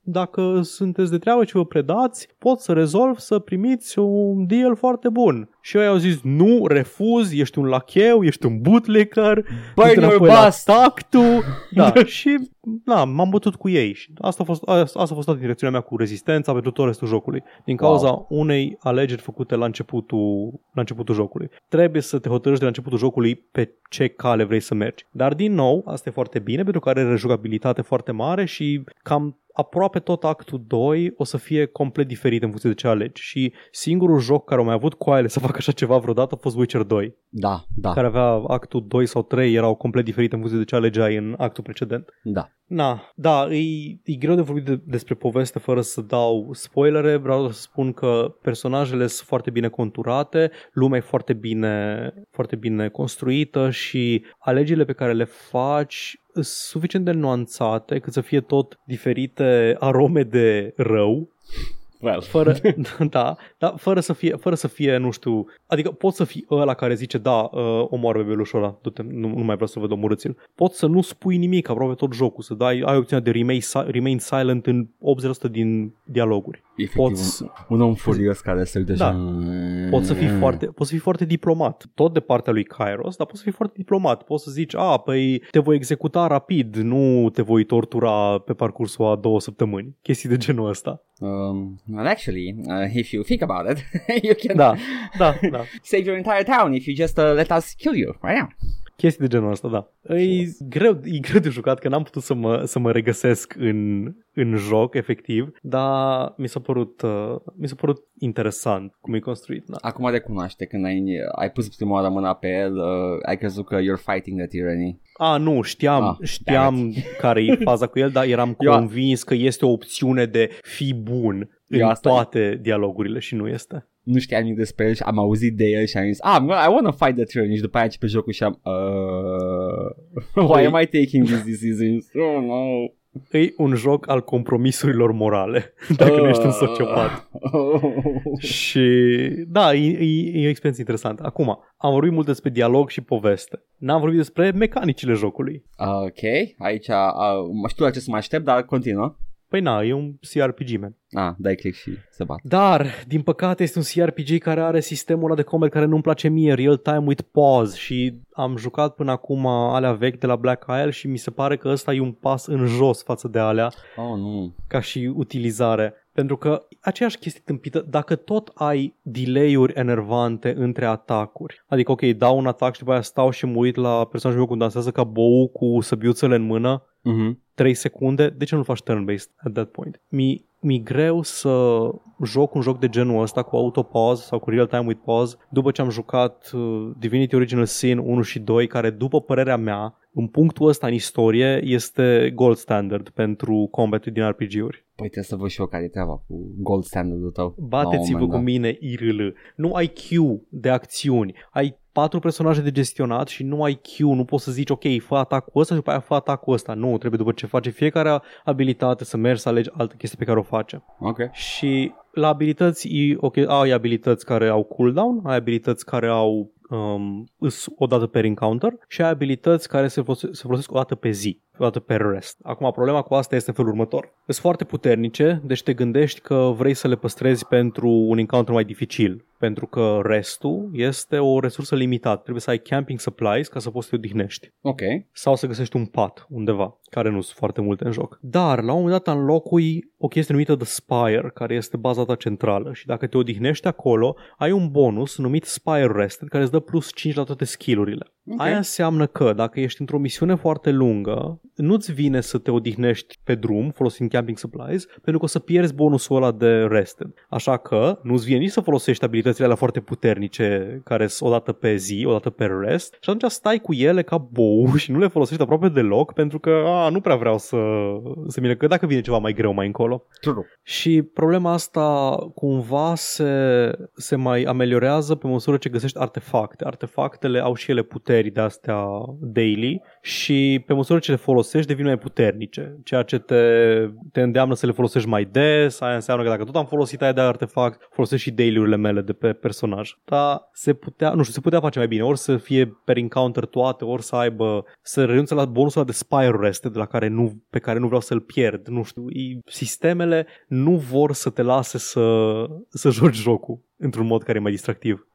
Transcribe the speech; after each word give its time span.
dacă 0.00 0.60
sunteți 0.62 1.10
de 1.10 1.18
treabă 1.18 1.44
ce 1.44 1.58
vă 1.58 1.64
predați, 1.64 2.28
pot 2.38 2.60
să 2.60 2.72
rezolv 2.72 3.18
să 3.18 3.38
primiți 3.38 3.98
un 3.98 4.46
deal 4.46 4.76
foarte 4.76 5.08
bun. 5.08 5.48
Și 5.60 5.76
eu 5.76 5.90
au 5.90 5.96
zis, 5.96 6.20
nu, 6.22 6.66
refuz, 6.66 7.32
ești 7.32 7.58
un 7.58 7.64
lacheu, 7.64 8.24
ești 8.24 8.46
un 8.46 8.60
bootlicker, 8.60 9.44
Băi, 9.74 9.94
nu 9.94 10.18
bast! 10.18 10.64
tactul. 10.64 11.42
Da, 11.70 11.92
și 12.04 12.38
na, 12.84 13.04
m-am 13.04 13.28
bătut 13.30 13.54
cu 13.54 13.68
ei. 13.68 13.94
Și 13.94 14.12
asta 14.20 14.42
a 14.42 14.46
fost, 14.46 14.68
asta 14.68 15.00
a 15.00 15.14
fost 15.14 15.24
toată 15.24 15.40
direcțiunea 15.40 15.78
mea 15.78 15.88
cu 15.88 15.96
rezistența 15.96 16.52
pentru 16.52 16.70
tot 16.70 16.86
restul 16.86 17.08
jocului. 17.08 17.42
Din 17.64 17.76
cauza 17.76 18.08
wow. 18.08 18.26
unei 18.28 18.76
alegeri 18.80 19.20
făcute 19.20 19.54
la 19.54 19.64
începutul, 19.64 20.60
la 20.72 20.80
începutul 20.80 21.14
jocului. 21.14 21.48
Trebuie 21.68 22.02
să 22.02 22.18
te 22.18 22.28
hotărăști 22.28 22.58
de 22.58 22.64
la 22.64 22.70
începutul 22.76 22.98
jocului 22.98 23.34
pe 23.34 23.74
ce 23.90 24.08
cale 24.08 24.44
vrei 24.44 24.60
să 24.60 24.74
mergi. 24.74 24.91
Dar 25.10 25.34
din 25.34 25.52
nou, 25.54 25.82
asta 25.86 26.08
e 26.08 26.12
foarte 26.12 26.38
bine 26.38 26.62
pentru 26.62 26.80
că 26.80 26.88
are 26.88 27.08
rejugabilitate 27.08 27.82
foarte 27.82 28.12
mare 28.12 28.44
și 28.44 28.84
cam 29.02 29.38
aproape 29.52 29.98
tot 29.98 30.24
actul 30.24 30.64
2 30.66 31.12
o 31.16 31.24
să 31.24 31.36
fie 31.36 31.66
complet 31.66 32.06
diferit 32.06 32.42
în 32.42 32.48
funcție 32.48 32.70
de 32.70 32.74
ce 32.74 32.88
alegi 32.88 33.22
și 33.22 33.52
singurul 33.70 34.18
joc 34.18 34.44
care 34.44 34.60
a 34.60 34.64
mai 34.64 34.74
avut 34.74 34.94
coaile 34.94 35.28
să 35.28 35.40
facă 35.40 35.54
așa 35.56 35.72
ceva 35.72 35.98
vreodată 35.98 36.34
a 36.34 36.40
fost 36.40 36.56
Witcher 36.56 36.82
2. 36.82 37.16
Da, 37.28 37.64
da. 37.74 37.92
Care 37.92 38.06
avea 38.06 38.42
actul 38.46 38.84
2 38.88 39.06
sau 39.06 39.22
3 39.22 39.54
erau 39.54 39.74
complet 39.74 40.04
diferite 40.04 40.34
în 40.34 40.40
funcție 40.40 40.60
de 40.60 40.68
ce 40.68 40.74
alegeai 40.74 41.16
în 41.16 41.34
actul 41.38 41.62
precedent. 41.62 42.08
Da. 42.22 42.48
Na, 42.66 43.12
da, 43.14 43.48
e, 43.50 43.60
e 44.04 44.14
greu 44.14 44.34
de 44.34 44.40
vorbit 44.40 44.64
de, 44.64 44.80
despre 44.84 45.14
poveste 45.14 45.58
fără 45.58 45.80
să 45.80 46.00
dau 46.00 46.48
spoilere. 46.52 47.16
Vreau 47.16 47.50
să 47.50 47.60
spun 47.60 47.92
că 47.92 48.34
personajele 48.42 49.06
sunt 49.06 49.28
foarte 49.28 49.50
bine 49.50 49.68
conturate, 49.68 50.50
lumea 50.72 50.98
e 50.98 51.02
foarte 51.02 51.32
bine, 51.32 52.14
foarte 52.30 52.56
bine 52.56 52.88
construită 52.88 53.70
și 53.70 54.24
alegerile 54.38 54.84
pe 54.84 54.92
care 54.92 55.12
le 55.12 55.24
faci 55.24 56.21
suficient 56.40 57.04
de 57.04 57.10
nuanțate 57.10 57.98
cât 57.98 58.12
să 58.12 58.20
fie 58.20 58.40
tot 58.40 58.78
diferite 58.84 59.76
arome 59.78 60.22
de 60.22 60.72
rău 60.76 61.28
well. 62.02 62.22
fără, 62.22 62.54
da, 63.10 63.36
da, 63.58 63.74
fără, 63.76 64.00
să 64.00 64.12
fie, 64.12 64.36
fără 64.36 64.54
să 64.54 64.68
fie, 64.68 64.96
nu 64.96 65.10
știu, 65.10 65.46
adică 65.66 65.90
poți 65.90 66.16
să 66.16 66.24
fii 66.24 66.46
ăla 66.50 66.74
care 66.74 66.94
zice, 66.94 67.18
da, 67.18 67.48
uh, 67.52 67.86
omoară 67.88 68.18
bebelușul 68.18 68.58
ăla, 68.58 68.78
du-te, 68.82 69.02
nu, 69.02 69.28
nu 69.28 69.42
mai 69.44 69.54
vreau 69.54 69.66
să 69.66 69.78
văd 69.78 69.90
omorâți-l. 69.90 70.36
Poți 70.54 70.78
să 70.78 70.86
nu 70.86 71.00
spui 71.00 71.36
nimic 71.36 71.68
aproape 71.68 71.94
tot 71.94 72.12
jocul, 72.12 72.42
să 72.42 72.54
dai, 72.54 72.82
ai 72.84 72.96
opțiunea 72.96 73.24
de 73.24 73.30
remain, 73.30 73.60
remain 73.86 74.18
silent 74.18 74.66
în 74.66 74.86
80% 75.48 75.50
din 75.50 75.94
dialoguri. 76.04 76.62
Efectiv, 76.76 77.02
Poți, 77.02 77.42
un, 77.42 77.48
un 77.68 77.80
om 77.80 77.94
furios 77.94 78.40
care 78.40 78.64
se 78.64 78.78
uită 78.78 78.92
Da. 78.92 79.06
așa... 79.06 79.18
poți, 79.90 80.06
să 80.06 80.14
fii 80.14 80.28
foarte, 80.28 80.66
poți 80.66 80.88
să 80.88 80.94
fii 80.94 81.02
foarte 81.04 81.24
diplomat, 81.24 81.84
tot 81.94 82.12
de 82.12 82.20
partea 82.20 82.52
lui 82.52 82.64
Kairos, 82.64 83.16
dar 83.16 83.26
poți 83.26 83.38
să 83.38 83.44
fii 83.44 83.52
foarte 83.52 83.74
diplomat. 83.76 84.22
Poți 84.22 84.44
să 84.44 84.50
zici, 84.50 84.74
a, 84.76 84.98
păi 84.98 85.42
te 85.50 85.58
voi 85.58 85.74
executa 85.76 86.26
rapid, 86.26 86.76
nu 86.76 87.30
te 87.30 87.42
voi 87.42 87.64
tortura 87.64 88.38
pe 88.38 88.52
parcursul 88.52 89.04
a 89.04 89.16
două 89.16 89.40
săptămâni. 89.40 89.96
Chestii 90.02 90.28
de 90.28 90.36
genul 90.36 90.68
ăsta. 90.68 91.02
Um, 91.20 91.80
well, 91.92 92.06
actually, 92.06 92.56
uh, 92.66 92.94
if 92.94 93.10
you 93.10 93.22
think 93.22 93.42
about 93.42 93.70
it, 93.70 93.84
you 94.26 94.34
can 94.46 94.56
Da, 94.56 94.74
da, 95.18 95.34
da. 95.50 95.60
save 95.82 96.02
your 96.02 96.16
entire 96.16 96.42
town 96.42 96.72
if 96.72 96.86
you 96.86 96.96
just 96.96 97.18
uh, 97.18 97.32
let 97.34 97.50
us 97.50 97.72
kill 97.72 97.94
you 97.96 98.16
right 98.22 98.38
now. 98.38 98.48
Chestii 99.02 99.28
de 99.28 99.36
genul 99.36 99.50
ăsta, 99.50 99.68
da. 99.68 99.90
E 100.14 100.44
greu, 100.68 101.00
e 101.04 101.18
greu 101.18 101.40
de 101.40 101.48
jucat, 101.48 101.78
că 101.78 101.88
n-am 101.88 102.02
putut 102.02 102.22
să 102.22 102.34
mă, 102.34 102.62
să 102.64 102.78
mă 102.78 102.92
regăsesc 102.92 103.54
în, 103.58 104.04
în 104.34 104.56
joc, 104.56 104.94
efectiv, 104.94 105.50
dar 105.62 106.34
mi 106.36 106.48
s-a 106.48 106.60
părut, 106.60 107.02
uh, 107.02 107.34
mi 107.56 107.68
s-a 107.68 107.74
părut 107.74 108.02
interesant 108.18 108.94
cum 109.00 109.14
e 109.14 109.18
construit. 109.18 109.64
Da. 109.66 109.76
Acum 109.80 110.10
recunoaște 110.10 110.64
când 110.64 110.84
ai, 110.84 111.04
ai 111.34 111.50
pus 111.50 111.76
prima 111.76 111.92
oară 111.92 112.08
mâna 112.08 112.34
pe 112.34 112.48
el, 112.48 112.76
uh, 112.76 113.18
ai 113.26 113.36
crezut 113.38 113.66
că 113.66 113.76
you're 113.80 114.04
fighting 114.12 114.38
the 114.38 114.46
tyranny. 114.46 115.00
A, 115.16 115.36
nu, 115.36 115.62
știam, 115.62 116.04
Ah, 116.20 116.26
știam 116.28 116.92
care 117.18 117.44
e 117.44 117.54
faza 117.70 117.86
cu 117.86 117.98
el, 117.98 118.10
dar 118.10 118.24
eram 118.26 118.56
Eu- 118.58 118.72
convins 118.72 119.22
că 119.22 119.34
este 119.34 119.64
o 119.64 119.70
opțiune 119.70 120.24
de 120.26 120.50
fi 120.60 120.94
bun 120.94 121.48
în 121.68 121.78
Eu 121.80 121.88
asta- 121.88 122.08
toate 122.10 122.58
dialogurile 122.62 123.18
și 123.18 123.34
nu 123.34 123.48
este. 123.48 123.86
Nu 124.02 124.18
știam 124.18 124.42
nimic 124.42 124.58
despre 124.58 124.86
el 124.86 124.94
și 124.94 125.02
am 125.02 125.18
auzit 125.18 125.56
de 125.56 125.64
el 125.64 125.86
și 125.86 125.96
am 125.96 126.06
zis, 126.06 126.20
ah, 126.20 126.42
I 126.42 126.72
wanna 126.72 126.90
fight 126.90 127.14
the 127.14 127.24
tyranny 127.24 127.54
și 127.54 127.62
după 127.62 127.78
aia 127.78 127.88
pe 127.98 128.06
jocul 128.06 128.32
și 128.32 128.42
am, 128.42 128.60
uh, 130.34 130.44
why 130.48 130.64
am 130.64 130.80
I 130.80 130.86
taking 130.86 131.26
these 131.26 131.44
decisions? 131.44 132.06
Oh, 132.14 132.42
no. 132.42 133.38
E 133.38 133.52
un 133.56 133.74
joc 133.74 134.08
al 134.08 134.20
compromisurilor 134.24 135.12
morale, 135.12 135.72
dacă 135.96 136.20
nu 136.20 136.28
ești 136.28 136.44
un 136.44 136.50
sociopat. 136.50 137.28
Uh. 137.52 137.82
Și 138.38 138.88
da, 139.48 139.74
e, 139.74 139.88
e, 139.88 140.42
e 140.42 140.46
o 140.46 140.48
experiență 140.48 140.80
interesantă. 140.80 141.22
Acum, 141.26 141.58
am 141.76 141.92
vorbit 141.92 142.12
mult 142.12 142.26
despre 142.26 142.50
dialog 142.50 142.88
și 142.88 143.00
poveste. 143.00 143.62
N-am 143.78 144.00
vorbit 144.00 144.18
despre 144.18 144.50
mecanicile 144.50 145.12
jocului. 145.12 145.64
ok, 145.78 146.22
aici 146.58 146.88
uh, 146.88 147.68
știu 147.68 147.84
la 147.84 147.90
ce 147.90 148.00
să 148.00 148.10
mă 148.10 148.16
aștept, 148.16 148.44
dar 148.44 148.64
continuă. 148.64 149.16
Păi 149.52 149.60
na, 149.60 149.82
e 149.82 149.92
un 149.92 150.12
CRPG, 150.32 150.80
man. 150.80 150.96
Ah, 151.12 151.34
dai 151.38 151.54
click 151.54 151.76
și 151.76 151.90
se 152.10 152.24
bat. 152.24 152.38
Dar, 152.42 152.86
din 153.06 153.22
păcate, 153.22 153.62
este 153.62 153.78
un 153.78 153.84
CRPG 153.84 154.38
care 154.38 154.60
are 154.60 154.80
sistemul 154.80 155.24
ăla 155.24 155.34
de 155.34 155.42
combat 155.42 155.70
care 155.70 155.84
nu-mi 155.84 156.02
place 156.02 156.28
mie, 156.28 156.54
real 156.54 156.76
time 156.76 157.02
with 157.06 157.22
pause 157.32 157.76
și 157.76 158.20
am 158.32 158.56
jucat 158.56 158.94
până 158.94 159.10
acum 159.10 159.46
alea 159.46 159.92
vechi 159.92 160.18
de 160.18 160.26
la 160.26 160.36
Black 160.36 160.64
Isle 160.68 160.90
și 160.90 161.06
mi 161.06 161.16
se 161.16 161.30
pare 161.30 161.56
că 161.56 161.68
ăsta 161.68 161.92
e 161.94 162.00
un 162.00 162.12
pas 162.12 162.46
în 162.46 162.66
jos 162.66 163.02
față 163.02 163.28
de 163.28 163.38
alea 163.38 163.72
Oh, 163.96 164.18
nu. 164.18 164.54
ca 164.68 164.80
și 164.80 165.12
utilizare. 165.14 165.94
Pentru 166.12 166.36
că 166.36 166.62
aceeași 166.80 167.18
chestie 167.18 167.42
tâmpită, 167.44 167.86
dacă 167.90 168.14
tot 168.16 168.50
ai 168.54 168.94
delay-uri 169.02 169.72
enervante 169.76 170.54
între 170.56 170.84
atacuri, 170.84 171.64
adică 171.66 171.90
ok, 171.90 172.00
dau 172.02 172.38
un 172.38 172.46
atac 172.46 172.72
și 172.72 172.78
după 172.78 172.92
aia 172.92 173.00
stau 173.00 173.30
și 173.30 173.46
mă 173.46 173.56
uit 173.56 173.76
la 173.76 174.04
personajul 174.04 174.38
meu 174.42 174.48
cum 174.48 174.58
dansează 174.58 174.90
ca 174.90 175.04
bou 175.04 175.48
cu 175.48 175.80
săbiuțele 175.80 176.34
în 176.34 176.42
mână, 176.42 176.82
Mhm. 177.02 177.38
3 177.54 177.74
secunde, 177.74 178.28
de 178.28 178.44
ce 178.44 178.54
nu 178.54 178.62
faci 178.62 178.82
turn-based 178.82 179.30
at 179.36 179.52
that 179.52 179.70
point? 179.70 180.00
Mi, 180.08 180.44
mi 180.60 180.82
greu 180.82 181.22
să 181.22 181.80
joc 182.24 182.54
un 182.54 182.60
joc 182.60 182.78
de 182.78 182.88
genul 182.88 183.22
ăsta 183.22 183.42
cu 183.42 183.56
autopause 183.56 184.24
sau 184.24 184.38
cu 184.38 184.50
real-time 184.50 184.84
with 184.86 185.00
pause 185.04 185.36
după 185.50 185.70
ce 185.70 185.80
am 185.80 185.90
jucat 185.90 186.50
uh, 186.54 186.90
Divinity 186.98 187.34
Original 187.34 187.64
Sin 187.64 187.98
1 187.98 188.22
și 188.22 188.38
2, 188.38 188.66
care 188.66 188.90
după 188.90 189.20
părerea 189.20 189.56
mea, 189.56 189.98
în 190.14 190.26
punctul 190.26 190.68
ăsta 190.68 190.86
în 190.86 190.92
istorie, 190.92 191.60
este 191.64 192.32
gold 192.34 192.56
standard 192.56 193.08
pentru 193.08 193.68
combat 193.70 194.06
din 194.06 194.28
RPG-uri. 194.28 194.84
Păi 194.94 195.10
trebuie 195.10 195.24
să 195.24 195.36
văd 195.36 195.48
și 195.48 195.60
eu 195.60 195.66
care 195.66 195.84
e 195.84 195.88
treaba 195.88 196.12
cu 196.26 196.54
gold 196.56 196.84
standard-ul 196.84 197.30
tău. 197.30 197.54
la 197.56 197.62
un 197.62 197.68
Bateți-vă 197.68 198.12
moment 198.12 198.30
cu 198.30 198.36
dat. 198.36 198.44
mine, 198.44 198.76
IRL. 198.80 199.20
Nu 199.56 199.72
ai 199.72 199.86
Q 199.92 200.08
de 200.48 200.68
acțiuni. 200.68 201.34
Ai 201.50 201.80
patru 201.92 202.18
personaje 202.18 202.60
de 202.60 202.70
gestionat 202.70 203.28
și 203.28 203.42
nu 203.42 203.62
ai 203.62 203.74
Q, 203.80 203.98
nu 203.98 204.24
poți 204.24 204.44
să 204.44 204.50
zici 204.50 204.70
ok, 204.70 204.82
fă 205.00 205.14
atacul 205.14 205.60
ăsta 205.60 205.74
și 205.74 205.80
după 205.80 205.90
aia 205.90 206.00
fă 206.00 206.14
atacul 206.14 206.52
ăsta. 206.52 206.74
Nu, 206.74 206.98
trebuie 206.98 207.18
după 207.18 207.32
ce 207.32 207.46
face 207.46 207.70
fiecare 207.70 208.20
abilitate 208.44 209.04
să 209.04 209.16
mergi 209.16 209.40
să 209.40 209.48
alegi 209.48 209.70
altă 209.72 209.94
chestie 209.98 210.18
pe 210.18 210.24
care 210.24 210.38
o 210.38 210.42
face. 210.42 210.84
Ok. 210.98 211.18
Și 211.32 211.92
la 212.12 212.28
abilități, 212.28 212.88
e, 212.88 213.16
ok, 213.16 213.36
ai 213.36 213.70
abilități 213.70 214.24
care 214.24 214.48
au 214.48 214.62
cooldown, 214.62 215.20
ai 215.24 215.36
abilități 215.36 215.84
care 215.84 216.06
au 216.06 216.50
um, 216.72 217.28
îs 217.38 217.66
o 217.78 217.86
dată 217.86 218.06
per 218.06 218.24
encounter 218.24 218.72
și 218.88 219.02
ai 219.02 219.10
abilități 219.10 219.68
care 219.68 219.88
se, 219.88 220.02
folose- 220.02 220.32
se 220.32 220.42
folosesc 220.44 220.72
o 220.72 220.76
dată 220.76 220.94
pe 220.94 221.10
zi, 221.10 221.40
o 221.58 221.64
dată 221.64 221.80
per 221.80 222.00
rest. 222.00 222.38
Acum, 222.42 222.70
problema 222.70 223.02
cu 223.02 223.14
asta 223.14 223.36
este 223.36 223.48
în 223.50 223.56
felul 223.56 223.70
următor. 223.70 224.12
Sunt 224.26 224.36
foarte 224.36 224.64
puternice, 224.64 225.42
deci 225.44 225.62
te 225.62 225.74
gândești 225.74 226.20
că 226.20 226.52
vrei 226.56 226.74
să 226.74 226.88
le 226.88 226.96
păstrezi 226.96 227.46
pentru 227.46 227.88
un 227.88 228.18
encounter 228.18 228.54
mai 228.54 228.64
dificil, 228.64 229.24
pentru 229.38 229.66
că 229.66 230.00
restul 230.04 230.70
este 230.72 231.18
o 231.18 231.40
resursă 231.40 231.74
limitată. 231.74 232.20
Trebuie 232.20 232.42
să 232.42 232.50
ai 232.50 232.58
camping 232.58 233.00
supplies 233.00 233.48
ca 233.48 233.58
să 233.58 233.70
poți 233.70 233.88
să 233.88 233.90
te 233.90 233.96
odihnești 233.96 234.52
Ok. 234.60 234.80
sau 235.12 235.36
să 235.36 235.46
găsești 235.46 235.76
un 235.76 235.86
pat 235.86 236.26
undeva, 236.28 236.80
care 236.90 237.10
nu 237.10 237.20
sunt 237.20 237.36
foarte 237.36 237.60
multe 237.60 237.84
în 237.84 237.92
joc. 237.92 238.18
Dar, 238.20 238.62
la 238.62 238.72
un 238.72 238.82
moment 238.82 239.02
dat, 239.04 239.14
înlocui 239.14 239.90
o 239.98 240.08
chestie 240.08 240.34
numită 240.34 240.56
The 240.56 240.66
Spire, 240.66 241.30
care 241.34 241.54
este 241.54 241.76
baza 241.76 242.04
ta 242.04 242.14
centrală 242.14 242.72
și 242.72 242.86
dacă 242.86 243.06
te 243.06 243.16
odihnești 243.16 243.66
acolo, 243.66 244.16
ai 244.36 244.52
un 244.52 244.68
bonus 244.70 245.18
numit 245.18 245.44
Spire 245.44 245.92
Rested, 245.94 246.28
care 246.28 246.42
îți 246.42 246.52
dă 246.52 246.60
plus 246.62 246.92
5 246.94 247.14
la 247.14 247.22
toate 247.22 247.44
skillurile. 247.44 248.12
Ok. 248.30 248.40
Aia 248.40 248.56
înseamnă 248.56 249.06
că 249.06 249.32
dacă 249.32 249.60
ești 249.60 249.80
într-o 249.80 249.98
misiune 249.98 250.34
foarte 250.34 250.70
lungă, 250.70 251.40
nu-ți 251.54 251.92
vine 251.92 252.20
să 252.20 252.38
te 252.38 252.50
odihnești 252.50 253.18
pe 253.24 253.34
drum 253.34 253.70
folosind 253.70 254.10
camping 254.10 254.38
supplies, 254.38 254.84
pentru 254.84 255.18
că 255.18 255.24
o 255.24 255.26
să 255.26 255.38
pierzi 255.38 255.74
bonusul 255.74 256.16
ăla 256.16 256.32
de 256.32 256.46
rested. 256.46 257.06
Așa 257.28 257.56
că 257.56 257.98
nu-ți 258.02 258.24
vine 258.24 258.38
nici 258.38 258.50
să 258.50 258.60
folosești 258.60 259.04
abilitățile 259.04 259.44
alea 259.44 259.56
foarte 259.56 259.80
puternice, 259.80 260.80
care 260.84 261.06
sunt 261.06 261.30
o 261.30 261.32
dată 261.32 261.52
pe 261.52 261.76
zi, 261.76 262.04
o 262.06 262.12
dată 262.12 262.30
pe 262.30 262.48
rest, 262.60 262.96
și 263.00 263.10
atunci 263.10 263.30
stai 263.30 263.58
cu 263.58 263.72
ele 263.72 264.02
ca 264.02 264.18
bou 264.18 264.74
și 264.82 264.90
nu 264.90 264.98
le 264.98 265.08
folosești 265.08 265.42
aproape 265.42 265.68
deloc, 265.68 266.12
pentru 266.12 266.38
că 266.38 266.62
a, 266.66 266.88
nu 266.88 267.00
prea 267.00 267.16
vreau 267.16 267.38
să, 267.38 267.56
să 268.26 268.40
vină, 268.40 268.54
că 268.54 268.66
dacă 268.66 268.86
vine 268.86 269.00
ceva 269.00 269.18
mai 269.18 269.32
greu 269.32 269.52
mai 269.52 269.66
încolo. 269.66 270.06
True. 270.20 270.46
Și 270.62 271.02
problema 271.02 271.52
asta 271.52 272.16
cumva 272.34 272.92
se, 272.94 273.70
se 273.94 274.16
mai 274.16 274.42
ameliorează 274.42 275.14
pe 275.14 275.26
măsură 275.26 275.56
ce 275.56 275.68
găsești 275.68 275.98
artefacte. 275.98 276.51
Artefactele 276.60 277.40
au 277.40 277.54
și 277.54 277.70
ele 277.70 277.82
puteri 277.82 278.30
de 278.30 278.40
astea 278.40 278.84
daily 279.20 279.82
și 280.00 280.62
pe 280.66 280.72
măsură 280.72 280.98
ce 280.98 281.10
le 281.10 281.16
folosești 281.16 281.68
devin 281.68 281.84
mai 281.84 281.98
puternice, 281.98 282.78
ceea 282.84 283.02
ce 283.02 283.18
te, 283.18 283.42
te 284.12 284.20
îndeamnă 284.20 284.54
să 284.54 284.66
le 284.66 284.72
folosești 284.72 285.08
mai 285.08 285.24
des, 285.24 285.80
aia 285.80 285.94
înseamnă 285.94 286.24
că 286.24 286.30
dacă 286.30 286.44
tot 286.44 286.56
am 286.56 286.66
folosit 286.66 287.02
aia 287.02 287.12
de 287.12 287.20
artefact, 287.20 287.88
folosesc 287.90 288.22
și 288.22 288.30
daily-urile 288.30 288.76
mele 288.76 289.00
de 289.00 289.12
pe 289.12 289.32
personaj. 289.32 289.90
Dar 290.04 290.48
se 290.52 290.72
putea, 290.72 291.12
nu 291.12 291.22
știu, 291.22 291.34
se 291.34 291.40
putea 291.40 291.60
face 291.60 291.78
mai 291.78 291.88
bine, 291.88 292.02
ori 292.02 292.18
să 292.18 292.36
fie 292.36 292.66
per 292.84 292.96
encounter 292.96 293.44
toate, 293.44 293.84
ori 293.84 294.02
să 294.02 294.16
aibă, 294.16 294.64
să 294.82 295.04
renunțe 295.04 295.34
la 295.34 295.44
bonusul 295.44 295.80
ăla 295.80 295.90
de 295.90 295.96
Spire 295.96 296.36
Rest, 296.40 296.62
de 296.62 296.78
la 296.78 296.86
care 296.86 297.08
nu, 297.08 297.42
pe 297.50 297.58
care 297.58 297.78
nu 297.78 297.86
vreau 297.86 298.00
să-l 298.00 298.20
pierd, 298.20 298.68
nu 298.68 298.82
știu, 298.82 299.10
e, 299.10 299.38
sistemele 299.46 300.26
nu 300.48 300.76
vor 300.76 301.12
să 301.12 301.30
te 301.30 301.42
lase 301.42 301.78
să, 301.78 302.46
să 302.68 302.90
joci 302.90 303.14
jocul 303.14 303.60
într-un 303.76 304.06
mod 304.06 304.22
care 304.22 304.38
e 304.38 304.40
mai 304.40 304.50
distractiv. 304.50 305.06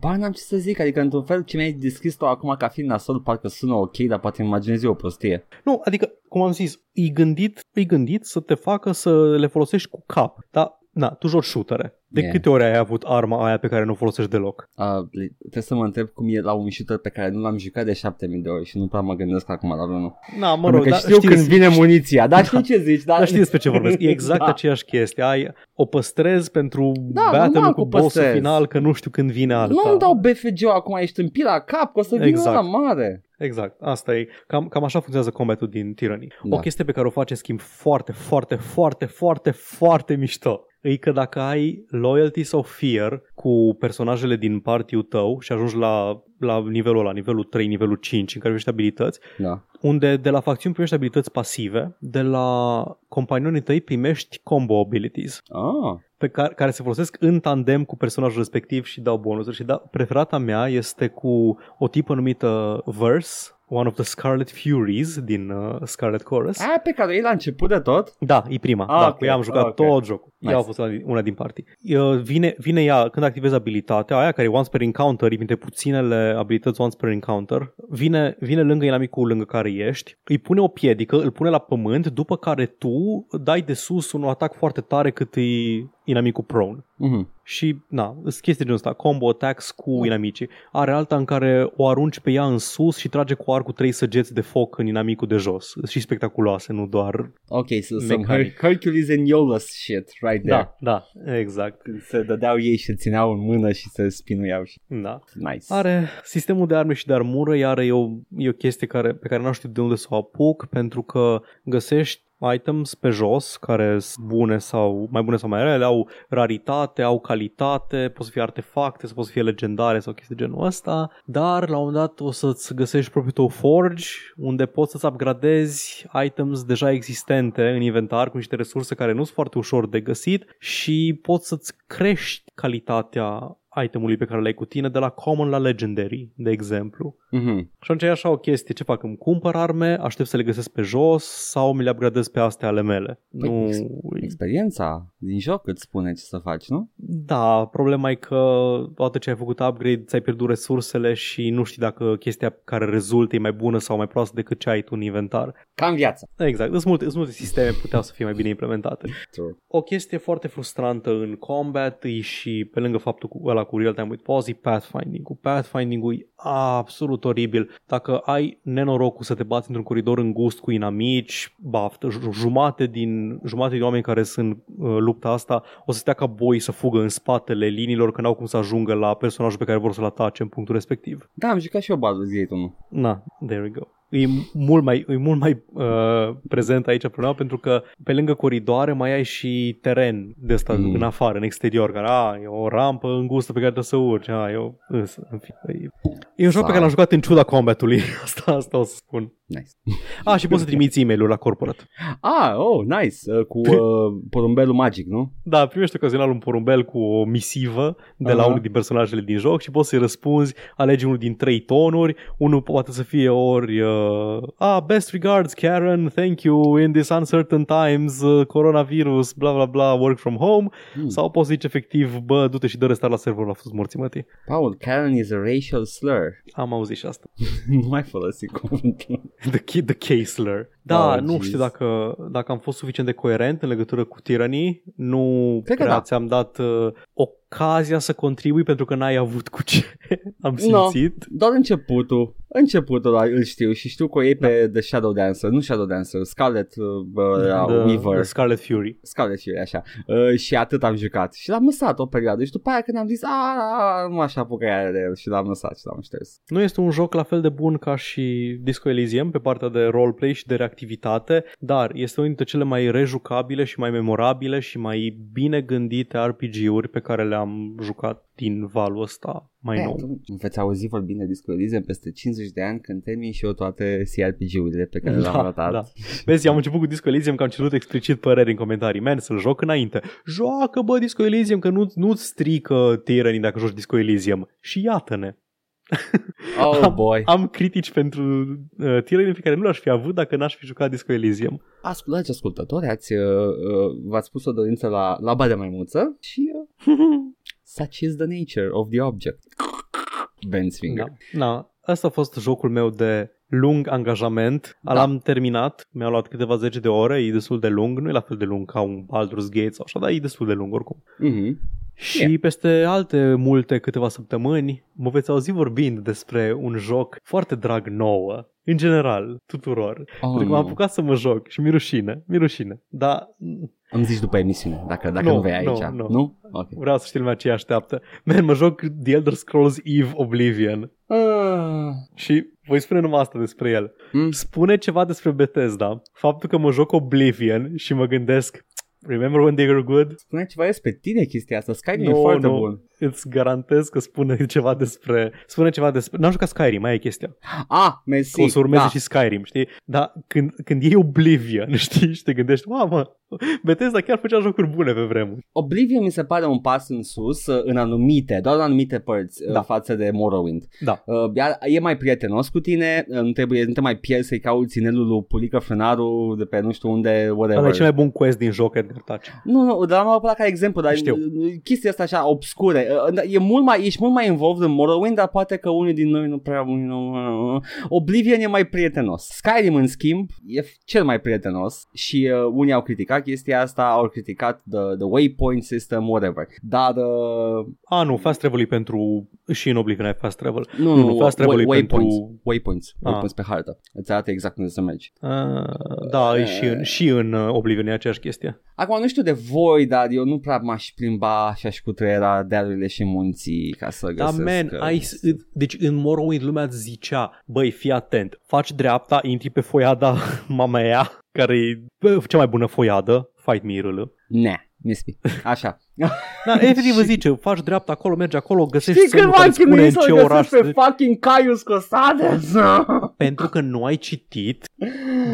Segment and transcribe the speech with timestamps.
[0.00, 2.88] Ba, n-am ce să zic, adică într-un fel ce mi-ai descris tu acum ca fiind
[2.88, 5.46] nasol parcă sună ok, dar poate îmi imaginez eu o prostie.
[5.64, 9.88] Nu, adică, cum am zis, e gândit, e gândit să te facă să le folosești
[9.88, 11.98] cu cap, dar Na, tu joci shootere.
[12.14, 12.32] De Yeah.
[12.32, 14.68] câte ori ai avut arma aia pe care nu o folosești deloc?
[14.76, 14.84] Uh,
[15.38, 17.92] trebuie să mă întreb cum e la un shooter pe care nu l-am jucat de
[17.92, 20.14] 7000 de ori și nu prea mă gândesc acum la unul.
[20.38, 23.02] Na, mă Pentru rog, că dar știu știi, când vine muniția, dar știu ce zici.
[23.02, 24.00] Dar, dar știți despre ce vorbesc.
[24.00, 24.46] E exact Da.
[24.46, 25.22] aceeași chestie.
[25.22, 28.34] Ai, o păstrezi pentru Da, battle normal cu că bossul păstrez.
[28.34, 29.74] final, că nu știu când vine alta.
[29.84, 32.54] Nu îmi dau BFG-ul acum, ești în pila cap, că o să vină Exact.
[32.56, 33.24] la mare.
[33.38, 34.28] Exact, asta e.
[34.46, 36.28] Cam, cam așa funcționează combatul din Tyranny.
[36.42, 36.56] Da.
[36.56, 40.96] O chestie pe care o faci în schimb foarte, foarte, foarte, foarte, foarte mișto e
[40.96, 46.64] că dacă ai loyalty sau fear cu personajele din party tău și ajungi la, la
[46.68, 49.64] nivelul ăla, nivelul 3, nivelul 5, în care primești abilități, Da.
[49.80, 56.00] unde de la facțiuni primești abilități pasive, de la companionii tăi primești combo abilities Ah,
[56.16, 59.56] pe care, care se folosesc în tandem cu personajul respectiv și dau bonusuri.
[59.56, 65.18] Și da, preferata mea este cu o tipă numită Verse, one of the Scarlet Furies
[65.20, 66.60] din uh, Scarlet Chorus.
[66.60, 68.12] Aia pe care e la început de tot?
[68.18, 68.84] Da, e prima.
[68.84, 69.74] Ah, da, ok, cu ea am jucat ok.
[69.74, 70.32] tot jocul.
[70.38, 70.54] Nice.
[70.54, 71.64] Ea a fost una din, una din partii.
[71.94, 75.56] Uh, Vine, vine ea, când activezi abilitatea aia, care e once per encounter, e dintre
[75.56, 80.68] puținele abilități once per encounter, vine, vine lângă inamicul lângă care ești, îi pune o
[80.68, 85.10] piedică, îl pune la pământ, după care tu dai de sus un atac foarte tare
[85.10, 85.40] cât e
[86.04, 86.84] inamicul prone.
[86.96, 87.28] Mhm.
[87.46, 90.48] Și, na, sunt chestii genul ăsta, combo attacks cu inamicii.
[90.72, 93.92] Are alta în care o arunci pe ea în sus și trage cu arcul trei
[93.92, 95.66] săgeți de foc în inamicul de jos.
[95.66, 97.32] Sunt și spectaculoase, nu doar...
[97.48, 98.52] Ok, so some Mecanic.
[98.52, 100.74] Her- Hercules and Iolus shit right there.
[100.80, 101.82] Da, da, exact.
[101.82, 104.80] Când se dădeau ei și se țineau în mână și se spinuiau și...
[104.86, 105.18] Da.
[105.34, 105.64] Nice.
[105.68, 109.28] Are sistemul de arme și de armură, iar e o, e o chestie care, pe
[109.28, 112.22] care nu știu de unde să o apuc, pentru că găsești
[112.54, 117.20] items pe jos care sunt bune sau mai bune sau mai rele, au raritate, au
[117.20, 121.10] calitate, pot să fie artefacte, sau pot să fie legendare sau chestii de genul ăsta,
[121.24, 126.06] dar la un moment dat o să-ți găsești propriul tău forge unde poți să-ți upgradezi
[126.24, 130.56] items deja existente în inventar cu niște resurse care nu sunt foarte ușor de găsit
[130.58, 135.58] și poți să-ți crești calitatea itemului pe care l-ai cu tine de la common la
[135.58, 137.16] legendary, de exemplu.
[137.30, 137.58] Mhm.
[137.58, 139.02] Și atunci e așa o chestie, ce fac?
[139.02, 142.68] Îmi cumpăr arme, aștept să le găsesc pe jos sau mi le upgradez pe astea
[142.68, 143.20] ale mele.
[143.38, 143.66] Păi, nu...
[143.66, 143.78] ex-
[144.20, 146.90] Experiența din joc îți spune ce să faci, nu?
[147.26, 148.34] Da, problema e că
[148.96, 153.36] odată ce ai făcut upgrade, ți-ai pierdut resursele și nu știi dacă chestia care rezultă
[153.36, 155.54] e mai bună sau mai proastă decât ce ai tu în inventar.
[155.74, 156.28] Ca în viață.
[156.38, 159.08] Exact, sunt multe, sunt multe sisteme puteau să fie mai bine implementate.
[159.30, 159.56] True.
[159.66, 164.06] O chestie foarte frustrantă în combat e și pe lângă faptul cu ăla cu real-time
[164.10, 165.38] with pause e pathfinding-ul.
[165.40, 167.70] Pathfinding-ul e absolut oribil.
[167.86, 173.40] Dacă ai nenorocul să te bați într-un coridor îngust cu inamici, baftă, J- jumate din,
[173.44, 177.00] jumate din oameni care sunt uh, lupta asta o să stea ca boi să fugă
[177.00, 180.42] în spatele liniilor că n-au cum să ajungă la personajul pe care vor să-l atace
[180.42, 181.30] în punctul respectiv.
[181.32, 182.76] Da, am jucat și eu Baldur's Gate 1.
[182.88, 183.86] Na, there we go.
[184.14, 188.92] E mult mai, e mult mai uh, prezent aici problema pentru că pe lângă coridoare
[188.92, 190.84] mai ai și teren de ăsta Mm.
[190.88, 190.94] mm.
[190.94, 194.28] în afară, în exterior, care a, e o rampă îngustă pe care trebuie să urci.
[194.28, 195.88] A, e, o, însă, în fine, e,
[196.36, 198.00] e un joc pe care l-am jucat în ciuda combatului.
[198.24, 199.32] Asta, asta o să spun.
[199.46, 199.70] Nice.
[200.24, 201.82] A, și poți să trimiți e mail la corporate.
[202.20, 203.16] Ah, oh, nice.
[203.26, 203.76] Uh, cu uh,
[204.30, 205.32] porumbelul magic, nu?
[205.42, 208.48] Da, primești ocazional un porumbel cu o misivă de la Aha.
[208.48, 212.62] unul din personajele din joc și poți să-i răspunzi, alegi unul din trei tonuri, unul
[212.62, 214.03] poate să fie ori uh,
[214.56, 219.92] ah, best regards Karen, thank you in this uncertain times, uh, coronavirus, bla bla bla,
[219.92, 221.08] work from home, Hmm.
[221.08, 223.98] sau poți să zici efectiv, bă, du-te și dă restart la serverul, a fost morții
[224.00, 224.26] mătii.
[224.46, 226.42] Paul, Karen is a racial slur.
[226.52, 227.26] Am auzit și asta.
[227.80, 229.20] nu mai folosi cuvântul.
[229.50, 230.68] The, ki- the K-slur.
[230.82, 231.42] Da, Oh, nu jeez.
[231.42, 234.82] știu dacă, dacă am fost suficient de coerent în legătură cu tiranii.
[234.96, 236.00] Nu Cred că prea da.
[236.02, 236.92] ți-am dat uh,
[237.54, 239.84] ocazia să contribui pentru că n-ai avut cu ce.
[240.40, 240.88] am No.
[240.90, 241.24] simțit.
[241.28, 242.36] Doar începutul.
[242.48, 245.84] Începutul ăla îl știu și știu că o iei pe The Shadow Dancer, nu Shadow
[245.84, 248.14] Dancer, Scarlet uh, uh, The- Weaver.
[248.14, 248.98] the Scarlet Fury.
[249.02, 249.82] Scarlet Fury, așa.
[250.06, 251.34] Uh, și atât am jucat.
[251.34, 252.44] Și l-am lăsat o perioadă.
[252.44, 255.76] Și după aia când am zis, a, nu așa apucă de el și l-am lăsat
[255.78, 256.40] și l-am șters.
[256.46, 259.84] Nu este un joc la fel de bun ca și Disco Elysium pe partea de
[259.84, 264.78] roleplay și de reactivitate, dar este unul dintre cele mai rejucabile și mai memorabile și
[264.78, 267.43] mai bine gândite RPG-uri pe care le-am
[267.82, 269.96] jucat din valul ăsta mai Eh, nou.
[269.96, 273.52] tu veți auzi vorbind de Disco Elysium peste 50 de ani când termin și eu
[273.52, 275.72] toate CRPG-urile pe care le-am Da, arătat.
[275.72, 275.82] da.
[276.24, 279.00] Vezi, am început cu Disco Elysium că am cerut explicit păreri în comentarii.
[279.00, 280.00] Man, să-l joc înainte.
[280.26, 284.48] Joacă, bă, Disco Elysium, că nu, nu-ți strică Tyranny dacă joci Disco Elysium.
[284.60, 285.36] Și iată-ne.
[286.64, 287.22] Oh boy.
[287.24, 288.22] Am critici pentru
[288.78, 291.62] uh, Tyranny pe care nu l-aș fi avut dacă n-aș fi jucat Disco Elysium.
[291.82, 296.50] Ascultați ascultători, ați, uh, uh, v-ați pus o dorință la laba de maimuță și
[296.86, 296.94] uh,
[297.64, 299.42] such is the nature of the object.
[300.48, 301.12] Ben's finger.
[301.32, 301.38] Da.
[301.38, 301.68] da.
[301.80, 304.78] Asta a fost jocul meu de lung angajament.
[304.82, 304.92] Da.
[304.92, 308.20] L-am terminat, mi-a luat câteva zece de ore, e destul de lung, nu e la
[308.20, 311.02] fel de lung ca un Baldur's Gate sau așa, dar e destul de lung oricum.
[311.18, 311.58] Mhm.
[311.94, 312.38] Și Yeah.
[312.40, 318.48] peste alte multe câteva săptămâni mă veți auzi vorbind despre un joc foarte drag nouă,
[318.64, 319.98] în general, tuturor.
[319.98, 320.50] Oh, Pentru că nu.
[320.50, 322.82] m-am apucat să mă joc și mi rușine, mi rușine.
[322.88, 323.28] Dar
[323.90, 325.82] Îmi zici după emisiune, dacă, dacă Nu, nu, vei nu, aici.
[325.92, 326.06] nu.
[326.08, 326.38] nu?
[326.52, 326.68] Ok.
[326.70, 328.02] vreau să știu lumea ce așteaptă.
[328.24, 331.92] Man, mă joc The Elder Scrolls Eve Oblivion Ah.
[332.14, 333.92] și voi spune numai asta despre el.
[334.12, 334.30] Mm.
[334.30, 336.02] Spune ceva despre Bethesda.
[336.12, 338.64] Faptul că mă joc Oblivion și mă gândesc
[339.06, 340.18] Remember when they were good?
[340.18, 341.72] Spune ceva despre tine chestia asta.
[341.72, 342.58] Skyrim Nu, e foarte nu.
[342.58, 342.82] bun.
[343.04, 345.32] Îți garantez că spune ceva despre...
[345.46, 346.18] Spune ceva despre...
[346.20, 347.36] N-am jucat Skyrim, mai e chestia.
[347.68, 348.40] Ah, mersi.
[348.40, 348.88] o să urmeze da.
[348.88, 349.68] și Skyrim, știi?
[349.84, 352.14] Dar când, când iei Oblivion, știi?
[352.14, 353.16] Și te gândești, mamă,
[353.62, 355.46] Bethesda chiar făcea jocuri bune pe vremuri.
[355.52, 359.44] Oblivion mi se pare un pas în sus uh, în anumite, doar în anumite părți
[359.46, 359.52] Da.
[359.52, 359.62] da.
[359.62, 360.64] față de Morrowind.
[360.80, 361.02] Da.
[361.06, 364.40] Uh, iar e mai prietenos cu tine, uh, nu trebuie, nu te mai pierzi să-i
[364.40, 367.62] cauți inelul lui Pulică Frânaru de pe nu știu unde, whatever.
[367.62, 369.26] Ăla e cel mai bun quest din joc, Edgar Taci.
[369.44, 371.16] Nu, nu, dar am luat ca exemplu, dar Știu.
[371.62, 372.88] chestia asta așa obscure.
[373.12, 376.08] Uh, E mult mai, ești mult mai involved în Morrowind, dar poate că unii din
[376.08, 376.64] noi nu prea...
[376.66, 377.12] Nu,
[377.88, 379.26] Oblivion e mai prietenos.
[379.26, 384.08] Skyrim, în schimb, e cel mai prietenos și uh, unii au criticat chestia asta, au
[384.08, 386.46] criticat the, the waypoint system, whatever.
[386.62, 389.28] Dar uh, A, nu, fast travel e pentru...
[389.52, 390.66] Și în Oblivion ai fast travel.
[390.78, 393.00] nu, Nu, nu, nu, fast travel e waypoints, pentru- waypoints, Ah.
[393.02, 393.78] waypoints pe hartă.
[393.92, 395.12] Îți arată exact unde să mergi.
[395.20, 395.64] A,
[396.10, 398.60] da, e și în, și în uh, Oblivion e aceeași chestie.
[398.74, 402.42] Acum nu știu de voi, dar eu nu prea m-aș plimba și aș cutreiera
[402.74, 404.42] dealurile și munții ca să Da, găsesc.
[404.44, 405.02] man, uh, ai,
[405.52, 410.16] deci în Morrowind lumea îți zicea, băi, fii atent, faci dreapta, intri pe foiada
[410.48, 414.12] mamea, care e bă, cea mai bună foiadă, fight me râlă.
[414.28, 415.16] Ne, mispi.
[415.44, 415.78] Așa.
[415.94, 416.08] Da,
[416.60, 419.60] efectiv îți zice, faci dreapta acolo, mergi acolo, găsești Știi când semnul care m-am îți
[419.60, 420.50] spune chinuit în să ce oraș.
[420.50, 422.52] găsesc pe fucking Caius Costades?
[423.24, 424.64] Pentru că nu ai citit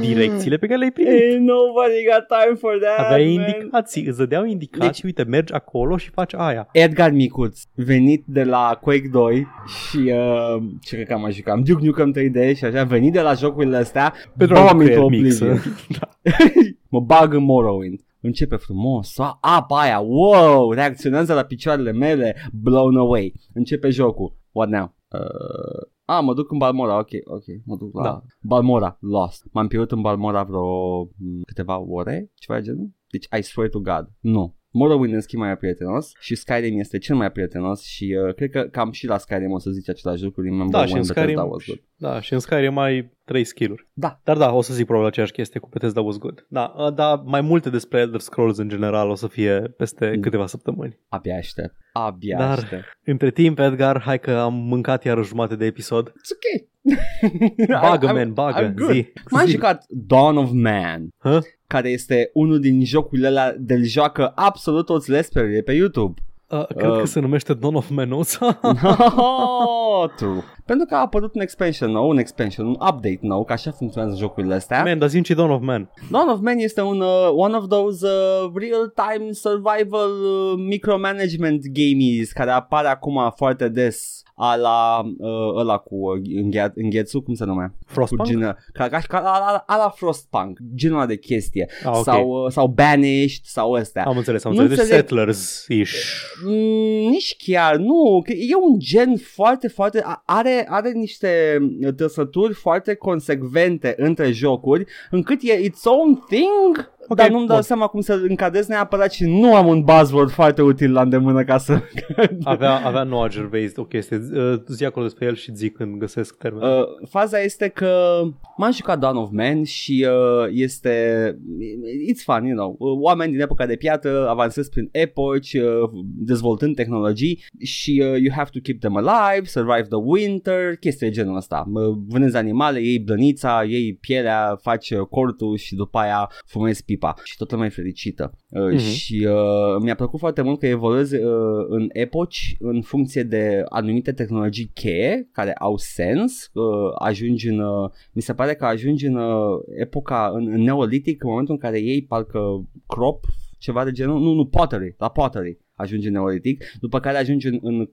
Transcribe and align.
direcțiile 0.00 0.56
pe 0.56 0.66
care 0.66 0.78
le-ai 0.78 0.90
primit. 0.90 1.12
Ain't 1.12 1.38
nobody 1.38 2.00
got 2.10 2.26
time 2.40 2.54
for 2.58 2.78
that, 2.80 3.06
Aveai 3.06 3.36
man. 3.36 3.48
indicații, 3.48 4.04
îți 4.06 4.18
dădeau 4.18 4.44
indicații, 4.44 5.02
uite, 5.04 5.22
mergi 5.22 5.52
acolo 5.52 5.96
și 5.96 6.10
faci 6.10 6.34
aia. 6.34 6.68
Edgar 6.72 7.10
Micuț, 7.10 7.60
venit 7.74 8.22
de 8.26 8.44
la 8.44 8.78
Quake 8.82 9.08
2 9.12 9.46
și 9.66 9.96
uh, 9.96 10.62
ce 10.82 10.94
cred 10.94 11.06
că 11.06 11.12
am 11.12 11.20
mai 11.20 11.32
jucat, 11.32 11.58
Duke 11.58 11.84
Nukem 11.86 12.14
3D 12.18 12.56
și 12.56 12.64
așa, 12.64 12.84
venit 12.84 13.12
de 13.12 13.20
la 13.20 13.32
jocurile 13.34 13.76
astea, 13.76 14.14
Pentru 14.36 14.56
bam 14.56 14.78
un 14.78 14.84
creier 14.84 14.96
into 15.02 15.08
mic 15.08 15.32
să- 15.32 15.44
Oblivion. 15.44 15.76
da. 16.00 16.08
mă 16.88 17.00
bag 17.00 17.34
în 17.34 17.44
Morrowind. 17.44 18.00
Începe 18.20 18.56
frumos, 18.56 19.18
a, 19.18 19.38
apa 19.40 19.80
aia, 19.80 19.98
wow, 20.00 20.72
reacționează 20.72 21.34
la 21.34 21.42
picioarele 21.42 21.92
mele, 21.92 22.36
blown 22.52 22.96
away. 22.96 23.34
Începe 23.52 23.90
jocul. 23.90 24.36
What 24.52 24.68
now? 24.68 24.94
Uh, 25.08 25.88
a, 26.04 26.20
mă 26.20 26.34
duc 26.34 26.50
în 26.50 26.58
Balmora, 26.58 26.98
ok, 26.98 27.08
ok, 27.24 27.44
mă 27.64 27.76
duc 27.76 27.94
la 27.94 28.02
Da. 28.02 28.22
Balmora, 28.40 28.96
lost. 29.00 29.44
M-am 29.52 29.66
pierdut 29.66 29.90
în 29.90 30.00
Balmora 30.00 30.42
vreo 30.42 31.02
m, 31.02 31.42
câteva 31.46 31.78
ore, 31.78 32.30
ceva 32.34 32.58
de 32.58 32.64
genul. 32.64 32.90
Deci 33.10 33.26
I 33.38 33.42
swear 33.42 33.68
to 33.68 33.80
God, 33.80 34.12
nu. 34.20 34.56
Morrowind 34.72 35.14
în 35.14 35.20
schimb 35.20 35.42
mai 35.42 35.50
e 35.50 35.54
prietenos 35.56 36.12
și 36.20 36.34
Skyrim 36.34 36.78
este 36.78 36.98
cel 36.98 37.16
mai 37.16 37.30
prietenos 37.32 37.82
și 37.84 38.16
uh, 38.26 38.34
cred 38.34 38.50
că 38.50 38.62
cam 38.62 38.90
și 38.92 39.06
la 39.06 39.18
Skyrim 39.18 39.50
o 39.52 39.58
să 39.58 39.70
zici 39.70 39.88
același 39.88 40.22
lucru. 40.22 40.42
Remember 40.42 40.80
Da, 40.80 40.86
și 40.86 40.92
when 40.92 41.02
în 41.02 41.06
Bethesda 41.14 41.30
Skyrim, 41.40 41.50
was 41.52 41.64
good. 41.66 41.80
da, 41.96 42.20
și 42.20 42.32
în 42.32 42.38
Skyrim 42.38 42.78
ai 42.78 43.10
trei 43.24 43.44
skill-uri. 43.44 43.88
Da. 43.92 44.20
Dar 44.24 44.36
da, 44.36 44.52
o 44.52 44.60
să 44.60 44.74
zic 44.74 44.84
probabil 44.84 45.08
aceeași 45.10 45.32
chestie 45.32 45.60
cu 45.60 45.68
Bethesda 45.72 46.00
was 46.00 46.18
good. 46.18 46.46
Da, 46.48 46.74
uh, 46.76 46.94
da, 46.94 47.14
mai 47.14 47.40
multe 47.40 47.70
despre 47.70 48.00
Elder 48.00 48.20
Scrolls 48.20 48.56
în 48.58 48.68
general 48.68 49.08
o 49.08 49.14
să 49.14 49.26
fie 49.26 49.60
peste 49.76 50.12
Mm. 50.14 50.20
câteva 50.20 50.46
săptămâni. 50.46 50.98
Abia 51.08 51.36
aștept. 51.36 51.74
Abia 51.92 52.38
Dar- 52.38 52.58
aștept. 52.58 52.84
Între 53.04 53.30
timp, 53.30 53.58
Edgar, 53.58 54.00
hai 54.00 54.18
că 54.20 54.30
am 54.30 54.54
mâncat 54.54 55.04
iar 55.04 55.16
o 55.18 55.22
jumătate 55.22 55.56
de 55.56 55.64
episod. 55.64 56.08
It's 56.08 56.30
ok. 56.32 56.68
Bagă, 57.80 58.06
I'm- 58.10 58.12
man, 58.14 58.32
bagă, 58.32 58.70
I'm 58.70 58.74
good. 58.74 58.92
zi. 58.92 59.12
M-am 59.30 59.44
zi. 59.46 59.50
jucat 59.52 59.84
Dawn 59.88 60.36
of 60.36 60.50
Man, 60.52 61.08
Hă? 61.18 61.40
Care 61.70 61.88
este 61.88 62.30
unul 62.32 62.60
din 62.60 62.84
jocurile 62.84 63.26
alea 63.26 63.54
de 63.58 63.76
joacă 63.82 64.32
absolut 64.34 64.86
toți 64.86 65.10
lesperii 65.10 65.62
pe 65.62 65.72
YouTube. 65.72 66.20
Uh, 66.48 66.66
cred 66.66 66.90
Uh. 66.90 66.98
că 66.98 67.06
se 67.06 67.20
numește 67.20 67.54
Dawn 67.54 67.74
of 67.74 67.88
Menusa. 67.90 68.60
True. 70.16 70.42
Pentru 70.66 70.86
că 70.86 70.94
a 70.94 70.98
apărut 71.00 71.34
un 71.34 71.40
expansion 71.40 71.90
nou, 71.90 72.08
un 72.08 72.18
expansion, 72.18 72.66
un 72.66 72.72
update 72.72 73.18
nou, 73.20 73.44
că 73.44 73.52
așa 73.52 73.70
funcționează 73.70 74.16
jocurile 74.18 74.54
astea. 74.54 74.82
Man, 74.82 74.98
dar 74.98 75.08
zi 75.08 75.20
ce 75.20 75.34
Dawn 75.34 75.50
of 75.50 75.60
Man. 75.62 75.90
Dawn 76.10 76.28
of 76.28 76.40
Man 76.40 76.58
este 76.58 76.80
un 76.80 77.00
uh, 77.00 77.28
one 77.34 77.56
of 77.56 77.66
those 77.68 78.06
uh, 78.06 78.50
real-time 78.54 79.32
survival 79.32 80.10
uh, 80.10 80.52
micromanagement 80.68 81.62
games 81.72 82.32
care 82.32 82.50
apare 82.50 82.88
acum 82.88 83.32
foarte 83.36 83.68
des 83.68 84.22
a 84.42 84.56
la 84.56 85.00
uh, 85.18 85.58
ăla 85.58 85.76
cu 85.76 85.94
uh, 85.94 86.20
înghe- 86.42 86.72
înghețul, 86.74 87.22
cum 87.22 87.34
se 87.34 87.44
numea? 87.44 87.74
Frostpunk? 87.86 88.20
Cu 88.20 88.26
genul, 88.28 88.56
ca, 88.72 88.88
ca, 88.88 88.98
ca, 89.08 89.18
a, 89.18 89.52
a, 89.52 89.64
a 89.66 89.76
la 89.76 89.88
Frostpunk, 89.96 90.58
genul 90.74 90.96
ăla 90.96 91.06
de 91.06 91.16
chestie. 91.18 91.68
Ah, 91.84 91.90
ok. 91.96 92.02
sau, 92.04 92.28
uh, 92.28 92.50
sau 92.52 92.66
Banished 92.66 93.44
sau 93.44 93.70
ăstea. 93.72 94.04
Am 94.04 94.16
înțeles, 94.16 94.44
am 94.44 94.52
Nu 94.52 94.60
înțeles. 94.60 94.88
Deci 94.88 94.98
înțeleg- 95.00 95.26
Settlers-ish. 95.28 95.92
Mm, 96.46 97.08
nici 97.10 97.36
chiar, 97.44 97.76
nu, 97.76 98.22
că 98.24 98.32
e 98.32 98.54
un 98.70 98.78
gen 98.78 99.16
foarte, 99.16 99.68
foarte, 99.68 100.02
a- 100.04 100.22
are, 100.50 100.66
are 100.68 100.90
niște 100.90 101.58
trăsături 101.96 102.54
foarte 102.54 102.94
consecvente 102.94 103.94
între 103.96 104.30
jocuri, 104.30 104.84
încât 105.10 105.38
e 105.42 105.52
its 105.52 105.84
own 105.84 106.24
thing, 106.28 106.90
Ok, 107.12 107.16
dar 107.16 107.30
nu-mi 107.30 107.46
dau 107.46 107.56
bun. 107.56 107.64
seama 107.64 107.86
cum 107.86 108.00
să 108.00 108.20
încadrez 108.28 108.66
neapărat 108.66 109.12
și 109.12 109.24
nu 109.24 109.54
am 109.54 109.66
un 109.66 109.82
buzzword 109.82 110.30
foarte 110.30 110.62
util 110.62 110.92
la 110.92 111.02
îndemână 111.02 111.44
ca 111.44 111.58
să... 111.58 111.80
Avea, 112.42 112.86
avea 112.86 113.02
Noah 113.02 113.30
Gervais 113.30 113.76
o 113.76 113.84
chestie. 113.84 114.16
Uh, 114.32 114.54
zi 114.68 114.84
acolo 114.84 115.04
despre 115.04 115.26
el 115.26 115.34
și 115.34 115.54
zic 115.54 115.76
când 115.76 115.98
găsesc 115.98 116.36
termenul. 116.36 116.98
Uh, 117.00 117.08
faza 117.08 117.40
este 117.40 117.68
că 117.68 118.20
m-am 118.56 118.72
jucat 118.72 118.98
Dawn 118.98 119.16
of 119.16 119.30
Man 119.30 119.64
și 119.64 120.06
uh, 120.08 120.48
este 120.50 120.90
it's 122.12 122.22
fun, 122.24 122.44
you 122.44 122.56
know. 122.56 122.76
Uh, 122.78 122.98
oameni 123.00 123.32
din 123.32 123.40
epoca 123.40 123.66
de 123.66 123.76
piatră 123.76 124.28
avansez 124.28 124.68
prin 124.68 124.88
epoci, 124.92 125.52
uh, 125.52 125.90
dezvoltând 126.02 126.74
tehnologii 126.74 127.44
și 127.58 128.02
uh, 128.04 128.20
you 128.20 128.32
have 128.34 128.48
to 128.52 128.58
keep 128.62 128.80
them 128.80 128.96
alive, 128.96 129.46
survive 129.46 129.86
the 129.88 130.00
winter, 130.02 130.76
chestii 130.76 131.06
de 131.06 131.12
genul 131.12 131.36
ăsta. 131.36 131.64
Uh, 131.72 131.96
vânezi 132.08 132.36
animale, 132.36 132.80
iei 132.80 132.98
blănița, 132.98 133.64
iei 133.68 133.94
pielea, 133.94 134.58
faci 134.62 134.90
uh, 134.90 135.00
cortul 135.00 135.56
și 135.56 135.74
după 135.74 135.98
aia 135.98 136.30
fumezi 136.46 136.84
pipa 137.00 137.14
și 137.24 137.36
toată 137.36 137.54
lumea 137.54 137.68
e 137.68 137.74
fericită. 137.74 138.32
Uh, 138.48 138.68
Mhm. 138.70 138.78
Și 138.78 139.26
uh, 139.28 139.82
mi-a 139.82 139.94
plăcut 139.94 140.18
foarte 140.18 140.42
mult 140.42 140.58
că 140.58 140.66
evoluezi 140.66 141.14
uh, 141.14 141.66
în 141.68 141.88
epoci 141.92 142.56
în 142.58 142.82
funcție 142.82 143.22
de 143.22 143.64
anumite 143.68 144.12
tehnologii 144.12 144.70
cheie 144.74 145.28
care 145.32 145.52
au 145.52 145.76
sens. 145.76 146.50
Uh, 146.52 146.64
ajungi 146.98 147.48
în, 147.48 147.58
uh, 147.58 147.90
mi 148.12 148.22
se 148.22 148.34
pare 148.34 148.54
că 148.54 148.64
ajungi 148.64 149.06
în 149.06 149.14
uh, 149.14 149.60
epoca, 149.78 150.30
în, 150.34 150.46
în 150.52 150.62
neolitic, 150.62 151.22
în 151.22 151.30
momentul 151.30 151.54
în 151.54 151.60
care 151.60 151.78
iei 151.78 152.02
parcă 152.02 152.40
crop, 152.86 153.24
ceva 153.58 153.84
de 153.84 153.90
genul, 153.90 154.20
nu, 154.20 154.32
nu, 154.32 154.46
pottery, 154.46 154.94
la 154.98 155.08
pottery 155.08 155.58
ajungi 155.80 156.06
în 156.06 156.12
neolitic, 156.12 156.64
după 156.80 157.00
care 157.00 157.18
ajungi 157.18 157.46
în, 157.46 157.58
în 157.62 157.78
uh, 157.80 157.86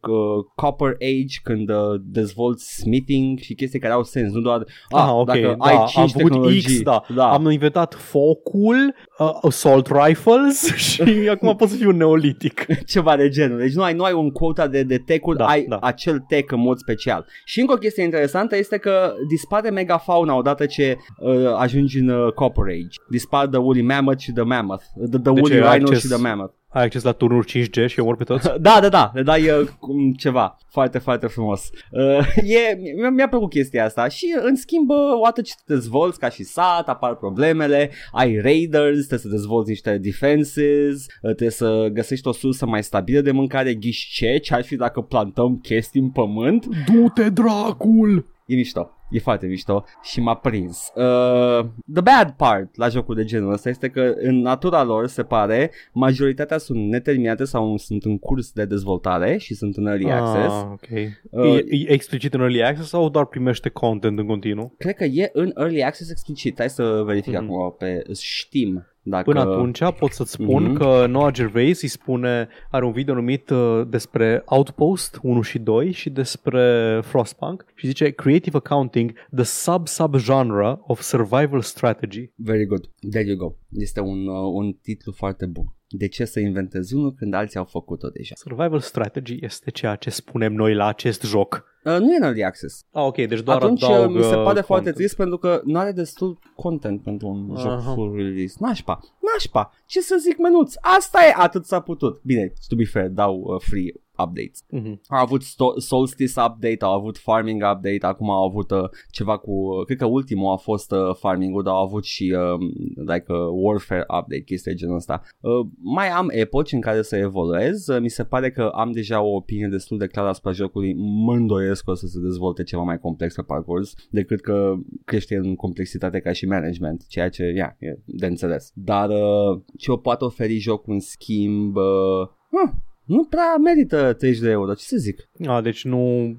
copper 0.55 0.89
age 0.89 1.37
când 1.43 1.69
uh, 1.69 1.75
dezvolți 2.03 2.75
smithing 2.75 3.39
și 3.39 3.53
chestii 3.53 3.79
care 3.79 3.93
au 3.93 4.03
sens, 4.03 4.33
nu 4.33 4.41
doar 4.41 4.59
ah, 4.89 5.01
Ah, 5.07 5.09
ok, 5.11 5.25
dacă 5.25 5.55
da, 5.57 5.65
ai 5.65 5.73
am 5.73 5.85
5 5.85 6.11
făcut 6.11 6.29
tehnologii, 6.31 6.61
X, 6.61 6.81
da. 6.81 7.01
da. 7.15 7.31
Am 7.31 7.49
inventat 7.49 7.93
focul, 7.93 8.93
uh, 9.19 9.29
assault 9.41 9.87
rifles 10.03 10.75
și 10.87 11.01
acum 11.33 11.55
pot 11.55 11.69
să 11.69 11.75
fiu 11.75 11.89
un 11.89 11.97
neolitic. 11.97 12.65
ceva 12.93 13.15
de 13.15 13.29
genul. 13.29 13.57
Deci 13.59 13.73
nu 13.73 13.83
ai, 13.83 13.93
nu 13.93 14.03
ai 14.03 14.13
un 14.13 14.29
quota 14.31 14.67
de, 14.67 14.83
de 14.83 14.97
tech-uri, 14.97 15.37
Da, 15.37 15.45
ai 15.45 15.65
da. 15.69 15.77
acel 15.81 16.19
tech 16.27 16.51
în 16.51 16.59
mod 16.59 16.77
special. 16.77 17.25
Și 17.45 17.59
încă 17.59 17.73
o 17.73 17.77
chestie 17.77 18.03
interesantă 18.03 18.57
este 18.57 18.77
că 18.77 19.13
dispare 19.29 19.69
megafauna 19.69 20.35
odată 20.35 20.65
ce 20.65 20.97
uh, 21.19 21.53
ajungi 21.57 21.99
în 21.99 22.09
uh, 22.09 22.31
Copper 22.33 22.63
Age. 22.63 22.97
Dispar 23.09 23.47
the 23.47 23.59
Woolly 23.59 23.81
Mammoth 23.81 24.19
și 24.19 24.31
the 24.31 24.43
Mammoth. 24.43 24.83
The, 24.95 25.05
the 25.07 25.17
Deci 25.17 25.33
Woolly 25.33 25.61
ai 25.61 25.73
Rhino 25.73 25.87
acces- 25.89 26.01
și 26.01 26.07
the 26.07 26.21
Mammoth. 26.21 26.53
Ai 26.77 26.83
acces 26.83 27.03
la 27.03 27.11
turnuri 27.11 27.47
5G 27.47 27.85
și 27.87 27.99
omor 27.99 28.15
pe 28.15 28.23
toți? 28.23 28.49
Da, 28.67 28.79
da, 28.81 28.89
da, 28.89 29.11
le 29.13 29.21
dai 29.21 29.49
uh, 29.49 29.67
cum 29.79 30.13
ceva 30.13 30.57
foarte, 30.69 30.97
foarte 30.97 31.27
frumos. 31.27 31.69
Uh, 31.91 32.27
e, 32.57 32.93
mi-a, 32.95 33.09
mi-a 33.09 33.27
plăcut 33.27 33.49
chestia 33.49 33.85
asta 33.85 34.07
și 34.07 34.35
în 34.41 34.55
schimb, 34.55 34.89
uh, 34.89 34.97
odată 35.19 35.41
ce 35.41 35.53
te 35.65 35.73
dezvolți 35.73 36.19
ca 36.19 36.29
și 36.29 36.43
sat, 36.43 36.89
apar 36.89 37.15
problemele, 37.15 37.91
ai 38.11 38.39
raiders, 38.39 38.97
trebuie 38.97 39.19
să 39.19 39.27
dezvolți 39.27 39.69
niște 39.69 39.97
defenses, 39.97 40.95
uh, 40.95 41.05
trebuie 41.21 41.49
să 41.49 41.89
găsești 41.93 42.27
o 42.27 42.31
sursă 42.31 42.65
mai 42.65 42.83
stabilă 42.83 43.21
de 43.21 43.31
mâncare, 43.31 43.73
ghiși 43.73 44.11
ce, 44.13 44.37
ce 44.37 44.53
ar 44.53 44.63
fi 44.63 44.75
dacă 44.75 45.01
plantăm 45.01 45.59
chestii 45.61 46.01
în 46.01 46.09
pământ, 46.09 46.65
Du-te, 46.65 47.29
dracul! 47.29 48.35
e 48.45 48.55
mișto. 48.55 48.96
E 49.09 49.19
foarte 49.19 49.45
mișto 49.45 49.83
și 50.01 50.19
m-a 50.21 50.35
prins. 50.35 50.91
Uh, 50.95 51.65
the 51.93 52.01
bad 52.01 52.33
part 52.37 52.75
la 52.75 52.87
jocul 52.89 53.15
de 53.15 53.23
genul 53.23 53.51
ăsta 53.53 53.69
este 53.69 53.89
că 53.89 54.13
în 54.17 54.41
natura 54.41 54.83
lor 54.83 55.07
se 55.07 55.23
pare 55.23 55.71
majoritatea 55.91 56.57
sunt 56.57 56.89
neterminate 56.89 57.43
sau 57.43 57.77
sunt 57.77 58.03
în 58.03 58.17
curs 58.17 58.51
de 58.51 58.65
dezvoltare 58.65 59.37
și 59.37 59.53
sunt 59.55 59.75
în 59.77 59.85
early 59.87 60.11
access. 60.11 60.53
Ah, 60.53 60.65
ok. 60.71 60.87
Uh, 61.29 61.55
e, 61.57 61.65
e 61.69 61.91
explicit 61.91 62.33
în 62.33 62.39
early 62.39 62.63
access 62.63 62.89
sau 62.89 63.09
doar 63.09 63.25
primește 63.25 63.69
content 63.69 64.19
în 64.19 64.25
continuu? 64.25 64.73
Cred 64.77 64.95
că 64.95 65.03
e 65.03 65.29
în 65.33 65.51
early 65.57 65.83
access 65.83 66.09
explicit. 66.09 66.55
Hai 66.57 66.69
să 66.69 67.01
verific 67.05 67.33
Mhm. 67.33 67.43
acum 67.43 67.75
pe 67.77 68.01
Steam. 68.11 68.87
Dacă... 69.09 69.23
Până 69.23 69.39
atunci 69.39 69.79
pot 69.99 70.11
să-ți 70.11 70.31
spun 70.31 70.63
Mhm. 70.63 70.73
că 70.77 71.05
Noah 71.09 71.33
Gervais 71.33 71.81
îi 71.81 71.87
spune, 71.87 72.47
are 72.71 72.85
un 72.85 72.91
video 72.91 73.13
numit 73.13 73.49
uh, 73.49 73.81
despre 73.87 74.41
Outpost 74.45 75.19
1 75.21 75.41
și 75.41 75.59
2 75.59 75.91
și 75.91 76.09
despre 76.09 76.99
Frostpunk 77.03 77.65
și 77.75 77.87
zice 77.87 78.09
Creative 78.09 78.57
Accounting, 78.57 79.11
the 79.35 79.43
sub-sub-genre 79.43 80.79
of 80.81 81.01
survival 81.01 81.61
strategy. 81.61 82.31
Very 82.35 82.65
good. 82.65 82.89
There 83.09 83.25
you 83.27 83.37
go. 83.37 83.53
Este 83.71 83.99
un, 83.99 84.27
uh, 84.27 84.51
un 84.53 84.73
titlu 84.81 85.11
foarte 85.11 85.45
bun. 85.45 85.65
De 85.89 86.07
ce 86.07 86.25
să 86.25 86.39
inventezi 86.39 86.93
unul 86.93 87.13
când 87.13 87.33
alții 87.33 87.59
au 87.59 87.65
făcut-o 87.65 88.09
deja? 88.09 88.35
Survival 88.35 88.79
strategy 88.79 89.37
este 89.41 89.71
ceea 89.71 89.95
ce 89.95 90.09
spunem 90.09 90.53
noi 90.53 90.73
la 90.73 90.85
acest 90.85 91.23
joc. 91.23 91.63
Uh, 91.83 91.97
nu 91.99 92.13
e 92.13 92.17
în 92.17 92.23
early 92.23 92.43
access. 92.43 92.85
Ah, 92.91 93.03
ok, 93.03 93.15
deci 93.15 93.41
doar 93.41 93.61
Atunci 93.61 93.81
uh, 93.81 93.89
adaugă 93.89 94.17
mi 94.17 94.23
se 94.23 94.29
pare 94.29 94.43
content. 94.43 94.65
foarte 94.65 94.91
trist 94.91 95.15
pentru 95.15 95.37
că 95.37 95.61
nu 95.63 95.79
are 95.79 95.91
destul 95.91 96.39
content 96.55 97.03
pentru 97.03 97.27
un 97.27 97.55
Aha. 97.55 97.61
joc 97.61 97.93
full 97.93 98.15
release. 98.15 98.55
Nașpa, 98.59 98.99
nașpa. 99.33 99.73
Ce 99.85 100.01
să 100.01 100.17
zic 100.19 100.37
menuț? 100.37 100.73
Asta 100.81 101.19
e, 101.29 101.33
atât 101.37 101.65
s-a 101.65 101.79
putut. 101.79 102.21
Bine, 102.23 102.53
to 102.67 102.75
be 102.75 102.85
fair, 102.85 103.07
dau 103.09 103.39
uh, 103.39 103.61
free 103.61 103.93
updates. 104.17 104.63
Mhm. 104.69 105.01
Au 105.07 105.21
avut 105.21 105.43
sto- 105.43 105.77
Solstice 105.77 106.39
update, 106.39 106.85
au 106.85 106.93
avut 106.93 107.17
Farming 107.17 107.61
update, 107.61 108.05
acum 108.05 108.29
au 108.29 108.45
avut 108.45 108.71
uh, 108.71 108.89
ceva 109.11 109.37
cu, 109.37 109.51
uh, 109.51 109.85
cred 109.85 109.97
că 109.97 110.05
ultimul 110.05 110.51
a 110.51 110.55
fost 110.55 110.91
uh, 110.91 111.15
Farming-ul, 111.15 111.63
dar 111.63 111.73
au 111.73 111.83
avut 111.83 112.03
și 112.03 112.35
um, 112.37 112.59
like 113.05 113.25
uh, 113.27 113.37
Warfare 113.51 114.01
update, 114.01 114.41
chestii 114.41 114.71
de 114.71 114.77
genul 114.77 114.95
ăsta. 114.95 115.21
Uh, 115.39 115.67
mai 115.77 116.09
am 116.09 116.27
epoci 116.31 116.71
în 116.71 116.81
care 116.81 117.01
să 117.01 117.15
evoluez, 117.15 117.87
uh, 117.87 117.99
mi 118.01 118.09
se 118.09 118.23
pare 118.23 118.51
că 118.51 118.71
am 118.75 118.91
deja 118.91 119.21
o 119.21 119.35
opinie 119.35 119.67
destul 119.67 119.97
de 119.97 120.07
clară 120.07 120.29
asupra 120.29 120.51
jocului, 120.51 120.93
mă 120.97 121.33
îndoiesc 121.33 121.83
că 121.83 121.91
o 121.91 121.93
să 121.93 122.07
se 122.07 122.19
dezvolte 122.19 122.63
ceva 122.63 122.81
mai 122.81 122.99
complex 122.99 123.35
pe 123.35 123.41
parcurs 123.41 123.93
decât 124.09 124.41
că 124.41 124.73
crește 125.05 125.35
în 125.35 125.55
complexitate 125.55 126.19
ca 126.19 126.31
și 126.31 126.45
management, 126.45 127.07
ceea 127.07 127.29
ce, 127.29 127.43
yeah, 127.43 127.71
e 127.79 127.99
de 128.05 128.25
înțeles. 128.25 128.71
Dar 128.73 129.09
uh, 129.09 129.61
ce 129.77 129.91
o 129.91 129.97
poate 129.97 130.23
oferi 130.23 130.57
jocul 130.57 130.93
în 130.93 130.99
schimb... 130.99 131.75
Uh, 131.75 132.27
huh, 132.49 132.71
nu 133.07 133.23
prea 133.25 133.55
merită 133.63 134.13
30 134.13 134.41
de 134.41 134.49
euro, 134.49 134.73
ce 134.73 134.83
să 134.83 134.97
zic? 134.97 135.29
Ah, 135.47 135.63
deci 135.63 135.83
nu... 135.83 136.31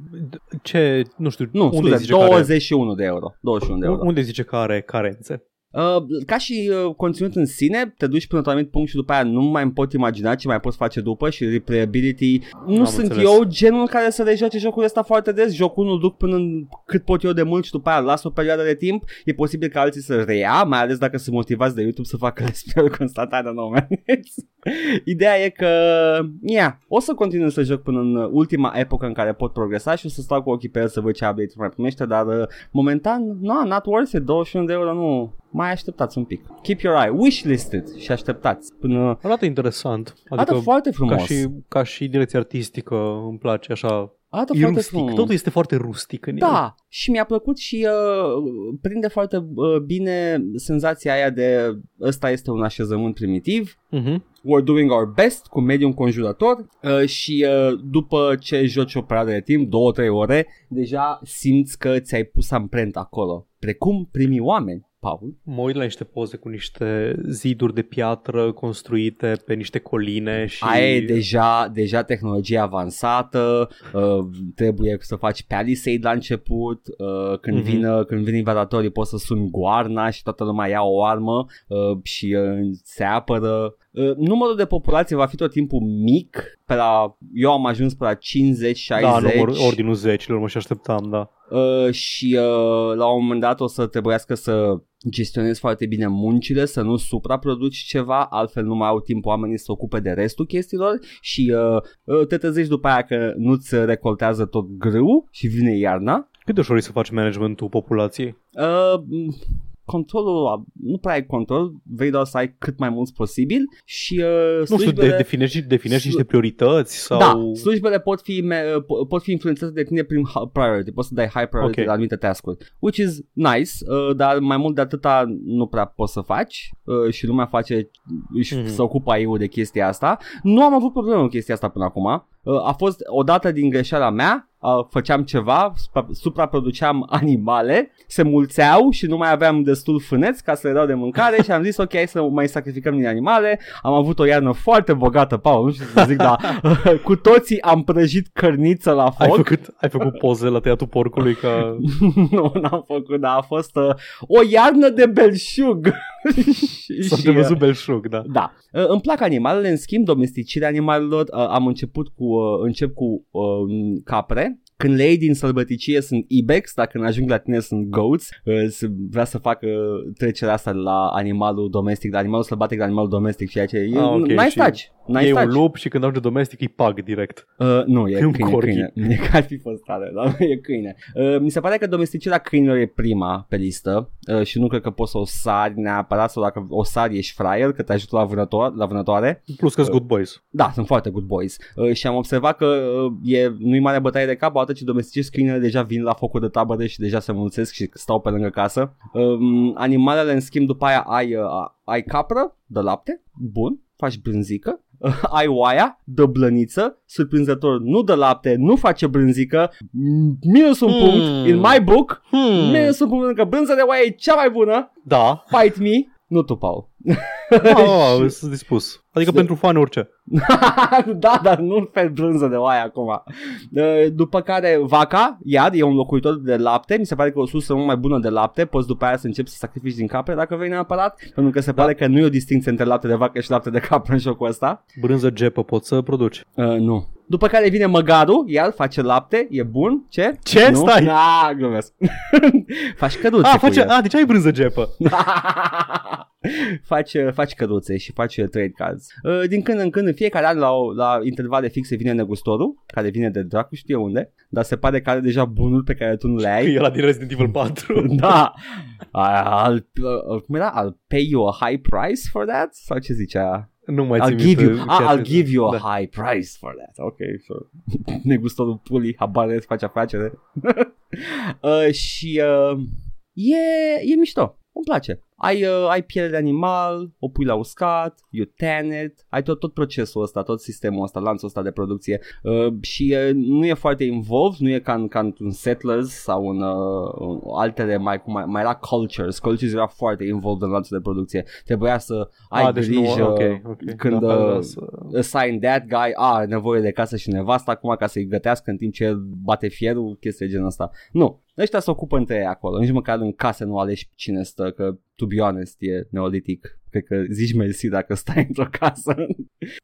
Ce... 0.62 1.02
Nu 1.16 1.28
știu, 1.28 1.48
Nu, 1.52 1.64
unde 1.64 1.76
scuze, 1.76 1.96
zice 1.96 2.12
că 2.12 2.18
are, 2.18 2.28
21 2.28 2.94
de 2.94 3.04
euro. 3.04 3.34
21 3.40 3.78
de 3.78 3.86
euro. 3.86 4.00
unde 4.04 4.20
zice 4.20 4.42
că 4.42 4.56
are 4.56 4.80
carențe? 4.80 5.42
Uh, 5.72 6.02
ca 6.26 6.38
și 6.38 6.70
uh, 6.86 6.94
conținut 6.94 7.36
în 7.36 7.46
sine, 7.46 7.94
te 7.96 8.06
duci 8.06 8.26
până 8.26 8.40
la 8.44 8.50
un 8.50 8.52
anumit 8.54 8.72
punct 8.72 8.88
și 8.88 8.94
după 8.94 9.12
aia 9.12 9.22
nu 9.22 9.40
mai 9.42 9.62
îmi 9.62 9.72
pot 9.72 9.92
imagina 9.92 10.34
ce 10.34 10.48
mai 10.48 10.60
poți 10.60 10.76
face 10.76 11.00
după 11.00 11.30
și 11.30 11.44
replayability. 11.44 12.38
Nu 12.66 12.78
Am 12.78 12.84
sunt 12.84 13.06
înțeles. 13.06 13.24
eu 13.24 13.44
genul 13.44 13.86
care 13.86 14.10
să 14.10 14.22
rejoace 14.22 14.58
jocul 14.58 14.84
ăsta 14.84 15.02
foarte 15.02 15.32
des. 15.32 15.54
Jocul 15.54 15.84
nu 15.84 15.96
duc 15.96 16.16
până 16.16 16.36
în 16.36 16.66
cât 16.86 17.04
pot 17.04 17.22
eu 17.22 17.32
de 17.32 17.42
mult 17.42 17.64
și 17.64 17.70
după 17.70 17.88
aia 17.88 17.98
las 17.98 18.24
o 18.24 18.30
perioadă 18.30 18.62
de 18.62 18.74
timp. 18.74 19.04
E 19.24 19.32
posibil 19.32 19.68
ca 19.68 19.80
alții 19.80 20.00
să 20.00 20.22
reia, 20.22 20.62
mai 20.62 20.80
ales 20.80 20.98
dacă 20.98 21.18
sunt 21.18 21.34
motivați 21.34 21.74
de 21.74 21.82
YouTube 21.82 22.08
să 22.08 22.16
facă 22.16 22.44
despre 22.46 22.88
constant, 22.98 23.32
I 23.32 23.48
don't 23.48 23.52
know, 23.52 23.68
man. 23.70 23.88
Ideea 25.04 25.38
e 25.44 25.48
că, 25.48 25.68
yeah, 26.42 26.72
o 26.88 27.00
să 27.00 27.14
continui 27.14 27.50
să 27.50 27.62
joc 27.62 27.82
până 27.82 28.00
în 28.00 28.28
ultima 28.32 28.72
epocă 28.74 29.06
în 29.06 29.12
care 29.12 29.32
pot 29.32 29.52
progresa 29.52 29.94
și 29.94 30.06
o 30.06 30.08
să 30.08 30.20
stau 30.20 30.42
cu 30.42 30.50
ochii 30.50 30.68
pe 30.68 30.80
el 30.80 30.88
să 30.88 31.00
văd 31.00 31.14
ce 31.14 31.26
update 31.26 31.52
mai 31.56 31.68
primește, 31.68 32.06
dar 32.06 32.26
uh, 32.26 32.46
momentan, 32.70 33.38
no, 33.40 33.64
not 33.64 33.86
worth 33.86 34.12
it, 34.12 34.22
21 34.22 34.64
de 34.66 34.72
euro 34.72 34.94
nu, 34.94 35.34
mai 35.50 35.70
așteptați 35.70 36.18
un 36.18 36.24
pic. 36.24 36.46
Keep 36.62 36.80
your 36.80 36.96
eye, 36.96 37.08
wishlisted 37.16 37.94
și 37.96 38.12
așteptați 38.12 38.74
până... 38.80 39.18
Arată 39.22 39.44
interesant. 39.44 40.14
Arată 40.28 40.54
foarte 40.54 40.90
frumos. 40.90 41.14
Ca 41.16 41.22
și, 41.24 41.46
ca 41.68 41.82
și 41.82 42.08
direcție 42.08 42.38
artistică 42.38 42.94
îmi 43.28 43.38
place 43.38 43.72
așa. 43.72 44.12
Arată 44.30 44.52
E 44.56 44.58
foarte 44.58 44.74
rustic. 44.76 44.94
frumos. 44.96 45.14
Totul 45.14 45.32
este 45.34 45.50
foarte 45.50 45.76
rustic 45.76 46.26
în 46.26 46.32
el. 46.32 46.38
Da, 46.38 46.74
și 46.88 47.10
mi-a 47.10 47.24
plăcut 47.24 47.58
și 47.58 47.86
uh, 47.88 48.78
prinde 48.80 49.08
foarte 49.08 49.36
uh, 49.36 49.78
bine 49.86 50.42
senzația 50.54 51.12
aia 51.12 51.30
de 51.30 51.78
ăsta 52.00 52.30
este 52.30 52.50
un 52.50 52.62
așezământ 52.62 53.14
primitiv, 53.14 53.74
Mhm. 53.90 54.24
we're 54.24 54.64
doing 54.64 54.90
our 54.90 55.12
best 55.14 55.46
cu 55.46 55.60
mediul 55.60 55.88
înconjurător 55.88 56.66
uh, 56.82 57.06
și 57.08 57.46
uh, 57.48 57.78
după 57.90 58.36
ce 58.40 58.64
joci 58.64 58.94
o 58.94 59.02
perioadă 59.02 59.30
de 59.30 59.40
timp, 59.40 59.68
2-3 59.68 59.70
ore, 60.10 60.46
deja 60.68 61.20
simți 61.22 61.78
că 61.78 61.98
ți-ai 61.98 62.24
pus 62.24 62.50
amprenta 62.50 63.00
acolo, 63.00 63.46
precum 63.58 64.08
primii 64.12 64.40
oameni. 64.40 64.86
Paul. 65.08 65.34
Mă 65.42 65.62
uit 65.62 65.76
la 65.76 65.82
niște 65.82 66.04
poze 66.04 66.36
cu 66.36 66.48
niște 66.48 67.16
ziduri 67.28 67.74
de 67.74 67.82
piatră 67.82 68.52
construite 68.52 69.32
pe 69.46 69.54
niște 69.54 69.78
coline 69.78 70.46
și... 70.46 70.64
Aia 70.66 70.94
e 70.94 71.00
deja, 71.00 71.68
deja 71.72 72.02
tehnologie 72.02 72.58
avansată, 72.58 73.68
uh, 73.94 74.18
trebuie 74.54 74.96
să 75.00 75.16
faci 75.16 75.42
palisade 75.42 75.98
la 76.02 76.10
început, 76.10 76.80
uh, 76.98 77.38
când, 77.40 77.56
Mhm. 77.56 77.66
mm-hmm. 77.66 77.70
vin, 77.70 78.04
când 78.06 78.24
vin 78.24 78.34
invadatorii 78.34 78.90
poți 78.90 79.10
să 79.10 79.16
suni 79.16 79.50
goarna 79.50 80.10
și 80.10 80.22
toată 80.22 80.44
lumea 80.44 80.68
ia 80.68 80.82
o 80.82 81.04
armă 81.04 81.46
uh, 81.66 81.98
și 82.02 82.36
uh, 82.38 82.68
se 82.82 83.04
apără. 83.04 83.74
Uh, 83.90 84.16
numărul 84.16 84.56
de 84.56 84.64
populație 84.64 85.16
va 85.16 85.26
fi 85.26 85.36
tot 85.36 85.50
timpul 85.50 85.80
mic, 85.80 86.58
pe 86.66 86.74
la, 86.74 87.16
eu 87.34 87.52
am 87.52 87.66
ajuns 87.66 87.94
pe 87.94 88.04
la 88.04 88.14
50-60. 88.14 88.18
Da, 89.00 89.18
număr, 89.18 89.48
ordinul 89.66 89.94
zecilor, 89.94 90.40
mă 90.40 90.48
și 90.48 90.56
așteptam, 90.56 91.08
da. 91.10 91.30
Uh, 91.50 91.90
și 91.90 92.38
uh, 92.40 92.96
la 92.96 93.12
un 93.12 93.22
moment 93.22 93.40
dat 93.40 93.60
o 93.60 93.66
să 93.66 93.86
trebuiască 93.86 94.34
să 94.34 94.80
gestionezi 95.10 95.60
foarte 95.60 95.86
bine 95.86 96.06
muncile, 96.06 96.64
să 96.64 96.82
nu 96.82 96.96
supraproduci 96.96 97.76
ceva, 97.76 98.24
altfel 98.24 98.64
nu 98.64 98.74
mai 98.74 98.88
au 98.88 99.00
timp 99.00 99.24
oamenii 99.24 99.58
să 99.58 99.64
se 99.64 99.72
ocupe 99.72 100.00
de 100.00 100.10
restul 100.10 100.46
chestiilor 100.46 100.98
și 101.20 101.54
uh, 101.54 101.82
uh, 102.04 102.26
te 102.26 102.36
trezești 102.36 102.70
după 102.70 102.88
aia 102.88 103.02
că 103.02 103.32
nu-ți 103.36 103.84
recoltează 103.84 104.44
tot 104.44 104.66
grâu 104.78 105.28
și 105.30 105.46
vine 105.46 105.76
iarna. 105.76 106.30
Cât 106.44 106.54
de 106.54 106.60
ușor 106.60 106.76
e 106.76 106.80
să 106.80 106.92
faci 106.92 107.10
managementul 107.10 107.68
populației? 107.68 108.36
Uh, 108.52 109.02
controlul, 109.92 110.64
nu 110.82 110.96
prea 110.98 111.12
ai 111.14 111.26
control, 111.26 111.72
vrei 111.96 112.10
doar 112.10 112.24
să 112.24 112.36
ai 112.36 112.54
cât 112.58 112.78
mai 112.78 112.88
mulți 112.88 113.12
posibil 113.12 113.62
și 113.84 114.22
uh, 114.24 114.58
Nu 114.58 114.64
știu, 114.64 114.76
slujbele- 114.76 115.08
de, 115.10 115.16
definești, 115.16 115.60
definești 115.60 116.00
Slu- 116.02 116.10
niște 116.10 116.24
priorități 116.28 116.96
sau... 116.98 117.18
Da, 117.18 117.40
slujbele 117.60 118.00
pot 118.00 118.20
fi, 118.20 118.40
me- 118.40 118.62
po- 118.62 119.08
pot 119.08 119.22
fi 119.22 119.30
influențate 119.32 119.72
de 119.72 119.82
tine 119.82 120.02
prin 120.02 120.22
hi- 120.24 120.52
priority, 120.52 120.90
poți 120.92 121.08
să 121.08 121.14
dai 121.14 121.26
high 121.34 121.48
priority 121.48 121.80
Ok. 121.80 121.86
la 121.86 121.92
anumite 121.92 122.16
task-uri, 122.16 122.56
which 122.78 122.98
is 122.98 123.20
nice, 123.32 123.70
uh, 123.88 124.16
dar 124.16 124.38
mai 124.38 124.56
mult 124.56 124.74
de 124.74 124.80
atâta 124.80 125.24
nu 125.44 125.66
prea 125.66 125.84
poți 125.84 126.12
să 126.12 126.20
faci 126.20 126.70
uh, 126.84 127.12
și 127.12 127.26
lumea 127.26 127.46
face, 127.46 127.90
își 128.34 128.56
Mhm. 128.56 128.66
se 128.66 128.82
ocupă 128.82 129.10
AI-ul 129.10 129.38
de 129.38 129.46
chestia 129.46 129.88
asta. 129.88 130.18
Nu 130.42 130.62
am 130.62 130.74
avut 130.74 130.92
probleme 130.92 131.20
cu 131.20 131.26
chestia 131.28 131.54
asta 131.54 131.68
până 131.68 131.84
acum. 131.84 132.26
Uh, 132.42 132.66
a 132.66 132.72
fost 132.72 133.00
o 133.06 133.22
dată 133.22 133.52
din 133.52 133.68
greșeala 133.68 134.10
mea, 134.10 134.48
uh, 134.58 134.70
făceam 134.90 135.22
ceva, 135.22 135.72
supra- 135.76 136.06
supraproduceam 136.12 137.06
animale, 137.10 137.90
se 138.06 138.22
mulțeau 138.22 138.90
și 138.90 139.06
nu 139.06 139.16
mai 139.16 139.30
aveam 139.32 139.62
destul 139.62 140.00
fâneți 140.00 140.44
ca 140.44 140.54
să 140.54 140.66
le 140.66 140.72
dau 140.72 140.86
de 140.86 140.94
mâncare 140.94 141.42
și 141.42 141.50
am 141.50 141.62
zis 141.62 141.76
ok, 141.76 141.92
hai 141.94 142.08
să 142.08 142.22
mai 142.22 142.48
sacrificăm 142.48 142.96
din 142.96 143.06
animale. 143.06 143.60
Am 143.82 143.92
avut 143.92 144.18
o 144.18 144.24
iarnă 144.24 144.52
foarte 144.52 144.92
bogată, 144.94 145.36
Paul, 145.36 145.64
nu 145.64 145.72
știu 145.72 145.84
să 145.94 146.04
zic, 146.08 146.16
dar 146.16 146.60
cu 147.04 147.16
toții 147.16 147.62
am 147.62 147.82
prăjit 147.84 148.26
cărniță 148.32 148.92
la 148.92 149.12
Ai 149.18 149.28
foc. 149.28 149.36
făcut, 149.36 149.74
ai 149.80 149.88
făcut 149.88 150.18
poze 150.18 150.48
la 150.48 150.60
tăiatul 150.60 150.86
porcului 150.86 151.34
ca... 151.34 151.76
nu, 152.30 152.52
n-am 152.60 152.84
făcut, 152.86 153.20
dar 153.20 153.36
a 153.36 153.40
fost 153.40 153.76
uh, 153.76 153.94
o 154.20 154.40
iarnă 154.50 154.88
de 154.88 155.06
belșug. 155.06 155.92
și, 156.52 157.02
S-a 157.08 157.16
și, 157.16 157.28
uh, 157.28 157.34
văzut 157.34 157.58
belșug, 157.58 158.08
da. 158.08 158.22
da. 158.26 158.52
Uh, 158.72 158.84
Îmi 158.88 159.00
plac 159.00 159.20
animalele, 159.20 159.68
în 159.70 159.76
schimb, 159.76 160.04
domesticirea 160.04 160.68
animalelor. 160.68 161.24
Uh, 161.32 161.48
Am 161.48 161.66
început 161.66 162.08
cu, 162.16 162.27
uh, 162.32 162.60
încep 162.62 162.94
cu 162.94 163.26
uh, 163.30 164.00
capre. 164.04 164.60
Când 164.78 164.94
le 164.94 165.02
iei 165.04 165.18
din 165.18 165.34
sălbăticie 165.34 166.00
sunt 166.00 166.24
ibex, 166.28 166.74
dar 166.74 166.86
când 166.86 167.04
ajung 167.04 167.30
la 167.30 167.38
tine 167.38 167.60
sunt 167.60 167.88
goats. 167.88 168.28
Uh, 168.44 168.54
se- 168.68 168.90
Vrea 169.10 169.24
să 169.24 169.38
facă 169.38 169.66
trecerea 170.18 170.54
asta 170.54 170.72
de 170.72 170.78
la 170.78 171.06
animalul 171.06 171.70
domestic, 171.70 172.08
de 172.10 172.14
la 172.16 172.20
animalul 172.22 172.44
sălbatic 172.44 172.78
la 172.78 172.84
animalul 172.84 173.08
domestic, 173.10 173.50
ceea 173.50 173.66
ce 173.66 173.76
e 173.76 173.98
Ah, 173.98 174.04
ok, 174.08 174.26
nice 174.26 174.48
și 174.48 174.56
touch. 174.56 174.80
Nice 175.06 175.26
e 175.26 175.30
touch. 175.32 175.44
un 175.46 175.52
lup 175.52 175.76
și 175.76 175.88
când 175.88 176.02
ajunge 176.02 176.20
domestic 176.28 176.60
îi 176.60 176.68
pag 176.68 177.02
direct. 177.02 177.46
Uh, 177.58 177.82
nu, 177.86 178.08
e 178.08 178.18
E 178.18 178.24
un 178.24 178.32
câine, 178.32 178.50
corgi. 178.50 178.70
câine. 178.70 178.92
E 179.08 179.14
că 179.28 179.36
ar 179.36 179.42
fi 179.42 179.56
fost 179.58 179.82
tare, 179.82 180.10
dar 180.14 180.24
nu 180.38 180.46
e 180.52 180.56
câine. 180.56 180.96
Uh, 181.14 181.38
mi 181.40 181.50
se 181.50 181.60
pare 181.60 181.76
că 181.76 181.86
domesticirea 181.86 182.38
câinilor 182.38 182.76
e 182.76 182.86
prima 182.86 183.46
pe 183.48 183.56
listă 183.56 184.10
uh, 184.34 184.42
și 184.42 184.58
nu 184.58 184.66
cred 184.66 184.80
că 184.80 184.90
poți 184.90 185.10
să 185.10 185.18
o 185.18 185.24
sari 185.24 185.72
neapărat 185.76 186.30
sau 186.30 186.42
dacă 186.42 186.66
o 186.68 186.84
sari 186.84 187.16
ești 187.18 187.34
fraier, 187.34 187.72
că 187.72 187.82
te 187.82 187.92
ajută 187.92 188.16
la, 188.16 188.24
vânătoare, 188.24 188.74
la 188.76 188.86
vânătoare. 188.86 189.42
Plus 189.56 189.74
că 189.74 189.82
good 189.82 190.02
boys. 190.02 190.42
Da, 190.50 190.70
sunt 190.74 190.86
foarte 190.86 191.10
good 191.10 191.24
boys. 191.24 191.56
Uh, 191.76 191.92
și 191.92 192.06
am 192.06 192.14
observat 192.16 192.56
că 192.56 192.66
uh, 192.66 193.32
e, 193.32 193.52
nu-i 193.58 193.80
mare 193.80 193.98
bătaie 193.98 194.26
de 194.26 194.34
cap, 194.34 194.56
odată 194.68 194.84
ce 194.84 194.84
domesticezi 194.92 195.30
câinele 195.30 195.58
deja 195.58 195.82
vin 195.82 196.02
la 196.02 196.12
focul 196.14 196.40
de 196.40 196.48
tabără 196.48 196.86
și 196.86 196.98
deja 196.98 197.20
se 197.20 197.32
mulțesc 197.32 197.72
și 197.72 197.90
stau 197.92 198.20
pe 198.20 198.28
lângă 198.30 198.48
casă. 198.48 198.96
Um, 199.12 199.74
animalele, 199.76 200.32
în 200.32 200.40
schimb, 200.40 200.66
după 200.66 200.84
aia 200.84 201.00
ai, 201.00 201.34
uh, 201.34 201.42
ai 201.84 202.02
capră 202.02 202.56
de 202.66 202.80
lapte, 202.80 203.22
bun. 203.52 203.80
faci 203.96 204.18
brânzică, 204.18 204.84
ai 205.38 205.46
oaia, 205.46 206.00
dă 206.04 206.26
blăniță, 206.26 207.02
surprinzător 207.06 207.80
nu 207.80 208.02
dă 208.02 208.14
lapte, 208.14 208.54
nu 208.58 208.76
face 208.76 209.06
brânzică, 209.06 209.70
minus 210.52 210.80
un 210.80 210.90
Hmm. 210.92 211.00
punct, 211.08 211.48
in 211.48 211.56
my 211.56 211.80
book, 211.84 212.20
Hmm. 212.30 212.70
minus 212.70 213.00
un 213.00 213.08
punct, 213.08 213.24
pentru 213.24 213.44
că 213.44 213.50
brânza 213.50 213.74
de 213.74 213.80
oaie 213.80 214.04
e 214.06 214.10
cea 214.10 214.34
mai 214.34 214.50
bună, 214.50 214.92
Da. 215.04 215.44
fight 215.46 215.78
me, 215.78 216.12
nu 216.26 216.42
tu, 216.42 216.56
Paul. 216.56 216.88
Ah, 217.50 217.74
ah, 218.20 218.28
sunt 218.28 218.50
dispus. 218.50 219.04
Adică 219.12 219.30
pentru 219.30 219.54
fan 219.54 219.76
orice. 219.76 220.08
da, 221.16 221.40
dar 221.42 221.58
nu 221.58 221.82
pe 221.84 222.10
brânză 222.14 222.46
de 222.46 222.56
oaie 222.56 222.80
acum. 222.80 223.06
Uh, 223.72 224.06
După 224.12 224.40
care 224.40 224.78
vaca, 224.82 225.38
iar, 225.44 225.70
e 225.74 225.82
un 225.82 225.94
locuitor 225.94 226.40
de 226.40 226.56
lapte, 226.56 226.96
mi 226.98 227.06
se 227.06 227.14
pare 227.14 227.30
că 227.30 227.38
o 227.38 227.46
sursă 227.46 227.74
mult 227.74 227.86
mai 227.86 227.96
bună 227.96 228.18
de 228.18 228.28
lapte, 228.28 228.64
poți 228.64 228.86
după 228.86 229.04
aia 229.04 229.16
să 229.16 229.26
începi 229.26 229.48
să 229.48 229.56
sacrifici 229.58 229.94
din 229.94 230.06
capre 230.06 230.34
dacă 230.34 230.54
vrei 230.56 230.68
neapărat, 230.68 231.20
pentru 231.34 231.52
că 231.52 231.60
se 231.60 231.72
Da. 231.72 231.82
pare 231.82 231.94
că 231.94 232.06
nu 232.06 232.18
e 232.18 232.24
o 232.24 232.28
distinție 232.28 232.70
între 232.70 232.84
lapte 232.86 233.06
de 233.06 233.14
vacă 233.14 233.40
și 233.40 233.50
lapte 233.50 233.70
de 233.70 233.78
capră 233.78 234.12
în 234.12 234.18
jocul 234.18 234.48
ăsta. 234.48 234.84
Brânză 235.00 235.30
gepă 235.30 235.62
poți 235.62 235.88
să 235.88 236.02
produci. 236.02 236.44
Uh, 236.54 236.64
nu. 236.64 237.06
După 237.26 237.46
care 237.46 237.68
vine 237.68 237.86
măgarul, 237.86 238.44
iar 238.46 238.72
face 238.74 239.02
lapte, 239.02 239.46
e 239.50 239.62
bun, 239.62 240.06
ce? 240.08 240.38
Ce? 240.42 240.68
Nu? 240.70 240.76
Stai. 240.76 241.04
Da, 241.04 241.50
glumesc. 241.56 241.92
faci 242.96 243.16
căduțe 243.18 243.46
Ah, 243.46 243.52
cu 243.52 243.58
face, 243.58 243.80
el. 243.80 243.88
ah, 243.88 243.98
deci 244.02 244.14
ai 244.14 244.24
brânză 244.24 244.50
gepă. 244.50 244.88
Faci, 246.82 247.16
faci 247.32 247.54
căduțe 247.54 247.96
și 247.96 248.12
faci 248.12 248.34
trade 248.34 248.72
cards. 248.76 249.06
Uh, 249.22 249.48
Din 249.48 249.62
când 249.62 249.80
în 249.80 249.90
când, 249.90 250.06
în 250.06 250.14
fiecare 250.14 250.46
an, 250.46 250.58
la, 250.58 250.70
o- 250.70 250.92
la 250.92 251.18
intervale 251.22 251.68
fixe, 251.68 251.96
vine 251.96 252.12
negustorul, 252.12 252.82
care 252.86 253.08
vine 253.10 253.30
de 253.30 253.42
dracu 253.42 253.74
știe 253.74 253.94
unde, 253.94 254.32
dar 254.48 254.64
se 254.64 254.76
pare 254.76 255.00
că 255.00 255.10
are 255.10 255.20
deja 255.20 255.44
bunuri 255.44 255.84
pe 255.84 255.94
care 255.94 256.16
tu 256.16 256.28
nu 256.28 256.36
le 256.36 256.48
ai. 256.48 256.72
E 256.74 256.78
la 256.78 256.90
din 256.90 257.04
Resident 257.04 257.30
Evil 257.30 257.48
4. 257.48 258.06
da. 258.20 258.52
I'll, 259.12 259.84
uh, 260.02 260.40
cum 260.46 260.54
era? 260.54 260.72
I'll 260.84 260.96
pay 261.08 261.28
you 261.30 261.46
a 261.48 261.56
high 261.60 261.80
price 261.80 262.28
for 262.30 262.44
that? 262.46 262.74
Sau 262.74 262.98
ce 262.98 263.12
zicea? 263.12 263.70
nu 263.86 264.04
mai 264.04 264.18
I'll 264.18 264.26
țin 264.28 264.36
give 264.36 264.62
you, 264.62 264.70
minte 264.72 264.84
ah, 264.88 264.96
chestia 264.98 265.16
I'll 265.16 265.22
give 265.22 265.50
you 265.50 265.66
a 265.68 265.70
Da. 265.70 265.78
high 265.96 266.08
price 266.08 266.56
for 266.58 266.74
that. 266.76 267.06
Ok, 267.06 267.16
sure. 267.44 267.64
Negustorul 268.32 268.76
pulii, 268.84 269.14
habar 269.18 269.48
nu 269.48 269.66
face 269.66 269.84
afacere. 269.84 270.32
uh, 271.62 271.92
și 271.92 272.42
uh, 272.72 272.78
e, 273.32 273.56
e 274.12 274.14
mișto. 274.18 274.58
Îmi 274.72 274.84
place. 274.84 275.20
Ai, 275.40 275.62
uh, 275.64 275.86
ai 275.88 276.02
piele 276.02 276.28
de 276.28 276.36
animal, 276.36 277.10
o 277.18 277.28
pui 277.28 277.44
la 277.44 277.54
uscat, 277.54 278.18
you 278.30 278.46
tan 278.56 278.86
it, 278.86 279.26
ai 279.28 279.42
tot, 279.42 279.58
tot 279.58 279.74
procesul 279.74 280.22
ăsta, 280.22 280.42
tot 280.42 280.60
sistemul 280.60 281.02
ăsta, 281.02 281.20
lanțul 281.20 281.46
ăsta 281.46 281.62
de 281.62 281.70
producție. 281.70 282.20
Uh, 282.42 282.74
și 282.80 283.16
uh, 283.28 283.30
nu 283.34 283.66
e 283.66 283.74
foarte 283.74 284.04
involved, 284.04 284.58
nu 284.60 284.68
e 284.70 284.78
ca, 284.78 284.94
în, 284.94 285.08
ca 285.08 285.20
într-un 285.20 285.50
Settlers 285.50 286.08
sau 286.08 286.48
în 286.48 286.60
uh, 286.62 287.14
în 287.18 287.40
altele 287.56 287.96
mai, 287.96 288.22
cum 288.22 288.32
mai, 288.32 288.44
mai 288.44 288.62
era 288.62 288.74
Cultures, 288.74 289.38
Cultures 289.38 289.72
era 289.72 289.86
foarte 289.86 290.24
involved 290.24 290.62
în 290.62 290.70
lanțul 290.70 290.96
de 290.96 291.02
producție, 291.02 291.44
trebuia 291.64 291.98
să 291.98 292.28
ai 292.48 292.64
Ah, 292.64 292.72
deci 292.74 292.86
nu, 292.86 293.00
grijă 293.00 293.24
ok, 293.24 293.40
ok. 293.64 293.94
când 293.96 294.20
Da, 294.20 294.34
uh, 294.34 294.52
da, 294.54 294.60
să- 294.60 294.86
assign 295.18 295.60
that 295.60 295.86
guy, 295.86 296.12
a, 296.14 296.34
are 296.34 296.46
nevoie 296.46 296.80
de 296.80 296.90
casă 296.90 297.16
și 297.16 297.28
nevastă 297.30 297.70
acum 297.70 297.94
ca 297.98 298.06
să-i 298.06 298.26
gătească 298.26 298.70
în 298.70 298.76
timp 298.76 298.92
ce 298.92 299.04
el 299.04 299.16
bate 299.44 299.68
fierul, 299.68 300.16
chestii 300.20 300.46
de 300.46 300.52
genul 300.52 300.66
ăsta. 300.66 300.90
Nu, 301.12 301.42
ăștia 301.58 301.80
se 301.80 301.90
ocupă 301.90 302.16
între 302.16 302.36
ei 302.36 302.44
acolo, 302.46 302.78
nici 302.78 302.90
măcar 302.90 303.18
în 303.18 303.32
case 303.32 303.64
nu 303.64 303.78
alegi 303.78 304.10
cine 304.14 304.42
stă, 304.42 304.70
că 304.70 304.98
to 305.18 305.26
be 305.26 305.38
honest 305.40 305.76
e 305.78 306.06
neolitic. 306.10 306.80
Cred 306.90 307.04
că 307.04 307.24
zici 307.30 307.54
mersi 307.54 307.88
dacă 307.88 308.14
stai 308.14 308.44
într-o 308.48 308.68
casă. 308.70 309.14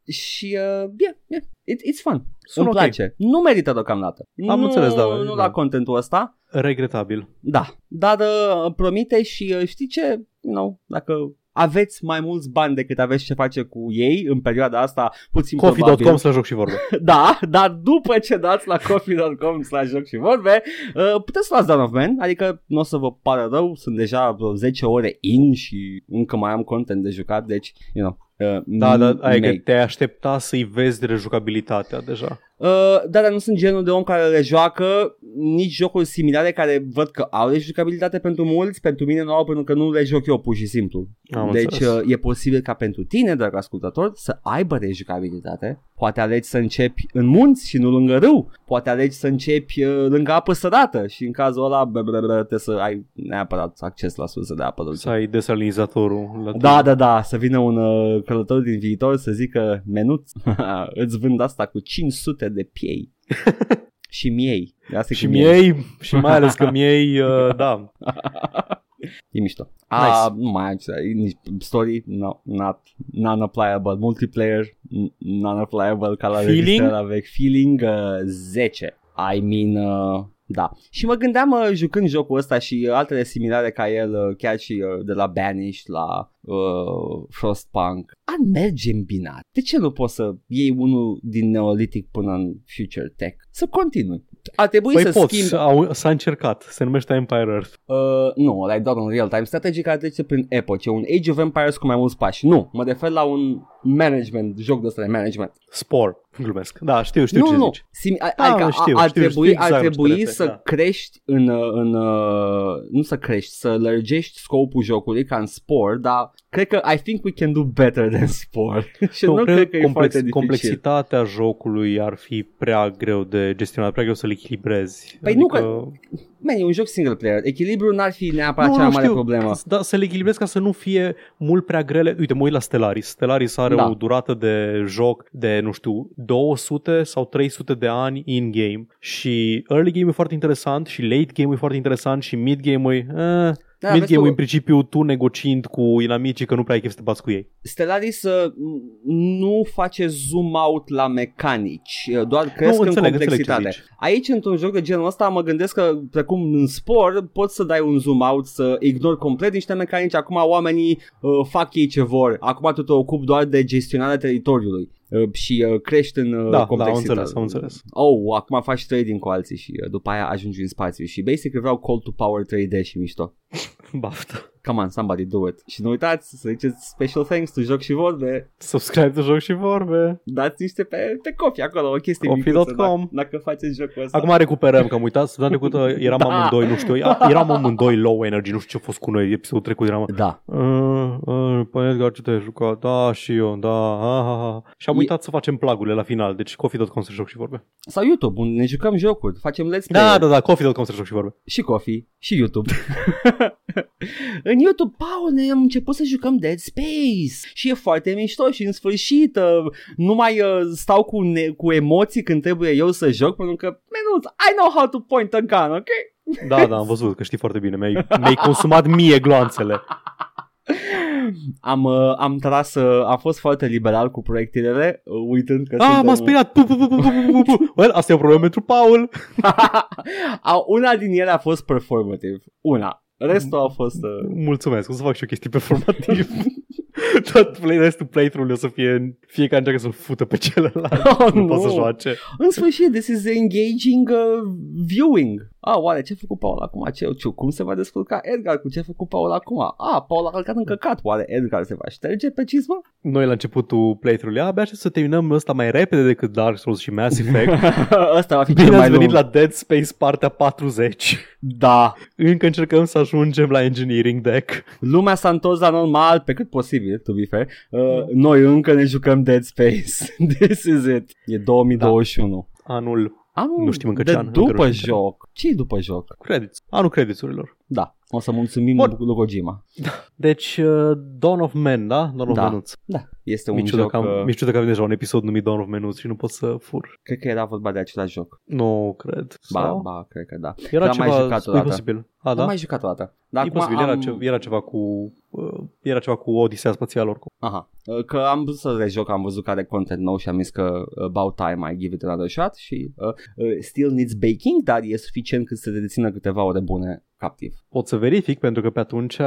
și, 0.07 0.45
uh, 0.45 0.91
yeah, 0.99 1.17
yeah, 1.27 1.43
it, 1.65 1.81
it's 1.81 2.01
fun. 2.03 2.27
Sună 2.39 2.67
Îmi 2.67 2.75
ok. 2.75 2.81
place. 2.83 3.15
Nu 3.17 3.41
merită 3.41 3.73
deocamdată. 3.73 4.25
Am 4.49 4.59
nu, 4.59 4.65
înțeles, 4.65 4.95
da, 4.95 5.05
Nu 5.05 5.25
da. 5.25 5.43
la 5.43 5.51
contentul 5.51 5.97
ăsta. 5.97 6.39
Regretabil. 6.45 7.29
Da, 7.41 7.77
dar 7.87 8.19
uh, 8.21 8.73
promite 8.77 9.23
și 9.23 9.55
uh, 9.61 9.67
știi 9.67 9.87
ce, 9.87 10.03
you 10.41 10.55
know, 10.55 10.81
dacă 10.87 11.37
aveți 11.57 12.05
mai 12.05 12.21
mulți 12.21 12.51
bani 12.51 12.75
decât 12.75 12.99
aveți 12.99 13.25
ce 13.25 13.35
face 13.35 13.63
cu 13.63 13.93
ei 13.93 14.27
în 14.29 14.41
perioada 14.41 14.81
asta, 14.81 15.13
puțin 15.31 15.59
probabil. 15.59 15.83
Coffee.com 15.83 16.17
să 16.17 16.31
joc 16.31 16.45
și 16.45 16.55
vorbe. 16.55 16.73
Da, 17.01 17.39
dar 17.49 17.71
după 17.71 18.19
ce 18.19 18.37
dați 18.37 18.69
la 18.69 18.77
coffee.com 18.89 19.63
slash 19.63 19.89
joc 19.91 20.05
și 20.07 20.17
vorbe, 20.17 20.63
uh, 20.95 21.23
puteți 21.25 21.47
să 21.47 21.49
luați 21.53 21.67
Dawn 21.67 21.81
of 21.81 21.91
Man, 21.93 22.17
adică 22.19 22.63
nu 22.67 22.79
o 22.79 22.83
să 22.83 22.97
vă 22.97 23.13
pară 23.13 23.49
rău, 23.53 23.75
sunt 23.75 23.97
deja 23.97 24.31
vreo 24.31 24.55
10 24.55 24.87
ore 24.87 25.17
in 25.21 25.55
și 25.55 26.03
încă 26.09 26.37
mai 26.37 26.53
am 26.53 26.63
content 26.63 27.03
de 27.03 27.11
jucat, 27.11 27.47
deci, 27.47 27.73
you 27.93 28.07
know, 28.07 28.19
uh, 28.57 28.63
Da, 28.67 28.97
da, 28.97 29.07
ai 29.21 29.41
că 29.41 29.47
make. 29.47 29.59
te 29.59 29.73
aștepta 29.73 30.39
să-i 30.39 30.65
vezi 30.65 31.07
rejucabilitatea 31.07 32.01
deja. 32.01 32.39
Uh, 32.57 32.69
da, 33.09 33.21
dar 33.21 33.31
nu 33.31 33.39
sunt 33.39 33.57
genul 33.57 33.85
de 33.85 33.91
om 33.91 34.03
care 34.03 34.29
le 34.29 34.43
joacă 34.43 35.17
nici 35.37 35.73
jocuri 35.73 36.05
similare 36.05 36.53
care 36.53 36.87
văd 36.93 37.09
că 37.09 37.23
au 37.31 37.49
rejucabilitate 37.49 38.19
pentru 38.19 38.45
mulți, 38.45 38.81
pentru 38.81 39.05
mine 39.05 39.23
nu 39.23 39.33
au 39.33 39.45
pentru 39.45 39.65
că 39.65 39.75
nu 39.75 39.93
le 39.93 40.05
joc 40.05 40.27
eu 40.27 40.39
pur 40.39 40.55
și 40.55 40.67
simplu. 40.67 41.09
Am 41.31 41.51
deci 41.53 41.63
înțeles. 41.63 41.95
uh, 41.95 42.13
e 42.13 42.17
posibil 42.17 42.61
ca 42.61 42.75
pentru 42.75 43.05
tine, 43.05 43.35
drag 43.35 43.55
ascultător, 43.55 44.13
să 44.15 44.39
aibă 44.43 44.77
rejucabilitate. 44.77 45.81
Poate 45.97 46.21
alegi 46.21 46.49
să 46.49 46.59
începi 46.59 47.07
în 47.13 47.27
munți 47.27 47.69
și 47.69 47.79
nu 47.79 47.91
lângă 47.91 48.19
râu. 48.19 48.51
Poate 48.67 48.91
alegi 48.91 49.17
să 49.17 49.27
începi 49.27 49.85
uh, 49.85 50.07
lângă 50.09 50.33
apă 50.33 50.53
sărată 50.53 51.07
și 51.07 51.25
în 51.25 51.33
cazul 51.33 51.65
ăla 51.65 51.85
bă, 51.85 52.03
bă, 52.03 52.21
bă, 52.21 52.33
trebuie 52.35 52.59
să 52.59 52.73
ai 52.73 53.07
neapărat 53.13 53.77
acces 53.81 54.15
la 54.15 54.27
surse 54.27 54.55
de 54.55 54.63
apă 54.63 54.83
dulce. 54.83 54.99
Să 54.99 55.09
ai 55.09 55.27
desalinizatorul 55.27 56.43
la 56.45 56.53
Da, 56.53 56.83
da, 56.83 56.95
da, 56.95 57.23
să 57.23 57.37
vină 57.37 57.59
un 57.59 57.77
uh, 57.77 58.23
călător 58.23 58.61
din 58.61 58.79
viitor 58.79 59.17
să 59.17 59.31
zică 59.31 59.83
menuț, 59.87 60.31
îți 61.03 61.19
vând 61.19 61.41
asta 61.41 61.67
cu 61.67 61.79
500 61.79 62.44
de 62.49 62.63
piei 62.63 63.13
și 64.11 64.29
miei. 64.31 64.75
Asta 64.95 65.13
e 65.13 65.17
Și 65.17 65.25
cu 65.25 65.31
miei, 65.31 65.75
și 66.01 66.15
mai 66.15 66.33
ales 66.33 66.55
că 66.55 66.71
miei, 66.71 67.19
uh, 67.29 67.57
da. 67.57 67.93
E 69.31 69.41
mișto. 69.41 69.71
A, 69.89 70.35
nu 70.37 70.51
mai 70.51 70.71
am 70.71 70.77
ce- 70.77 71.13
nici 71.15 71.37
story, 71.59 72.03
no, 72.07 72.41
not, 72.43 72.79
non-applicable, 73.13 73.95
multiplayer, 73.95 74.65
n- 74.67 75.13
non-applicable 75.19 76.17
ca 76.17 76.29
la 76.29 76.39
Feeling? 76.39 76.59
registrare 76.65 76.97
avec 76.97 77.27
feeling 77.27 77.81
uh, 77.83 78.21
10. 78.27 78.97
I 79.35 79.41
mean, 79.41 79.77
uh, 79.77 80.25
da. 80.47 80.71
Și 80.91 81.07
mă 81.07 81.15
gândeam 81.15 81.51
uh, 81.51 81.71
jucând 81.73 82.09
jocul 82.09 82.39
ăsta 82.39 82.59
și 82.59 82.87
uh, 82.89 82.95
altele 82.95 83.25
similare 83.25 83.71
ca 83.71 83.91
el, 83.91 84.11
uh, 84.15 84.37
chiar 84.37 84.59
și 84.59 84.73
uh, 84.73 85.05
de 85.05 85.13
la 85.13 85.27
Banished 85.27 85.87
la 85.87 86.31
uh, 86.41 87.27
Frostpunk, 87.29 88.13
ar 88.25 88.37
merge 88.53 88.93
îmbinat. 88.93 89.41
De 89.53 89.61
ce 89.61 89.79
nu 89.79 89.91
poți 89.91 90.15
să 90.15 90.35
iei 90.47 90.75
unul 90.77 91.21
din 91.23 91.51
Neolithic 91.51 92.09
până 92.11 92.33
în 92.33 92.55
Future 92.67 93.13
Tech? 93.17 93.37
Să 93.51 93.67
continui. 93.67 94.25
A 94.55 94.67
trebuit 94.67 94.95
Păi 94.95 95.13
să 95.13 95.19
poți, 95.19 95.35
schimbi 95.35 95.55
au, 95.63 95.93
s-a 95.93 96.11
încercat, 96.11 96.63
se 96.63 96.85
numește 96.85 97.15
Empire 97.15 97.53
Earth. 97.53 97.75
Uh, 97.85 97.97
nu, 98.35 98.61
ăla 98.61 98.75
e 98.75 98.79
doar 98.79 98.97
un 98.97 99.09
real-time 99.09 99.45
strategy 99.45 99.83
care 99.83 99.99
trece 99.99 100.23
prin 100.23 100.47
epoci. 100.49 100.87
E 100.87 100.91
un 100.91 101.05
Age 101.19 101.31
of 101.31 101.39
Empires 101.39 101.77
cu 101.77 101.87
mai 101.87 101.97
mulți 101.97 102.17
pași. 102.17 102.47
Nu, 102.47 102.71
mă 102.73 102.85
refer 102.85 103.11
la 103.11 103.23
un 103.23 103.61
management, 103.83 104.59
joc 104.59 104.81
de 104.81 104.87
ăsta 104.87 105.03
de 105.03 105.09
management. 105.09 105.53
Spore, 105.71 106.17
glumesc. 106.43 106.79
Da, 106.79 107.03
știu, 107.03 107.25
știu 107.25 107.39
nu, 107.39 107.47
ce 107.47 107.57
nu, 107.57 107.65
zici. 107.65 107.85
Sim, 107.91 108.17
a, 108.19 108.33
Da, 108.37 108.45
adică 108.45 108.71
știu, 108.71 108.97
a, 108.97 109.03
ar 109.03 109.09
știu, 109.09 109.21
trebui, 109.23 109.49
știu 109.49 109.61
exact 109.63 109.65
ar 109.65 109.71
la 109.71 109.77
ce 109.77 109.83
te 109.85 109.91
trebui 109.91 110.11
referi, 110.11 110.31
să 110.31 110.45
da. 110.45 110.61
crești 110.65 111.21
în, 111.25 111.49
uh, 111.49 111.71
în 111.73 111.95
uh, 111.95 112.75
nu 112.91 113.03
să 113.03 113.17
crești, 113.19 113.53
să 113.55 113.77
lărgești 113.79 114.39
scopul 114.39 114.83
jocului 114.83 115.25
ca 115.25 115.37
în 115.37 115.47
Spore, 115.47 115.97
dar 115.97 116.31
cred 116.49 116.67
că 116.67 116.81
I 116.95 116.99
think 116.99 117.25
we 117.25 117.31
can 117.31 117.53
do 117.53 117.63
better 117.65 118.09
than 118.09 118.27
Spore. 118.27 118.87
și 119.17 119.25
nu, 119.25 119.35
cred 119.35 119.71
că 119.71 119.77
e 119.77 119.89
foarte 119.93 120.09
dificil. 120.09 120.31
complexitatea 120.31 121.25
jocului 121.25 122.01
ar 122.01 122.15
fi 122.15 122.43
prea 122.43 122.91
greu 122.91 123.25
de 123.25 123.53
gestionat, 123.57 123.93
prea 123.93 124.03
greu 124.03 124.15
să-l 124.15 124.31
echilibrezi. 124.31 125.19
Păi 125.23 125.35
nu 125.35 125.47
adică... 125.51 125.93
Man, 126.47 126.57
e 126.57 126.65
un 126.65 126.73
joc 126.73 126.87
single 126.87 127.15
player. 127.15 127.41
Echilibrul 127.43 127.95
n-ar 127.95 128.13
fi 128.13 128.31
neapărat 128.35 128.71
Nu, 128.71 128.77
cea 128.77 128.83
nu, 128.83 128.87
mai 128.87 128.95
mare 128.95 129.07
știu, 129.07 129.23
problemă. 129.23 129.53
Da, 129.65 129.83
să 129.83 129.97
le 129.97 130.05
echilibrezi 130.05 130.39
ca 130.39 130.45
să 130.45 130.59
nu 130.59 130.73
fie 130.73 131.15
mult 131.37 131.67
prea 131.67 131.83
grele. 131.83 132.17
Uite, 132.19 132.35
mă 132.35 132.43
uit 132.43 132.53
la 132.53 132.59
Stellaris. 132.59 133.07
Stellaris 133.07 133.57
are 133.57 133.75
Da. 133.75 133.89
o 133.89 133.95
durată 133.95 134.35
de 134.35 134.85
joc 134.87 135.25
de, 135.31 135.61
nu 135.63 135.73
știu, 135.73 136.11
200 136.25 137.03
sau 137.03 137.25
300 137.25 137.75
de 137.75 137.87
ani 137.87 138.23
in-game 138.25 138.87
și 138.99 139.65
early 139.69 139.91
game 139.91 140.09
e 140.09 140.13
foarte 140.13 140.35
interesant 140.35 140.87
și 140.87 141.03
late 141.03 141.33
game 141.35 141.55
e 141.55 141.57
foarte 141.57 141.77
interesant 141.77 142.23
și 142.23 142.37
mid 142.37 142.61
game 142.61 142.95
e... 142.95 143.07
Eh, 143.17 143.53
Da, 143.85 143.91
mid 143.93 144.01
vezi 144.01 144.13
game 144.13 144.23
tu- 144.23 144.27
e 144.27 144.29
în 144.29 144.35
principiu 144.35 144.83
tu 144.83 145.03
negociind 145.03 145.67
cu 145.67 146.01
inamicii 146.01 146.47
că 146.47 146.55
nu 146.55 146.63
prea 146.63 146.75
ai 146.75 146.81
chef 146.81 146.91
să 146.91 146.97
te 146.97 147.03
bați 147.03 147.23
cu 147.23 147.31
ei. 147.31 147.49
Stellaris 147.63 148.23
uh, 148.23 148.53
nu 149.39 149.63
face 149.73 150.07
zoom 150.07 150.55
out 150.55 150.89
la 150.89 151.07
mecanici, 151.09 152.11
uh, 152.17 152.29
doar 152.29 152.49
cresc 152.49 152.81
în 152.81 152.87
înțeleg, 152.87 153.13
înțeleg 153.13 153.13
ce 153.13 153.25
complexitate. 153.25 153.69
zici. 153.71 153.83
Aici, 153.99 154.29
într-un 154.29 154.57
joc 154.57 154.73
de 154.73 154.81
genul 154.81 155.07
ăsta, 155.07 155.29
mă 155.29 155.43
gândesc 155.43 155.75
că, 155.75 155.99
precum 156.11 156.53
în 156.55 156.67
spor, 156.67 157.29
poți 157.33 157.55
să 157.55 157.65
dai 157.65 157.81
un 157.81 157.99
zoom 157.99 158.21
out, 158.21 158.47
să 158.47 158.77
ignori 158.81 159.19
complet 159.19 159.53
niște 159.53 159.75
mecanici. 159.75 160.15
Acum 160.15 160.37
oamenii 160.37 160.99
uh, 161.21 161.31
fac 161.49 161.75
ei 161.75 161.87
ce 161.87 162.03
vor. 162.03 162.37
Acum 162.41 162.73
tu 162.73 162.83
te 162.83 162.93
ocupi 162.93 163.25
doar 163.25 163.45
de 163.45 163.65
gestionarea 163.65 164.17
teritoriului 164.17 164.83
uh, 164.83 165.04
și 165.33 165.67
uh, 165.69 165.81
crești 165.81 166.19
în 166.19 166.33
uh, 166.33 166.45
Da, 166.45 166.51
da, 166.51 166.61
am 166.61 166.67
complexitate. 166.67 167.09
înțeles, 167.09 167.35
am 167.35 167.43
înțeles. 167.43 167.83
Oh, 167.91 168.37
acum 168.37 168.63
faci 168.63 168.87
trading 168.87 169.21
cu 169.21 169.29
alții 169.29 169.57
și 169.57 169.73
uh, 169.83 169.91
după 169.91 170.11
aia 170.11 170.29
ajungi 170.29 170.61
în 170.61 170.69
spațiu 170.69 171.05
și 171.05 171.23
basic 171.23 171.53
vreau 171.53 171.79
call 171.79 171.99
to 171.99 172.11
power 172.11 172.45
3D 172.45 172.83
și 172.83 172.99
mișto. 172.99 173.35
Baftă. 173.93 174.54
Come 174.65 174.81
on, 174.81 174.89
somebody 174.89 175.25
do 175.25 175.49
it. 175.49 175.63
Și 175.67 175.83
nu 175.83 175.89
uitați 175.91 176.39
să 176.41 176.49
ziceți 176.49 176.89
special 176.89 177.25
thanks 177.25 177.53
to 177.53 177.61
Joc 177.61 177.81
și 177.81 177.93
Vorbe. 177.93 178.51
Subscribe 178.59 179.09
to 179.11 179.21
Joc 179.21 179.39
și 179.39 179.53
Vorbe. 179.53 180.21
Dați 180.25 180.63
niște 180.63 180.85
pe, 180.85 180.97
pe 181.23 181.33
Coffee 181.37 181.65
acolo, 181.65 181.89
o 181.91 181.97
chestie 181.97 182.29
Coffee.com. 182.29 182.61
micuță, 182.67 182.83
dacă, 182.83 183.09
dacă 183.11 183.39
faceți 183.39 183.77
jocul 183.81 184.03
ăsta. 184.03 184.19
Acum 184.19 184.37
recuperăm, 184.37 184.87
că 184.87 184.95
am 184.95 185.03
uitat, 185.03 185.29
săptămâna 185.29 185.57
trecută 185.57 186.01
eram 186.01 186.19
Da. 186.19 186.25
amândoi, 186.25 186.69
nu 186.69 186.77
știu, 186.77 186.95
a- 187.03 187.19
eram 187.31 187.51
amândoi 187.51 187.97
low 187.97 188.25
energy, 188.25 188.51
nu 188.53 188.59
știu 188.59 188.79
ce 188.79 188.85
a 188.85 188.87
fost 188.87 188.99
cu 188.99 189.11
noi, 189.11 189.31
episodul 189.33 189.63
trecut 189.65 189.87
eram... 189.89 190.05
Da. 190.17 190.43
Uh, 190.45 191.17
uh, 191.21 191.61
păi 191.71 191.91
Edgar, 191.91 192.11
ce 192.11 192.23
te-ai 192.23 192.41
jucat? 192.41 192.79
Da, 192.79 193.13
și 193.13 193.37
eu, 193.37 193.57
da, 193.57 193.69
ha, 194.01 194.23
ha, 194.23 194.37
ha. 194.41 194.63
Și 194.77 194.89
am 194.89 194.95
E- 194.95 194.99
uitat 194.99 195.23
să 195.23 195.31
facem 195.31 195.57
plagurile 195.57 195.95
la 195.95 196.03
final, 196.03 196.35
deci 196.35 196.57
coffee.com 196.57 197.03
să 197.03 197.13
joc 197.13 197.29
și 197.29 197.37
vorbe. 197.37 197.65
Sau 197.81 198.05
YouTube, 198.05 198.41
unde 198.41 198.61
ne 198.61 198.67
jucăm 198.67 198.97
jocuri, 198.97 199.39
facem 199.41 199.67
let's 199.67 199.87
play 199.89 200.03
Da, 200.03 200.19
da, 200.19 200.27
da, 200.27 200.41
coffee.com 200.41 200.85
să 200.85 200.93
joc 200.93 201.05
și 201.05 201.13
vorbe. 201.13 201.35
și 201.47 201.61
Coffee 201.61 202.07
și 202.19 202.37
YouTube. 202.37 202.71
în 204.55 204.61
YouTube, 204.61 204.95
Paul, 204.99 205.31
ne 205.33 205.51
am 205.51 205.61
început 205.63 205.95
să 205.95 206.03
jucăm 206.05 206.37
Dead 206.37 206.59
Space 206.59 207.51
și 207.55 207.69
e 207.69 207.75
foarte 207.75 208.13
mișto 208.15 208.51
și 208.51 208.65
în 208.65 208.73
sfârșit 208.73 209.37
uh, 209.37 209.73
nu 209.97 210.15
mai 210.15 210.41
uh, 210.41 210.61
stau 210.75 211.03
cu, 211.05 211.21
ne- 211.23 211.49
cu 211.49 211.73
emoții 211.73 212.23
când 212.23 212.43
trebuie 212.43 212.71
eu 212.71 212.91
să 212.91 213.11
joc 213.11 213.37
pentru 213.37 213.57
că, 213.57 213.67
menuț, 213.67 214.25
I 214.25 214.55
know 214.57 214.71
how 214.75 214.87
to 214.89 214.99
point 215.01 215.35
a 215.35 215.41
gun, 215.41 215.75
ok? 215.77 215.89
Da, 216.49 216.67
da, 216.67 216.77
am 216.77 216.87
văzut 216.87 217.17
că 217.17 217.23
știi 217.23 217.39
foarte 217.39 217.59
bine, 217.59 217.77
mi-ai, 217.77 218.07
mi-ai 218.21 218.35
consumat 218.35 218.87
mie 218.87 219.19
gloanțele. 219.19 219.81
Am, 221.61 221.85
uh, 221.85 222.15
am 222.19 222.39
tras, 222.39 222.75
uh, 222.75 223.05
am 223.07 223.19
fost 223.19 223.39
foarte 223.39 223.67
liberal 223.67 224.11
cu 224.11 224.23
proiectele, 224.23 225.03
uh, 225.05 225.25
uitând 225.29 225.69
că 225.69 225.77
Ah, 225.79 225.85
suntem- 225.87 226.07
m-a 226.07 226.15
speriat! 226.15 226.53
Pu, 226.53 226.63
pu, 226.65 226.77
pu, 226.77 226.87
pu, 226.87 226.97
pu, 226.97 227.33
pu, 227.33 227.43
pu. 227.57 227.73
Well, 227.77 227.91
asta 227.91 228.13
e 228.13 228.15
o 228.15 228.19
problemă 228.19 228.41
pentru 228.41 228.61
Paul. 228.61 229.09
Au- 230.43 230.65
Una 230.69 230.97
din 230.97 231.21
ele 231.21 231.31
a 231.31 231.39
fost 231.39 231.65
performative, 231.65 232.39
una. 232.61 233.04
Restul 233.17 233.59
a 233.59 233.69
fost... 233.69 234.03
Uh... 234.03 234.29
Mulțumesc, 234.35 234.91
o 234.91 234.93
să 234.93 235.03
fac 235.03 235.15
și 235.15 235.25
o 235.25 235.27
chestie 235.27 235.51
performativ. 235.51 236.29
Tot 237.33 237.59
play, 237.59 237.79
restul 237.79 238.07
playthrough-ului 238.07 238.53
o 238.63 238.67
să 238.67 238.69
fie 238.75 239.19
fiecare 239.27 239.59
încearcă 239.59 239.81
să-l 239.81 239.93
fută 239.93 240.25
pe 240.25 240.37
celălalt. 240.37 241.03
Oh, 241.25 241.33
nu 241.33 241.45
poate 241.47 241.63
să 241.63 241.69
nu. 241.69 241.75
joace. 241.75 242.15
În 242.39 242.51
sfârșit, 242.51 242.93
this 242.93 243.07
is 243.07 243.25
engaging 243.25 244.09
uh, 244.11 244.53
viewing. 244.87 245.53
Ah, 245.61 245.77
oare 245.79 246.03
ce 246.03 246.13
a 246.13 246.17
făcut 246.21 246.39
Paul 246.39 246.59
acum? 246.63 246.89
Ce, 246.95 247.07
ce, 247.19 247.29
cum 247.29 247.51
se 247.51 247.63
va 247.65 247.75
descurca 247.75 248.19
Edgar 248.23 248.59
cu 248.61 248.69
ce 248.69 248.79
a 248.79 248.83
făcut 248.83 249.09
Paul 249.09 249.31
acum? 249.33 249.61
Ah, 249.61 250.03
Paul 250.09 250.27
a 250.27 250.31
călcat 250.31 250.57
în 250.57 250.65
căcat. 250.65 250.99
Oare 251.03 251.25
Edgar 251.27 251.63
se 251.65 251.75
va 251.75 251.89
șterge 251.91 252.31
pe 252.31 252.45
cizmă? 252.45 252.81
Noi 253.01 253.25
la 253.27 253.33
începutul 253.33 253.97
playthrough-ului, 254.01 254.49
abia 254.49 254.63
aștept 254.63 254.81
să 254.81 254.89
terminăm 254.89 255.31
ăsta 255.31 255.53
mai 255.53 255.71
repede 255.71 256.03
decât 256.07 256.33
Dark 256.33 256.59
Souls 256.59 256.79
și 256.81 256.91
Mass 256.91 257.19
Effect. 257.19 257.53
Ăsta 258.19 258.37
va 258.37 258.45
fi 258.45 258.55
cel 258.55 258.65
Bine 258.65 258.77
mai 258.77 258.87
ați 258.87 258.95
venit 258.97 259.11
lung. 259.11 259.25
la 259.25 259.31
Dead 259.31 259.53
Space 259.53 259.89
partea 259.99 260.29
40. 260.29 261.17
Da. 261.39 261.93
Încă 262.17 262.47
încercăm 262.47 262.85
să 262.85 262.99
ajungem 262.99 263.51
la 263.51 263.63
engineering 263.63 264.21
deck. 264.21 264.51
Lumea 264.81 265.15
s-a 265.15 265.29
întors 265.29 265.61
la 265.61 265.71
normal 265.71 266.21
pe 266.25 266.33
cât 266.33 266.51
posibil, 266.51 266.99
to 267.05 267.13
be 267.13 267.25
fair. 267.25 267.49
Uh, 267.71 268.07
noi 268.13 268.41
încă 268.45 268.73
ne 268.75 268.85
jucăm 268.85 269.23
Dead 269.23 269.43
Space. 269.43 270.15
This 270.39 270.63
is 270.65 270.85
it. 270.85 271.11
E 271.27 271.39
2021. 271.39 272.49
Anul 272.65 273.23
Am, 273.33 273.51
Nu 273.65 273.71
știm 273.71 273.89
încă 273.89 274.03
de 274.03 274.11
ce 274.11 274.17
an, 274.17 274.27
încă 274.27 274.41
după 274.41 274.67
nu 274.67 274.73
știm. 274.73 274.89
joc. 274.95 275.29
ce 275.33 275.55
după 275.55 275.81
joc? 275.81 276.17
credits. 276.21 276.63
Anul 276.69 276.91
creditsurilor. 276.91 277.57
Da. 277.67 277.97
O 278.15 278.21
să 278.21 278.33
mulțumim 278.33 278.77
Bun. 278.77 278.95
lui 278.99 279.15
Kojima. 279.15 279.65
Deci, 280.15 280.57
uh, 280.65 280.99
Dawn 281.19 281.41
of 281.41 281.53
Men, 281.53 281.87
da? 281.89 282.13
Dawn 282.17 282.29
of 282.31 282.37
Da. 282.37 282.49
Menuț. 282.49 282.73
Da. 282.85 282.99
Este 283.23 283.51
un 283.51 283.57
Mi 283.57 283.63
ciudă 283.63 283.81
joc... 283.83 283.91
că, 283.91 283.97
am, 283.97 284.05
uh, 284.05 284.23
mi 284.27 284.35
ciudă 284.35 284.51
că 284.51 284.57
avem 284.57 284.69
deja 284.69 284.83
un 284.83 284.91
episod 284.91 285.23
numit 285.23 285.45
Dawn 285.45 285.61
of 285.61 285.67
Menuț 285.69 285.99
și 285.99 286.07
nu 286.07 286.15
pot 286.15 286.31
să 286.31 286.57
fur. 286.61 287.01
Cred 287.03 287.19
că 287.19 287.29
era 287.29 287.45
vorba 287.45 287.73
de 287.73 287.79
același 287.79 288.13
joc. 288.13 288.41
Nu, 288.45 288.95
cred. 288.99 289.39
Ba, 289.53 289.61
Sau? 289.61 289.81
ba, 289.81 290.07
cred 290.09 290.27
că 290.27 290.37
da. 290.41 290.55
Era 290.71 290.85
L-am 290.85 290.93
ceva, 290.93 291.07
mai 291.07 291.21
jucat 291.23 291.47
e 291.47 291.51
odată. 291.51 291.69
posibil. 291.69 291.97
A, 291.97 292.29
Da? 292.29 292.35
da? 292.35 292.41
Am 292.41 292.47
mai 292.47 292.57
jucat 292.57 292.83
o 292.83 292.87
dată. 292.87 293.15
Dar 293.29 293.45
e 293.45 293.49
acum 293.49 293.61
posibil, 293.61 293.83
am... 293.83 293.89
era, 293.91 293.99
ce, 293.99 294.17
era, 294.21 294.39
ceva 294.39 294.61
cu, 294.61 295.13
uh, 295.31 295.61
era 295.83 295.99
ceva 295.99 296.17
cu 296.17 296.31
Odisea 296.37 296.73
Spațială 296.73 297.11
oricum. 297.11 297.31
Aha. 297.39 297.71
Uh, 297.87 298.05
Că 298.05 298.17
am 298.19 298.43
vrut 298.45 298.57
să 298.57 298.77
rejoc, 298.79 299.11
am 299.11 299.23
văzut 299.23 299.45
că 299.45 299.51
are 299.51 299.65
content 299.65 300.01
nou 300.01 300.17
și 300.17 300.29
am 300.29 300.37
zis 300.39 300.51
că 300.51 300.85
uh, 300.97 301.05
about 301.05 301.35
time 301.37 301.73
I 301.73 301.77
give 301.77 301.95
it 301.95 302.03
another 302.03 302.29
shot 302.29 302.55
și 302.55 302.93
uh, 302.97 303.07
uh, 303.37 303.57
still 303.61 303.91
needs 303.91 304.13
baking, 304.15 304.63
dar 304.65 304.81
e 304.83 304.97
suficient 304.97 305.47
cât 305.47 305.59
să 305.59 305.71
te 305.71 305.81
dețină 305.81 306.11
câteva 306.11 306.43
ore 306.45 306.61
bune 306.61 307.05
captiv. 307.25 307.55
Pot 307.69 307.87
să 307.89 307.97
verific 307.97 308.39
pentru 308.39 308.63
că 308.63 308.71
pe 308.71 308.81
atunci 308.81 309.19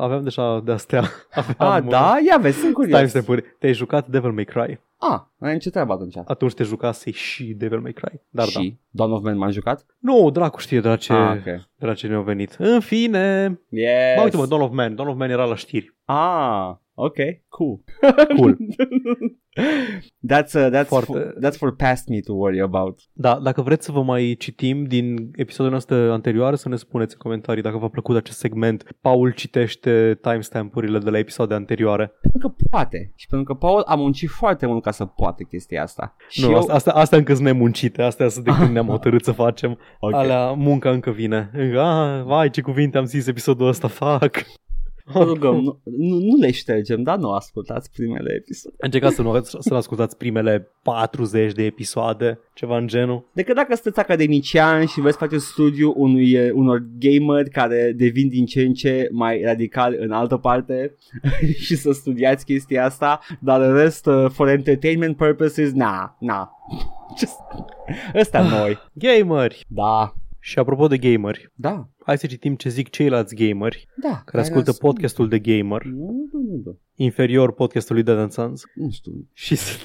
aveam 0.00 0.22
deja 0.22 0.60
de 0.64 0.72
astea. 0.72 1.02
Aveam, 1.56 1.72
Ah, 1.74 1.82
da? 1.90 2.16
Ia 2.26 2.38
vezi, 2.38 2.58
sunt 2.58 2.74
curios. 2.74 2.96
Timestamp-uri. 2.98 3.42
Te-ai 3.58 3.72
jucat 3.72 4.06
Devil 4.08 4.30
May 4.30 4.44
Cry. 4.44 4.80
Ah, 4.98 5.20
ai 5.40 5.58
ce 5.58 5.70
treabă 5.70 5.92
atunci? 5.92 6.14
Atunci 6.24 6.54
te 6.54 6.62
jucase 6.62 7.10
și 7.10 7.44
Devil 7.44 7.78
May 7.80 7.92
Cry. 7.92 8.20
Dar 8.30 8.44
da. 8.54 8.60
și 8.60 8.76
Dawn 8.90 9.12
of 9.12 9.22
Man 9.22 9.36
m-am 9.36 9.50
jucat? 9.50 9.86
Nu, 9.98 10.30
dracu 10.30 10.60
știe 10.60 10.80
de 10.80 10.88
la 10.88 10.96
ce, 10.96 11.12
Ah, 11.12 11.36
ok. 11.36 11.44
de 11.76 11.86
la 11.86 11.94
ce 11.94 12.06
ne-au 12.06 12.22
venit. 12.22 12.54
În 12.58 12.80
fine. 12.80 13.58
Yes. 13.68 14.16
Ba, 14.16 14.22
uite 14.22 14.36
mă, 14.36 14.46
Dawn 14.46 14.62
of 14.62 14.70
Man. 14.72 14.94
Dawn 14.94 15.08
of 15.08 15.16
Man 15.16 15.30
era 15.30 15.44
la 15.44 15.54
știri. 15.54 15.94
Ah, 16.04 16.70
ok, 16.94 17.16
cool. 17.48 17.80
Cool. 18.36 18.56
That's, 20.26 20.54
uh, 20.54 20.68
that's, 20.70 20.88
Foarte- 20.88 21.06
for, 21.06 21.34
that's 21.40 21.56
for 21.56 21.76
past 21.76 22.08
me 22.08 22.20
to 22.20 22.32
worry 22.32 22.60
about. 22.60 23.00
Da, 23.12 23.38
dacă 23.42 23.62
vreți 23.62 23.84
să 23.84 23.92
vă 23.92 24.02
mai 24.02 24.34
citim 24.38 24.84
din 24.84 25.30
episodul 25.34 25.70
noastre 25.70 25.96
anterioare, 25.96 26.56
să 26.56 26.68
ne 26.68 26.76
spuneți 26.76 27.12
în 27.14 27.18
comentarii 27.18 27.62
dacă 27.62 27.76
v-a 27.76 27.88
plăcut 27.88 28.16
acest 28.16 28.38
segment. 28.38 28.84
Paul 29.00 29.32
citește 29.32 30.18
timestamp-urile 30.22 30.98
de 30.98 31.10
la 31.10 31.18
episoade 31.18 31.54
anterioare. 31.54 32.12
Pentru 32.20 32.48
că 32.48 32.54
poate. 32.70 33.12
Și 33.14 33.26
pentru 33.26 33.54
că 33.54 33.66
Paul 33.66 33.82
a 33.86 33.94
muncit 33.94 34.28
foarte 34.30 34.66
mult 34.66 34.82
ca 34.82 34.90
să 34.90 35.04
poate 35.04 35.44
chestia 35.44 35.82
asta. 35.82 36.16
Și 36.28 36.44
nu, 36.44 36.50
eu... 36.50 36.56
asta, 36.56 36.72
asta, 36.72 36.90
asta 36.90 37.16
încă 37.16 37.32
sunt 37.34 37.46
nemuncite, 37.46 38.02
astea 38.02 38.28
sunt 38.28 38.44
de 38.44 38.50
când 38.58 38.70
ne-am 38.70 38.88
hotărât 38.96 39.24
să 39.24 39.32
facem. 39.32 39.78
Ok. 40.00 40.12
Alea, 40.12 40.50
munca 40.50 40.90
încă 40.90 41.10
vine. 41.10 41.50
Ah, 41.76 42.22
vai, 42.24 42.50
ce 42.50 42.60
cuvinte 42.60 42.98
am 42.98 43.04
zis 43.04 43.26
episodul 43.26 43.66
ăsta, 43.66 43.88
fac. 43.88 44.44
Vă 45.12 45.24
rugăm, 45.24 45.54
nu, 45.60 45.80
nu, 45.84 46.18
nu 46.18 46.36
le 46.36 46.50
ștergem, 46.50 47.02
dar 47.02 47.18
nu 47.18 47.30
ascultați 47.30 47.90
primele 47.90 48.34
episoade. 48.34 48.76
Încercați 48.80 49.14
să 49.14 49.22
nu, 49.22 49.42
să 49.42 49.68
nu 49.70 49.76
ascultați 49.76 50.16
primele 50.16 50.68
40 50.82 51.52
de 51.52 51.62
episoade, 51.64 52.38
ceva 52.54 52.76
în 52.76 52.86
genul. 52.86 53.28
Decât 53.32 53.54
dacă 53.54 53.74
sunteți 53.74 53.98
academician 53.98 54.86
și 54.86 55.00
vreți 55.00 55.16
face 55.16 55.38
studiu 55.38 55.92
unui, 55.96 56.50
unor 56.50 56.84
gameri 56.98 57.50
care 57.50 57.92
devin 57.96 58.28
din 58.28 58.46
ce 58.46 58.62
în 58.62 58.72
ce 58.72 59.08
mai 59.10 59.42
radical 59.42 59.96
în 59.98 60.10
altă 60.10 60.36
parte 60.36 60.94
și 61.64 61.76
să 61.76 61.92
studiați 61.92 62.44
chestia 62.44 62.84
asta, 62.84 63.20
dar 63.40 63.60
în 63.60 63.74
rest, 63.74 64.06
uh, 64.06 64.30
for 64.30 64.48
entertainment 64.48 65.16
purposes, 65.16 65.72
na, 65.72 66.16
na. 66.20 66.50
Just... 67.18 67.36
Ăsta 68.14 68.42
noi. 68.42 68.78
Gameri! 68.92 69.64
Da, 69.68 70.14
Și 70.40 70.58
apropo 70.58 70.86
de 70.86 70.98
gameri, 70.98 71.52
da, 71.54 71.88
hai 72.04 72.18
să 72.18 72.26
citim 72.26 72.54
ce 72.54 72.68
zic 72.68 72.90
ceilalți 72.90 73.34
gameri 73.34 73.86
da. 73.96 74.22
care 74.24 74.42
ascultă 74.42 74.70
ascult- 74.70 74.92
podcastul 74.92 75.28
de 75.28 75.38
gamer, 75.38 75.82
Nu, 75.82 76.28
nu, 76.32 76.40
nu, 76.40 76.60
nu. 76.64 76.78
inferior 76.94 77.52
podcastului 77.54 78.02
Dead 78.02 78.18
and 78.18 78.30
Sons. 78.30 78.62
Nu 78.74 78.90
știu. 78.90 79.12
Și 79.32 79.54
să, 79.54 79.78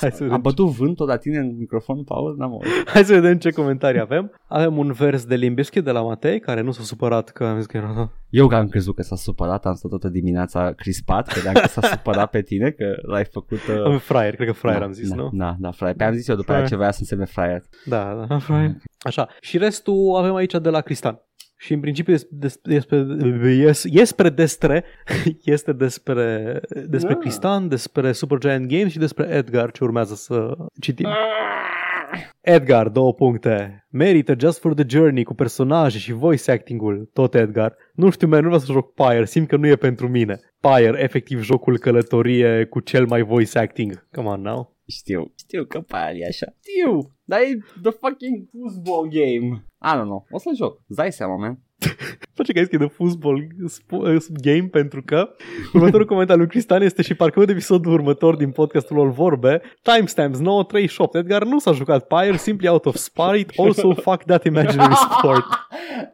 hai, 0.00 0.10
să 0.10 0.22
A 0.22 0.26
vedem, 0.26 0.40
bătut 0.40 0.68
vântul 0.68 1.06
la 1.06 1.16
tine 1.16 1.38
în 1.38 1.56
microfon, 1.58 2.04
Paul? 2.04 2.34
N-am 2.38 2.52
auzit. 2.52 2.88
hai 2.94 3.04
să 3.04 3.12
vedem 3.14 3.38
ce 3.38 3.50
comentarii 3.50 4.00
avem. 4.00 4.32
Avem 4.48 4.78
un 4.78 4.92
vers 4.92 5.24
de 5.24 5.34
Limbiskit 5.36 5.84
de 5.84 5.90
la 5.90 6.02
Matei, 6.02 6.40
care 6.40 6.60
nu 6.60 6.70
s-a 6.70 6.82
supărat 6.82 7.28
că 7.30 7.44
am 7.44 7.56
zis 7.56 7.66
că 7.66 7.76
era... 7.76 8.12
Eu 8.30 8.46
că 8.46 8.54
am 8.54 8.68
crezut 8.68 8.94
că 8.94 9.02
s-a 9.02 9.16
supărat, 9.16 9.66
am 9.66 9.74
stat 9.74 9.90
toată 9.90 10.08
dimineața 10.08 10.72
crispat, 10.72 11.26
credeam 11.28 11.54
că 11.54 11.68
s-a 11.68 11.80
supărat 11.80 12.30
pe 12.30 12.42
tine, 12.42 12.70
că 12.70 12.94
l-ai 13.02 13.24
făcut... 13.24 13.58
Uh... 13.68 13.84
Am 13.84 13.98
fraier, 13.98 14.34
cred 14.34 14.46
că 14.46 14.52
fraier 14.52 14.78
da, 14.80 14.84
am 14.86 14.92
zis, 14.92 15.08
da, 15.08 15.14
nu? 15.14 15.30
Da, 15.32 15.56
da, 15.58 15.70
fraier. 15.70 15.96
Pe 15.96 16.04
am 16.04 16.14
zis 16.14 16.28
eu 16.28 16.34
după 16.34 16.46
Fraier. 16.46 16.62
aia 16.62 16.70
ce 16.70 16.76
voia 16.76 16.90
să 16.90 16.98
însemne 17.00 17.24
fraier. 17.24 17.62
Da, 17.84 18.26
da, 18.28 18.38
fraier. 18.38 18.74
Așa. 18.98 19.28
Și 19.40 19.58
restul 19.58 20.14
avem 20.16 20.34
aici 20.34 20.52
de 20.62 20.68
la 20.70 20.80
Cristan. 20.80 21.20
Și 21.58 21.72
în 21.72 21.80
principiu 21.80 22.12
este 22.12 22.28
despre, 22.30 22.74
este, 22.74 23.02
despre 23.88 24.28
destre, 24.30 24.84
este 25.44 25.72
despre, 25.72 26.60
despre 26.86 27.12
Ah. 27.12 27.18
Cristan, 27.20 27.68
despre 27.68 28.12
Supergiant 28.12 28.66
Games 28.66 28.92
și 28.92 28.98
despre 28.98 29.28
Edgar 29.30 29.70
ce 29.70 29.84
urmează 29.84 30.14
să 30.14 30.56
citim. 30.80 31.08
Edgar, 32.40 32.88
două 32.88 33.14
puncte. 33.14 33.86
Merită 33.90 34.34
Just 34.38 34.60
for 34.60 34.74
the 34.74 34.84
Journey 34.88 35.24
cu 35.24 35.34
personaje 35.34 35.98
și 35.98 36.12
voice 36.12 36.50
acting-ul, 36.50 37.10
tot 37.12 37.34
Edgar. 37.34 37.76
Nu 37.94 38.10
știu, 38.10 38.28
man, 38.28 38.40
nu 38.40 38.46
vreau 38.46 38.60
să 38.60 38.72
joc 38.72 38.94
Pyre, 38.94 39.24
simt 39.24 39.48
că 39.48 39.56
nu 39.56 39.66
e 39.66 39.76
pentru 39.76 40.08
mine. 40.08 40.40
Pyre, 40.60 41.02
efectiv 41.02 41.42
jocul 41.42 41.78
călătorie 41.78 42.64
cu 42.64 42.80
cel 42.80 43.06
mai 43.06 43.22
voice 43.22 43.58
acting. 43.58 44.06
Come 44.12 44.28
on 44.28 44.40
now. 44.40 44.74
Știu, 44.88 45.32
știu 45.38 45.64
că 45.64 45.80
pe 45.80 45.96
aia 45.96 46.12
e 46.16 46.26
așa. 46.26 46.46
Știu, 46.60 47.12
dar 47.24 47.40
e 47.40 47.58
the 47.82 47.90
fucking 47.90 48.48
football 48.52 49.08
game. 49.08 49.64
I 49.88 49.94
don't 49.94 50.08
know, 50.12 50.26
o 50.30 50.38
să 50.38 50.50
joc, 50.56 50.80
îți 50.86 50.96
dai 50.96 51.12
seama, 51.12 51.36
man. 51.36 51.58
Face 52.34 52.52
că 52.52 52.58
ai 52.58 52.64
scris 52.64 52.78
de 52.80 52.86
football 52.86 53.46
sp- 53.68 54.14
uh, 54.14 54.24
game 54.42 54.68
pentru 54.70 55.02
că 55.04 55.28
următorul 55.72 56.06
comentariu 56.06 56.40
lui 56.42 56.50
Cristian 56.50 56.82
este 56.82 57.02
și 57.02 57.14
parcă 57.14 57.44
de 57.44 57.52
episodul 57.52 57.92
următor 57.92 58.36
din 58.36 58.50
podcastul 58.50 59.00
All 59.00 59.10
Vorbe. 59.10 59.60
Timestamps 59.82 60.38
938 60.38 61.14
Edgar 61.14 61.44
nu 61.44 61.58
s-a 61.58 61.72
jucat 61.72 62.06
Pyre 62.06 62.36
simply 62.36 62.68
out 62.68 62.86
of 62.86 62.94
spite 62.96 63.46
also 63.56 63.92
fuck 63.94 64.22
that 64.24 64.44
imaginary 64.44 64.94
sport. 64.94 65.44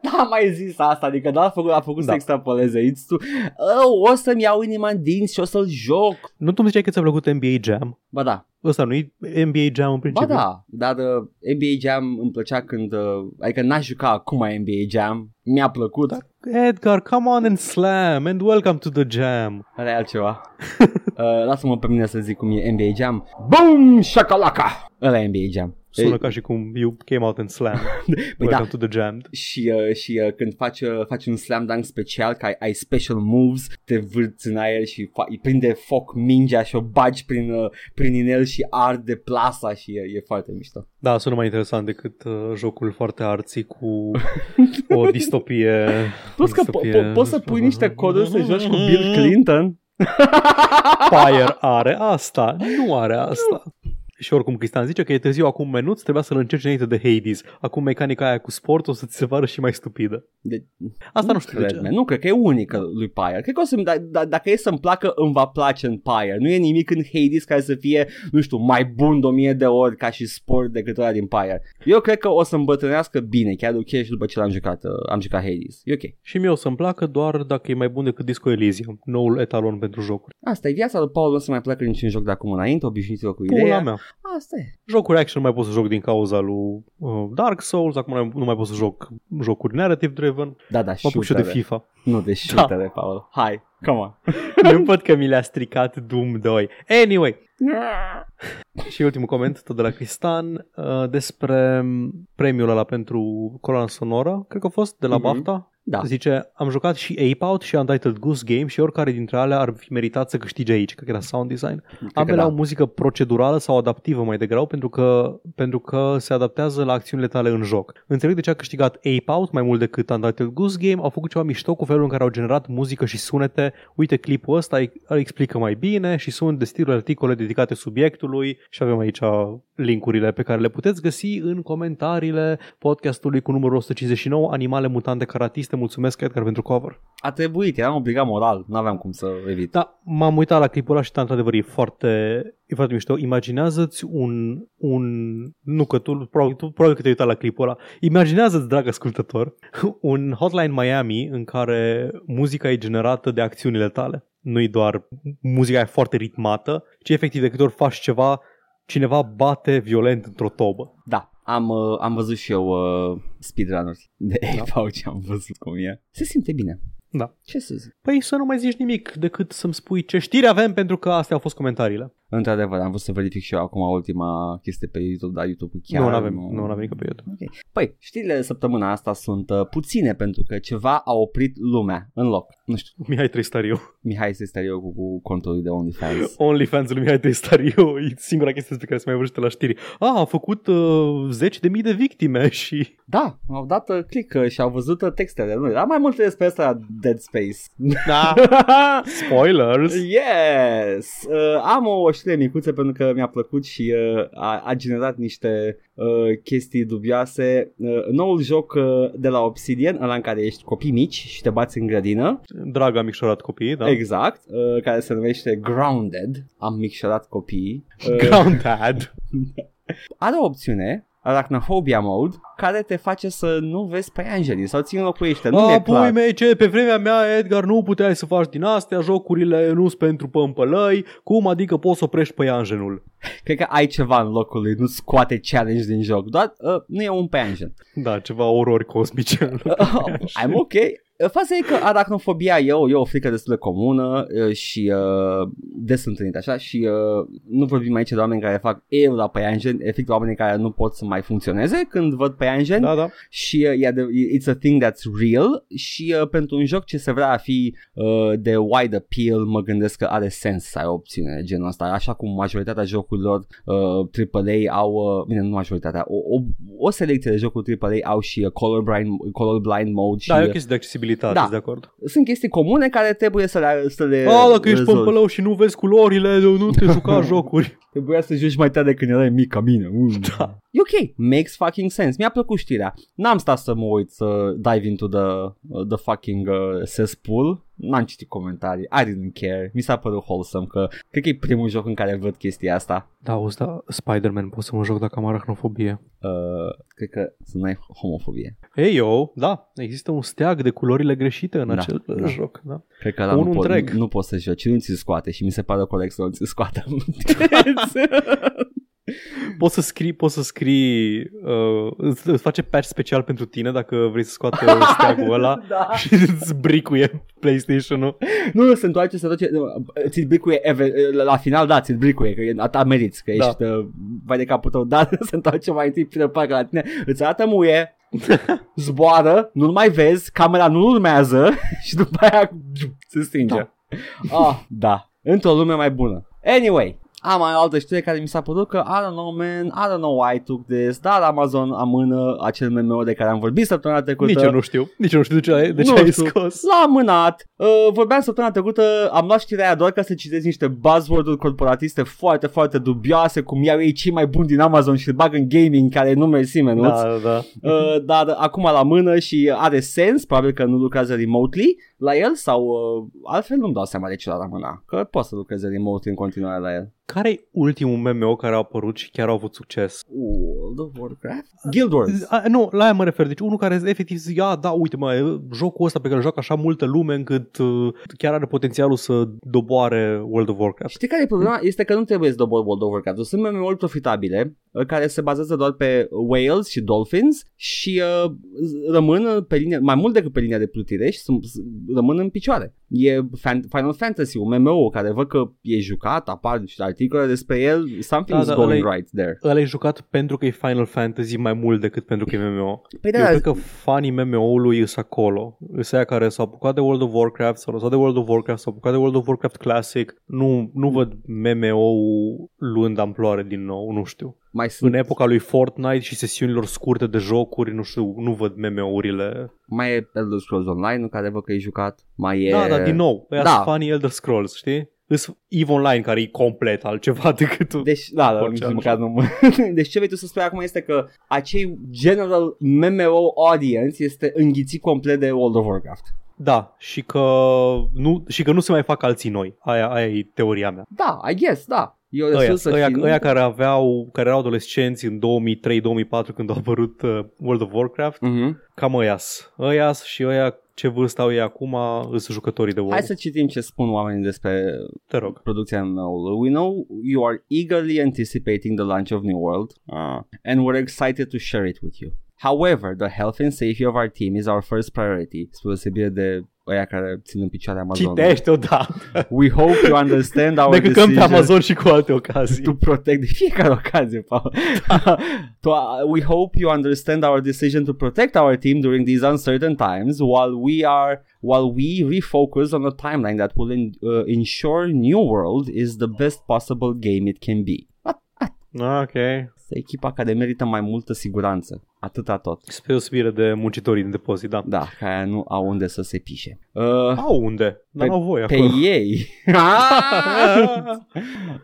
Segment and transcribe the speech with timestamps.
[0.01, 2.07] Da, am mai zis asta, adică da, a făcut, a făcut Da.
[2.09, 2.77] să extrapoleze.
[2.77, 3.15] Aici tu.
[3.15, 6.15] Oh, o să-mi iau inima în dinți și o să-l joc.
[6.37, 8.01] Nu tu îmi ziceai că ți-a plăcut NBA Jam.
[8.09, 9.11] Ba da, Ăsta nu e
[9.45, 10.35] NBA Jam în ba principiu?
[10.35, 12.99] da, dar uh, NBA Jam îmi plăcea când, uh,
[13.39, 16.25] adică n-aș juca acum NBA Jam, mi-a plăcut Dar,
[16.67, 19.67] Edgar, come on and slam and welcome to the jam.
[19.75, 20.41] Are altceva.
[20.79, 23.27] uh, lasă-mă pe mine să zic cum e NBA Jam.
[23.47, 24.01] Boom!
[24.01, 24.85] Shakalaka!
[25.01, 25.75] Ăla e NBA Jam.
[25.95, 27.79] Sună E- ca și cum you came out and slam.
[28.05, 29.21] Păi welcome da, to the jam.
[29.31, 32.73] și, uh, și uh, când faci, uh, faci un slam dunk special, că ai, ai
[32.73, 37.25] special moves, te vârți în aer și fa- îi prinde foc mingea și o bagi
[37.25, 40.87] prin, uh, prin inel și arde plasa și e, e foarte mișto.
[40.99, 44.11] Da, sună mai interesant decât uh, jocul foarte arții cu
[44.99, 45.87] o distopie.
[46.35, 49.77] Plus că po- distopie- po- poți să pui niște coduri să joci cu Bill Clinton.
[51.09, 53.63] Fire are asta, nu are asta.
[54.19, 57.41] Și oricum Cristian zice că e târziu acum menuț, trebuia să-l încerci înainte de Hades.
[57.61, 60.27] Acum mecanica aia cu sport o să ți se pară și mai stupidă.
[60.41, 60.65] De-
[61.13, 61.81] Asta nu, știu de cred, ce.
[61.83, 61.93] man.
[61.93, 63.41] Nu cred că e unică lui Pyre.
[63.41, 66.35] Cred că o să da, da, dacă e să-mi placă, îmi va place în Pyre.
[66.39, 69.53] Nu e nimic în Hades care să fie, nu știu, mai bun de o mie
[69.53, 71.61] de ori ca și sport decât ăla din Pyre.
[71.85, 74.91] Eu cred că o să îmbătrânească bine, chiar ok și după ce l-am jucat, uh,
[75.11, 75.81] am jucat Hades.
[75.83, 76.01] E ok.
[76.21, 79.77] Și mie o să-mi placă doar dacă e mai bun decât Disco Elysium, noul etalon
[79.79, 80.35] pentru jocuri.
[80.43, 82.85] Asta e viața lui Paul, nu o să mai placă niciun joc de acum înainte,
[82.85, 83.81] obișnuiți-vă cu Pula ideea.
[83.81, 83.97] mea.
[84.37, 84.63] Asta e.
[84.85, 88.31] Jocuri action nu mai pot să joc din cauza lui uh, Dark Souls, acum nu-
[88.39, 89.07] nu mai pot să joc
[89.41, 90.55] jocuri narrative driven.
[90.69, 91.51] Da, da, Mă apuc și eu de shootere.
[91.51, 91.85] FIFA.
[92.03, 93.27] Nu de shootere, Paul.
[93.31, 94.13] Hai, come on.
[94.77, 96.69] nu pot că mi le-a stricat Doom 2.
[97.03, 97.35] Anyway,
[98.89, 101.83] Și ultimul coment, tot de la Cristan, uh, despre
[102.35, 103.21] premiul ăla pentru
[103.61, 105.23] coloana sonoră, cred că a fost de la Mhm.
[105.23, 105.71] BAFTA.
[105.85, 106.01] Da.
[106.05, 109.73] Zice, am jucat și Ape Out și Untitled Goose Game și oricare dintre alea ar
[109.75, 111.83] fi meritat să câștige aici, cred că era sound design.
[112.13, 112.43] Ambele da.
[112.43, 117.27] au muzică procedurală sau adaptivă mai degrabă pentru că, pentru că se adaptează la acțiunile
[117.29, 117.93] tale în joc.
[118.07, 121.29] Înțeleg de ce a câștigat Ape Out mai mult decât Untitled Goose Game, au făcut
[121.31, 123.73] ceva mișto cu felul în care au generat muzică și sunete.
[123.95, 128.57] Uite clipul ăsta, îi- îl explică mai bine și sunt de stilul articole dedicate subiectului
[128.69, 129.19] și avem aici
[129.75, 135.25] linkurile pe care le puteți găsi în comentariile podcastului cu numărul 159 Animale mutante
[135.73, 135.75] caratiste.
[135.75, 136.99] Mulțumesc Edgar pentru cover.
[137.17, 139.71] A trebuit, eram obligat moral, nu aveam cum să evit.
[139.71, 142.07] Da, m-am uitat la clipul ăla și da, într-adevăr e foarte,
[142.65, 143.17] e foarte mișto.
[143.17, 145.03] Imaginează-ți un, un
[145.61, 147.77] nu că tu probabil, tu probabil că te-ai uitat la clipul ăla.
[147.99, 149.53] Imaginează-ți, drag ascultător,
[150.01, 154.27] un Hotline Miami în care muzica e generată de acțiunile tale.
[154.39, 155.07] Nu-i doar
[155.41, 158.39] muzica e foarte ritmată, ci efectiv de câte ori faci ceva,
[158.85, 160.93] cineva bate violent într-o tobă.
[161.05, 165.57] Da, am, uh, am văzut și eu uh, speedrun-uri de Ape Out și am văzut
[165.57, 166.01] cum e.
[166.11, 166.79] Se simte bine.
[167.09, 167.35] Da.
[167.41, 167.97] Ce să zic?
[168.01, 171.35] Păi să nu mai zici nimic decât să-mi spui ce știri avem pentru că astea
[171.35, 172.13] au fost comentariile.
[172.35, 176.01] Într-adevăr, am vrut să verific și eu acum ultima chestie pe YouTube, dar YouTube chiar
[176.01, 177.29] nu, nu avem, nu, nu avem nică pe YouTube.
[177.31, 177.51] Ok.
[177.71, 182.27] Păi, știrile de săptămâna asta sunt uh, puține pentru că ceva a oprit lumea în
[182.27, 182.45] loc.
[182.65, 183.79] Nu știu, Mihai Tristariu.
[184.01, 186.33] Mihai Sestariu cu, cu contul de OnlyFans.
[186.47, 189.75] OnlyFans lui Mihai Tristariu e singura chestie despre care se mai vorbește la știri.
[189.99, 192.87] A, a făcut uh, zeci de mii de victime și...
[193.05, 195.55] Da, au dat uh, click uh, și au văzut uh, textele.
[195.55, 197.59] Nu, era mai multe despre asta la Dead Space.
[198.07, 198.33] Da,
[199.25, 199.93] spoilers!
[199.93, 201.07] Yes!
[201.29, 205.77] Uh, am o știre micuță pentru că mi-a plăcut și uh, a, a generat niște
[205.93, 207.73] uh, chestii dubioase.
[207.77, 208.83] Uh, noul joc uh,
[209.15, 212.41] de la Obsidian, ăla în care ești copii mici și te bați în grădină.
[212.65, 213.89] Drag am micșorat copiii, da?
[213.89, 216.45] Exact, uh, care se numește Grounded.
[216.57, 217.85] Am micșorat copiii.
[218.09, 219.13] Uh, Grounded.
[220.17, 225.49] are o opțiune Arachnophobia Mode care te face să nu vezi păianjenii sau ți înlocuiește.
[225.49, 226.11] Nu A, mi-e pui clar.
[226.11, 229.99] mei, ce, pe vremea mea, Edgar, nu puteai să faci din astea, jocurile nu sunt
[229.99, 233.03] pentru pămpălăi, cum adică poți să oprești păianjenul?
[233.43, 237.01] Cred că ai ceva în locul lui, nu scoate challenge din joc, doar uh, nu
[237.01, 237.73] e un păianjen.
[237.95, 239.49] Da, ceva orori cosmice.
[240.41, 240.73] I'm ok.
[241.31, 245.49] Faza e că aracnofobia e o, e o frică destul de comună uh, și uh,
[245.75, 249.77] des întâlnită așa și uh, nu vorbim aici de oameni care fac eu la păianjen,
[249.79, 253.09] efectiv oameni care nu pot să mai funcționeze când văd păianjen da, da.
[253.29, 254.05] și uh, e de,
[254.37, 257.75] it's a thing that's real și uh, pentru un joc ce se vrea a fi
[257.93, 261.67] uh, de wide appeal mă gândesc că are sens să ai o opțiune de genul
[261.67, 263.75] ăsta, așa cum majoritatea jocurilor uh,
[264.31, 266.41] AAA au, uh, bine nu majoritatea, o, o,
[266.77, 270.45] o selecție de jocuri AAA au și uh, colorblind, colorblind mode și Da, e o
[270.45, 271.39] uh, chestie de accesibilitate, Da.
[271.39, 271.93] sunt de acord.
[272.05, 274.91] sunt chestii comune care trebuie să le, să le A, dacă ești rezolvi.
[274.91, 277.77] pămpălău și nu vezi culorile, nu te juca jocuri.
[277.91, 279.87] Trebuia să joci mai tare când erai mic ca mine.
[279.91, 280.11] Mm.
[280.37, 280.57] Da.
[280.71, 282.15] E ok, makes fucking sense.
[282.19, 282.93] Mi-a plăcut știrea.
[283.15, 285.19] N-am stat să mă uit să dive into the,
[285.69, 287.65] uh, the fucking uh, cesspool.
[287.75, 288.83] N-am citit comentarii.
[288.83, 289.71] I didn't care.
[289.73, 293.09] Mi s-a părut wholesome că cred că e primul joc în care văd chestia asta.
[293.17, 296.01] Da, auzi, da, Spider-Man pot să mă joc dacă am arachnofobie.
[296.21, 296.29] Uh,
[296.87, 298.57] cred că să nu ai homofobie.
[298.75, 302.25] Ei, eu, da, există un steag de culorile greșite în Da, acel da.
[302.25, 302.61] joc.
[302.63, 302.81] Da.
[302.99, 303.89] Cred că ăla Unul nu, pot, întreg.
[303.89, 306.29] nu, nu poți să joci, nu ți scoate și mi se pare corect să nu
[306.29, 306.83] ți scoată.
[309.57, 313.95] Poți să scrii, poți să scrii, uh, îți, îți face patch special pentru tine dacă
[314.11, 314.57] vrei să scoată
[314.93, 315.89] steagul ăla Da.
[315.95, 318.17] și îți bricuie PlayStation-ul.
[318.53, 319.65] Nu, nu, se întoarce, se întoarce, nu,
[320.09, 323.45] ți-l bricuie, eve- la- la final, da, ți-l bricuie, că e- a meriți, că Da.
[323.47, 323.85] ești, uh,
[324.25, 327.45] vai de capul tău, dar se întoarce mai întâi prin parcă la tine, îți arată
[327.47, 327.95] muie,
[328.75, 331.51] zboară, nu-l mai vezi, camera nu urmează
[331.81, 332.49] și după aia
[333.07, 333.55] se stinge.
[333.55, 333.69] Da.
[334.37, 336.27] Ah, da, într-o lume mai bună.
[336.45, 339.65] Anyway, am mai o altă știre care mi s-a părut că I don't know man,
[339.65, 343.39] I don't know why I took this, dar Amazon amână acel MMO de care am
[343.39, 344.31] vorbit săptămâna trecută.
[344.31, 344.89] Nici eu nu știu.
[344.97, 346.25] Nici eu nu știu de ce ai, de ce Nu ai știu.
[346.25, 346.61] scos.
[346.63, 347.47] L-a amânat.
[347.55, 352.03] Uh, vorbeam săptămâna trecută, am luat știrea aia doar ca să citesc niște buzzword-uri corporatiste
[352.03, 355.49] foarte, foarte dubioase, cum iau ei cei mai buni din Amazon și îl bag în
[355.49, 356.87] gaming, care nu mersi, menuț.
[357.01, 357.69] Da, da, da.
[357.69, 362.35] Uh, dar acum la mână și are sens, probabil că nu lucrează remotely la el
[362.35, 366.09] sau uh, altfel nu-mi dau seama de ce l-a amâna, că poți să lucreze remotely
[366.11, 366.91] în continuare la el.
[367.05, 370.01] Care e ultimul MMO care a apărut și chiar a avut succes?
[370.07, 371.51] World of Warcraft?
[371.71, 372.25] Guild Wars.
[372.29, 373.27] A, nu, la aia mă refer.
[373.27, 376.21] Deci unul care efectiv zice, ia, da, uite mă, e jocul ăsta pe care îl
[376.21, 380.93] joacă așa multă lume încât uh, chiar are potențialul să doboare World of Warcraft.
[380.93, 381.59] Știi care e problema?
[381.61, 383.25] Este că nu trebuie să dobori World of Warcraft.
[383.25, 388.31] Sunt MMO-uri profitabile uh, care se bazează doar pe whales și dolphins și uh,
[388.91, 391.43] rămân pe linie, mai mult decât pe linia de plutire și sunt,
[391.95, 392.75] rămân în picioare.
[392.87, 397.59] E fan, Final Fantasy, un MMO care văd că e jucat, apar și articole despre
[397.59, 399.37] el, something's Da, da, going ăla e- right there.
[399.43, 402.81] Ăla e jucat pentru că e Final Fantasy mai mult decât pentru că e MMO.
[403.01, 405.57] Păi Eu da, cred că fanii MMO-ului sunt acolo.
[405.71, 408.61] Sunt aia care s-au apucat de World of Warcraft, s-au lăsat de World of Warcraft,
[408.61, 410.21] s-au apucat de World of Warcraft Classic.
[410.25, 414.37] Nu, nu văd MMO-ul luând amploare din nou, nu știu.
[414.53, 418.53] Mai sunt, În epoca lui Fortnite și sesiunilor scurte de jocuri, nu știu, nu văd
[418.55, 419.53] MMO-urile.
[419.67, 422.51] mai e Elder Scrolls Online în care văd că e jucat, mai e...
[422.51, 423.49] Da, dar din nou, ăia Da.
[423.49, 424.91] sunt fanii Elder Scrolls, știi?
[425.07, 429.05] Îs EVE Online care e complet altceva decât Deci, da, da, Orice nici altceva.
[429.05, 429.25] măcar
[429.57, 434.31] nu Deci ce vrei tu să spui acum este că acei general MMO audience este
[434.33, 436.03] înghițit complet de World of Warcraft.
[436.35, 437.19] Da, și că,
[437.93, 439.55] nu, și că nu se mai fac alții noi.
[439.59, 440.83] Aia, aia e teoria mea.
[440.89, 441.97] Da, I guess, da.
[442.13, 443.05] E o Ăia, resursă ăia, finută.
[443.05, 448.21] ăia care aveau, care erau adolescenți în 2003-2004 când a apărut uh, World of Warcraft,
[448.21, 448.61] Mhm.
[448.75, 449.53] cam ăias.
[449.59, 451.75] Ăias și ăia ce vârstă au ei acum
[452.09, 452.91] sunt jucătorii de WoW.
[452.91, 454.63] Hai să citim ce spun oamenii despre
[455.07, 455.41] Te rog.
[455.41, 456.37] producția MMO-ului.
[456.39, 461.29] We know you are eagerly anticipating the launch of New World uh, and we're excited
[461.29, 462.11] to share it with you.
[462.35, 466.43] However, the health and safety of our team is our first priority, spre deosebire de
[466.67, 468.15] ăia care țin în picioare Amazon.
[468.15, 468.95] Citește odată.
[469.29, 472.63] We hope you understand our Ne căcăm pe decision Amazon și cu alte ocazii.
[472.63, 474.53] to protect de fiecare ocazie, Paul.
[475.61, 479.75] to, uh, we hope you understand our decision to protect our team during these uncertain
[479.75, 484.91] times while we are while we refocus on a timeline that will in, uh, ensure
[484.91, 487.87] New World is the best possible game it can be.
[488.73, 489.01] What?
[489.03, 489.13] Ok.
[489.57, 491.83] Este echipa care merită mai multă siguranță.
[491.99, 492.61] Atâta tot.
[492.63, 494.63] Spre deosebire de muncitorii din depozit, da.
[494.65, 496.59] Da, care nu au unde să se pișe.
[496.71, 496.83] Uh,
[497.17, 497.81] Au unde?
[497.91, 498.69] Dar Pe- n-au voie pe acolo.
[498.81, 499.27] ei.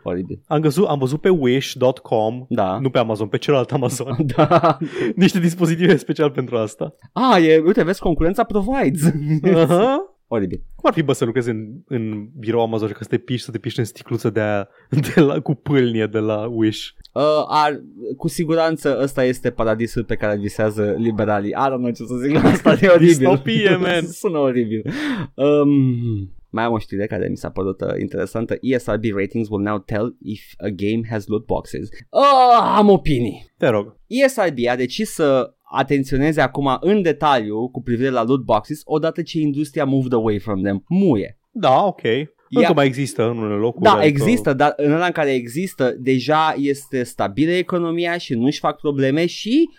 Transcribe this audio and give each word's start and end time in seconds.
Oribil. 0.03 0.41
Am 0.47 0.61
văzut, 0.61 0.87
am 0.87 0.99
văzut 0.99 1.21
pe 1.21 1.29
wish.com, 1.29 2.45
Da. 2.49 2.79
nu 2.79 2.89
pe 2.89 2.99
Amazon, 2.99 3.27
pe 3.27 3.37
celălalt 3.37 3.71
Amazon, 3.71 4.15
Da. 4.35 4.77
niște 5.15 5.39
dispozitive 5.39 5.95
special 5.97 6.31
pentru 6.31 6.57
asta. 6.57 6.95
Ah, 7.13 7.43
e, 7.47 7.61
uite, 7.65 7.83
vezi, 7.83 7.99
concurența 7.99 8.43
provides. 8.43 9.11
Aha. 9.55 10.13
Oribil. 10.31 10.61
Cum 10.75 10.89
ar 10.89 10.93
fi, 10.93 11.01
bă, 11.01 11.13
să 11.13 11.25
lucrezi 11.25 11.49
în, 11.49 11.67
în 11.87 12.29
birou 12.39 12.61
Amazon 12.61 12.87
și 12.87 12.93
că 12.93 13.03
să 13.03 13.09
te 13.09 13.17
piși, 13.17 13.43
să 13.43 13.51
te 13.51 13.57
piși 13.57 13.79
în 13.79 13.85
sticluță 13.85 14.29
de 14.29 14.39
aia 14.39 14.69
de 15.15 15.21
la, 15.21 15.39
cu 15.39 15.53
pâlnie 15.55 16.05
de 16.05 16.17
la 16.17 16.47
Wish. 16.47 16.87
Uh, 17.13 17.23
ar, 17.47 17.83
cu 18.17 18.27
siguranță 18.27 18.99
ăsta 19.01 19.23
este 19.23 19.49
paradisul 19.49 20.03
pe 20.03 20.15
care 20.15 20.37
visează 20.37 20.95
liberalii. 20.97 21.49
I 21.49 21.69
don't 21.69 21.77
know 21.77 21.91
ce 21.91 22.03
să 22.03 22.15
zic 22.15 22.33
la 22.33 22.49
asta, 22.49 22.77
e 22.81 22.87
oribil. 22.87 23.07
Distopie, 23.07 23.75
man. 23.81 24.07
Sună 24.07 24.37
oribil. 24.37 24.93
Um, 25.33 26.33
mai 26.49 26.63
am 26.63 26.73
o 26.73 26.79
știre 26.79 27.07
care 27.07 27.27
mi 27.27 27.37
s-a 27.37 27.49
părut 27.49 27.81
uh, 27.81 27.99
interesantă. 27.99 28.57
ESRB 28.61 29.03
ratings 29.15 29.49
will 29.49 29.63
now 29.63 29.77
tell 29.77 30.15
if 30.23 30.53
a 30.57 30.69
game 30.69 31.01
has 31.09 31.27
loot 31.27 31.45
boxes. 31.45 31.89
Uh, 32.09 32.75
am 32.75 32.89
opinii. 32.89 33.51
Te 33.57 33.67
rog. 33.67 33.97
ESRB 34.07 34.57
a 34.69 34.75
decis 34.75 35.09
să 35.09 35.53
atenționeze 35.71 36.41
acum 36.41 36.77
în 36.79 37.01
detaliu 37.01 37.69
cu 37.69 37.81
privire 37.81 38.09
la 38.09 38.23
loot 38.23 38.41
boxes 38.43 38.81
odată 38.83 39.21
ce 39.21 39.39
industria 39.39 39.85
moved 39.85 40.13
away 40.13 40.39
from 40.39 40.61
them. 40.61 40.83
Muie. 40.87 41.39
Da, 41.51 41.85
ok. 41.85 42.01
Încă 42.49 42.71
Ia- 42.71 42.75
mai 42.75 42.85
există 42.85 43.29
în 43.29 43.37
unele 43.37 43.53
locuri. 43.59 43.83
Da, 43.83 43.91
adică- 43.91 44.07
există, 44.07 44.53
dar 44.53 44.73
în 44.77 44.91
ăla 44.91 45.05
în 45.05 45.11
care 45.11 45.33
există, 45.33 45.95
deja 45.99 46.53
este 46.57 47.03
stabilă 47.03 47.51
economia 47.51 48.17
și 48.17 48.33
nu-și 48.33 48.59
fac 48.59 48.79
probleme 48.79 49.25
și 49.25 49.69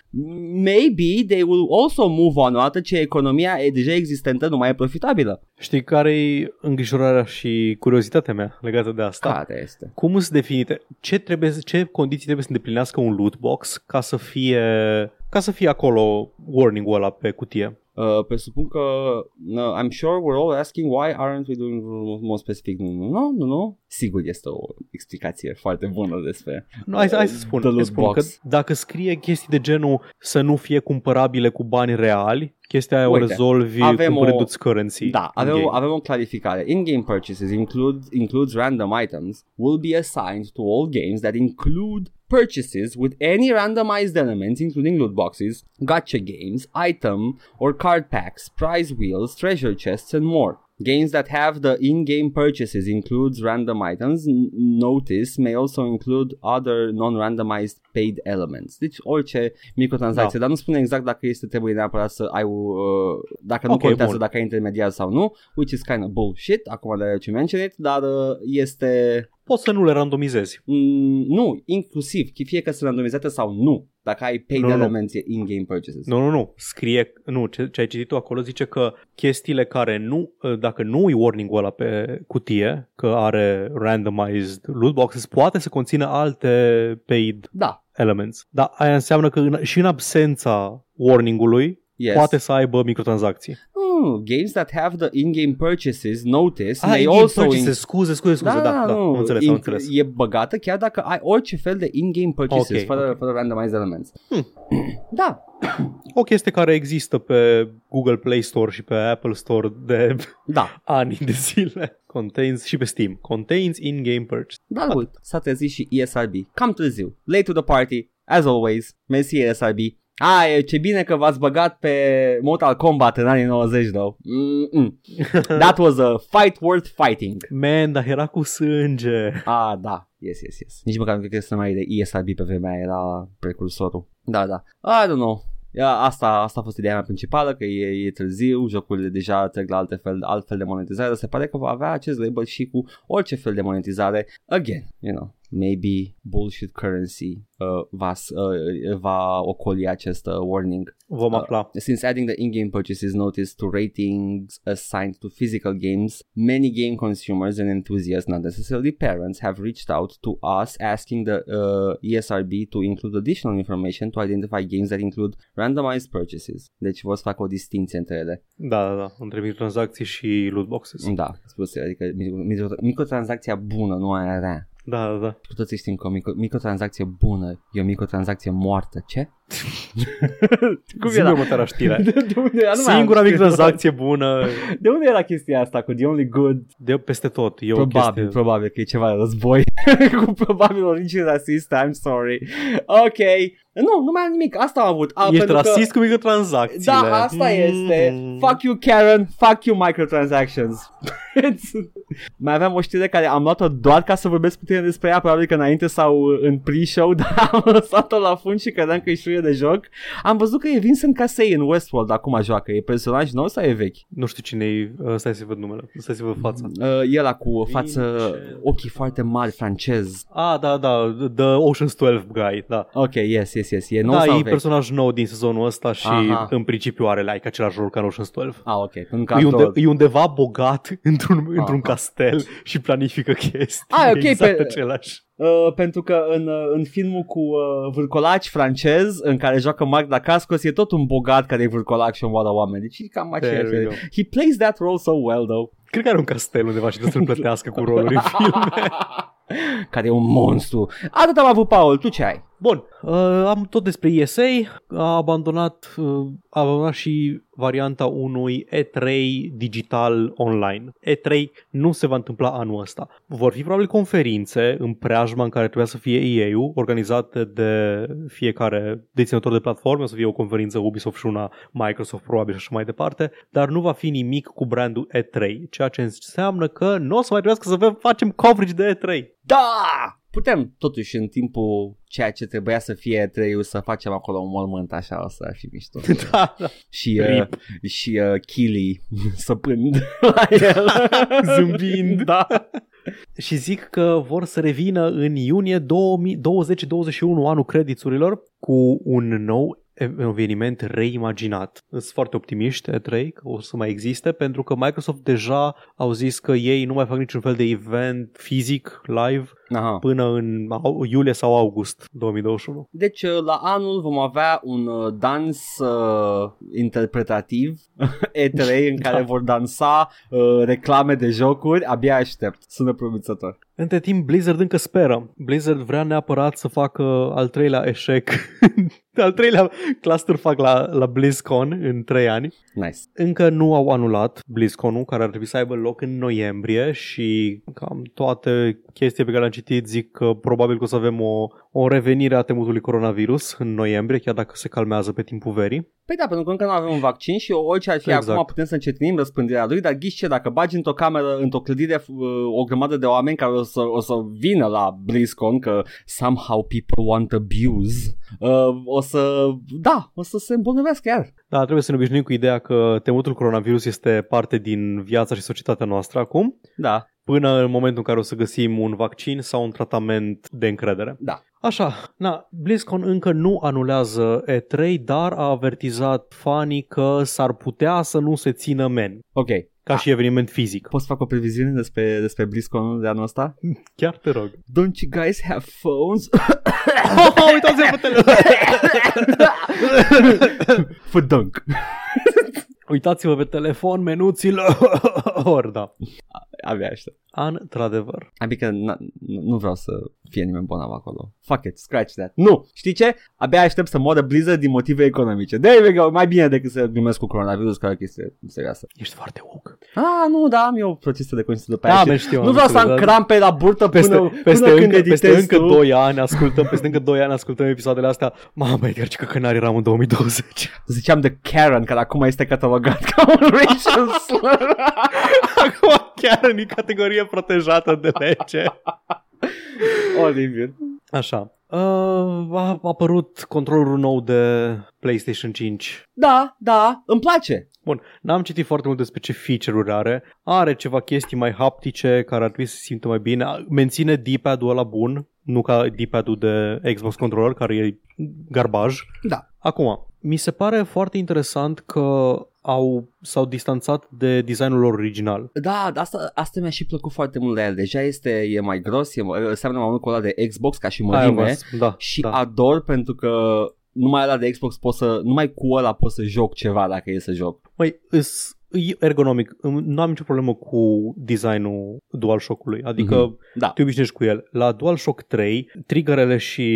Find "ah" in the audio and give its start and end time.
96.84-96.88, 129.44-129.72, 220.32-220.58, 228.64-228.74, 233.88-234.10, 409.94-410.28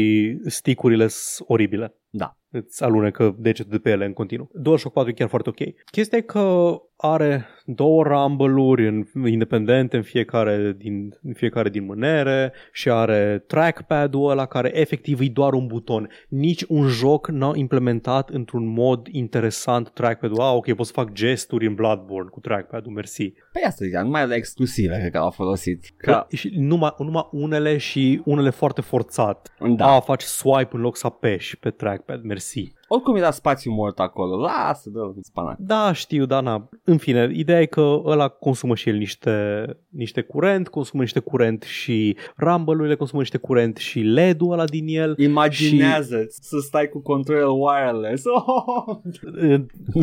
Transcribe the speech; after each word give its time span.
stickurile 0.46 1.06
sunt 1.08 1.48
oribile. 1.48 1.94
Da. 2.10 2.38
Îți 2.56 2.84
alunecă 2.84 3.36
degetul 3.38 3.70
de 3.70 3.78
pe 3.78 3.90
ele 3.90 4.04
în 4.04 4.12
continuu. 4.12 4.50
DualShock 4.52 4.94
4 4.94 5.10
e 5.10 5.14
chiar 5.14 5.28
foarte 5.28 5.48
ok. 5.48 5.58
Chestia 5.90 6.18
e 6.18 6.20
că 6.20 6.76
are 6.96 7.46
două 7.64 8.02
rumble-uri 8.02 8.88
în, 8.88 9.26
independente 9.26 9.96
în 9.96 10.02
fiecare, 10.02 10.74
din, 10.78 11.18
în 11.22 11.32
fiecare 11.32 11.68
din 11.68 11.84
mânere 11.84 12.52
și 12.72 12.90
are 12.90 13.44
trackpad-ul 13.46 14.30
ăla 14.30 14.46
care 14.46 14.78
efectiv 14.78 15.20
e 15.20 15.28
doar 15.32 15.52
un 15.52 15.66
buton. 15.66 16.08
Nici 16.28 16.64
un 16.68 16.86
joc 16.88 17.28
n-a 17.28 17.52
implementat 17.54 18.30
într-un 18.30 18.66
mod 18.66 19.06
interesant 19.10 19.90
trackpad-ul. 19.90 20.40
Ah, 20.40 20.52
ok, 20.54 20.74
pot 20.74 20.86
să 20.86 20.92
fac 20.92 21.12
gesturi 21.12 21.66
în 21.66 21.74
Bloodborne 21.74 22.28
cu 22.30 22.40
trackpad-ul, 22.40 22.92
mersi. 22.92 23.32
Păi 23.52 23.62
asta 23.66 23.84
ziceam, 23.84 24.04
numai 24.04 24.26
la 24.26 24.34
exclusive 24.34 24.96
cred 24.98 25.10
că 25.10 25.18
au 25.18 25.30
folosit. 25.30 25.84
Că, 25.96 26.10
Că... 26.10 26.36
Și 26.36 26.52
numai, 26.56 26.94
numai 26.98 27.28
unele 27.32 27.76
și 27.76 28.22
unele 28.24 28.50
foarte 28.50 28.80
forțat. 28.80 29.54
da. 29.76 29.86
A, 29.86 30.00
faci 30.00 30.22
swipe 30.22 30.70
în 30.76 30.80
loc 30.80 30.96
să 30.96 31.06
apeși 31.06 31.58
pe 31.58 31.70
trackpad, 31.70 32.22
mersi. 32.22 32.43
sí. 32.44 32.74
Oricum 32.94 33.16
era 33.16 33.30
spațiu 33.30 33.72
mort 33.72 33.98
acolo. 33.98 34.36
Lasă, 34.40 34.90
dă 34.90 35.00
în 35.00 35.22
spanac. 35.22 35.56
Da, 35.58 35.92
știu, 35.92 36.26
da, 36.26 36.40
na. 36.40 36.68
În 36.84 36.96
fine, 36.96 37.30
ideea 37.32 37.60
e 37.60 37.66
că 37.66 38.00
ăla 38.04 38.28
consumă 38.28 38.74
și 38.74 38.88
el 38.88 38.96
niște, 38.96 39.64
niște 39.88 40.20
curent, 40.20 40.68
consumă 40.68 41.02
niște 41.02 41.18
curent 41.18 41.62
și 41.62 42.16
rumble-urile 42.36 42.94
consumă 42.94 43.20
niște 43.20 43.38
curent 43.38 43.76
și 43.76 44.00
LED-ul 44.00 44.52
ăla 44.52 44.64
din 44.64 44.84
el. 44.88 45.18
Imaginează 45.18 46.26
să 46.28 46.56
stai 46.60 46.88
cu 46.88 47.00
control 47.00 47.60
wireless. 47.60 48.24
Oh! 48.24 48.96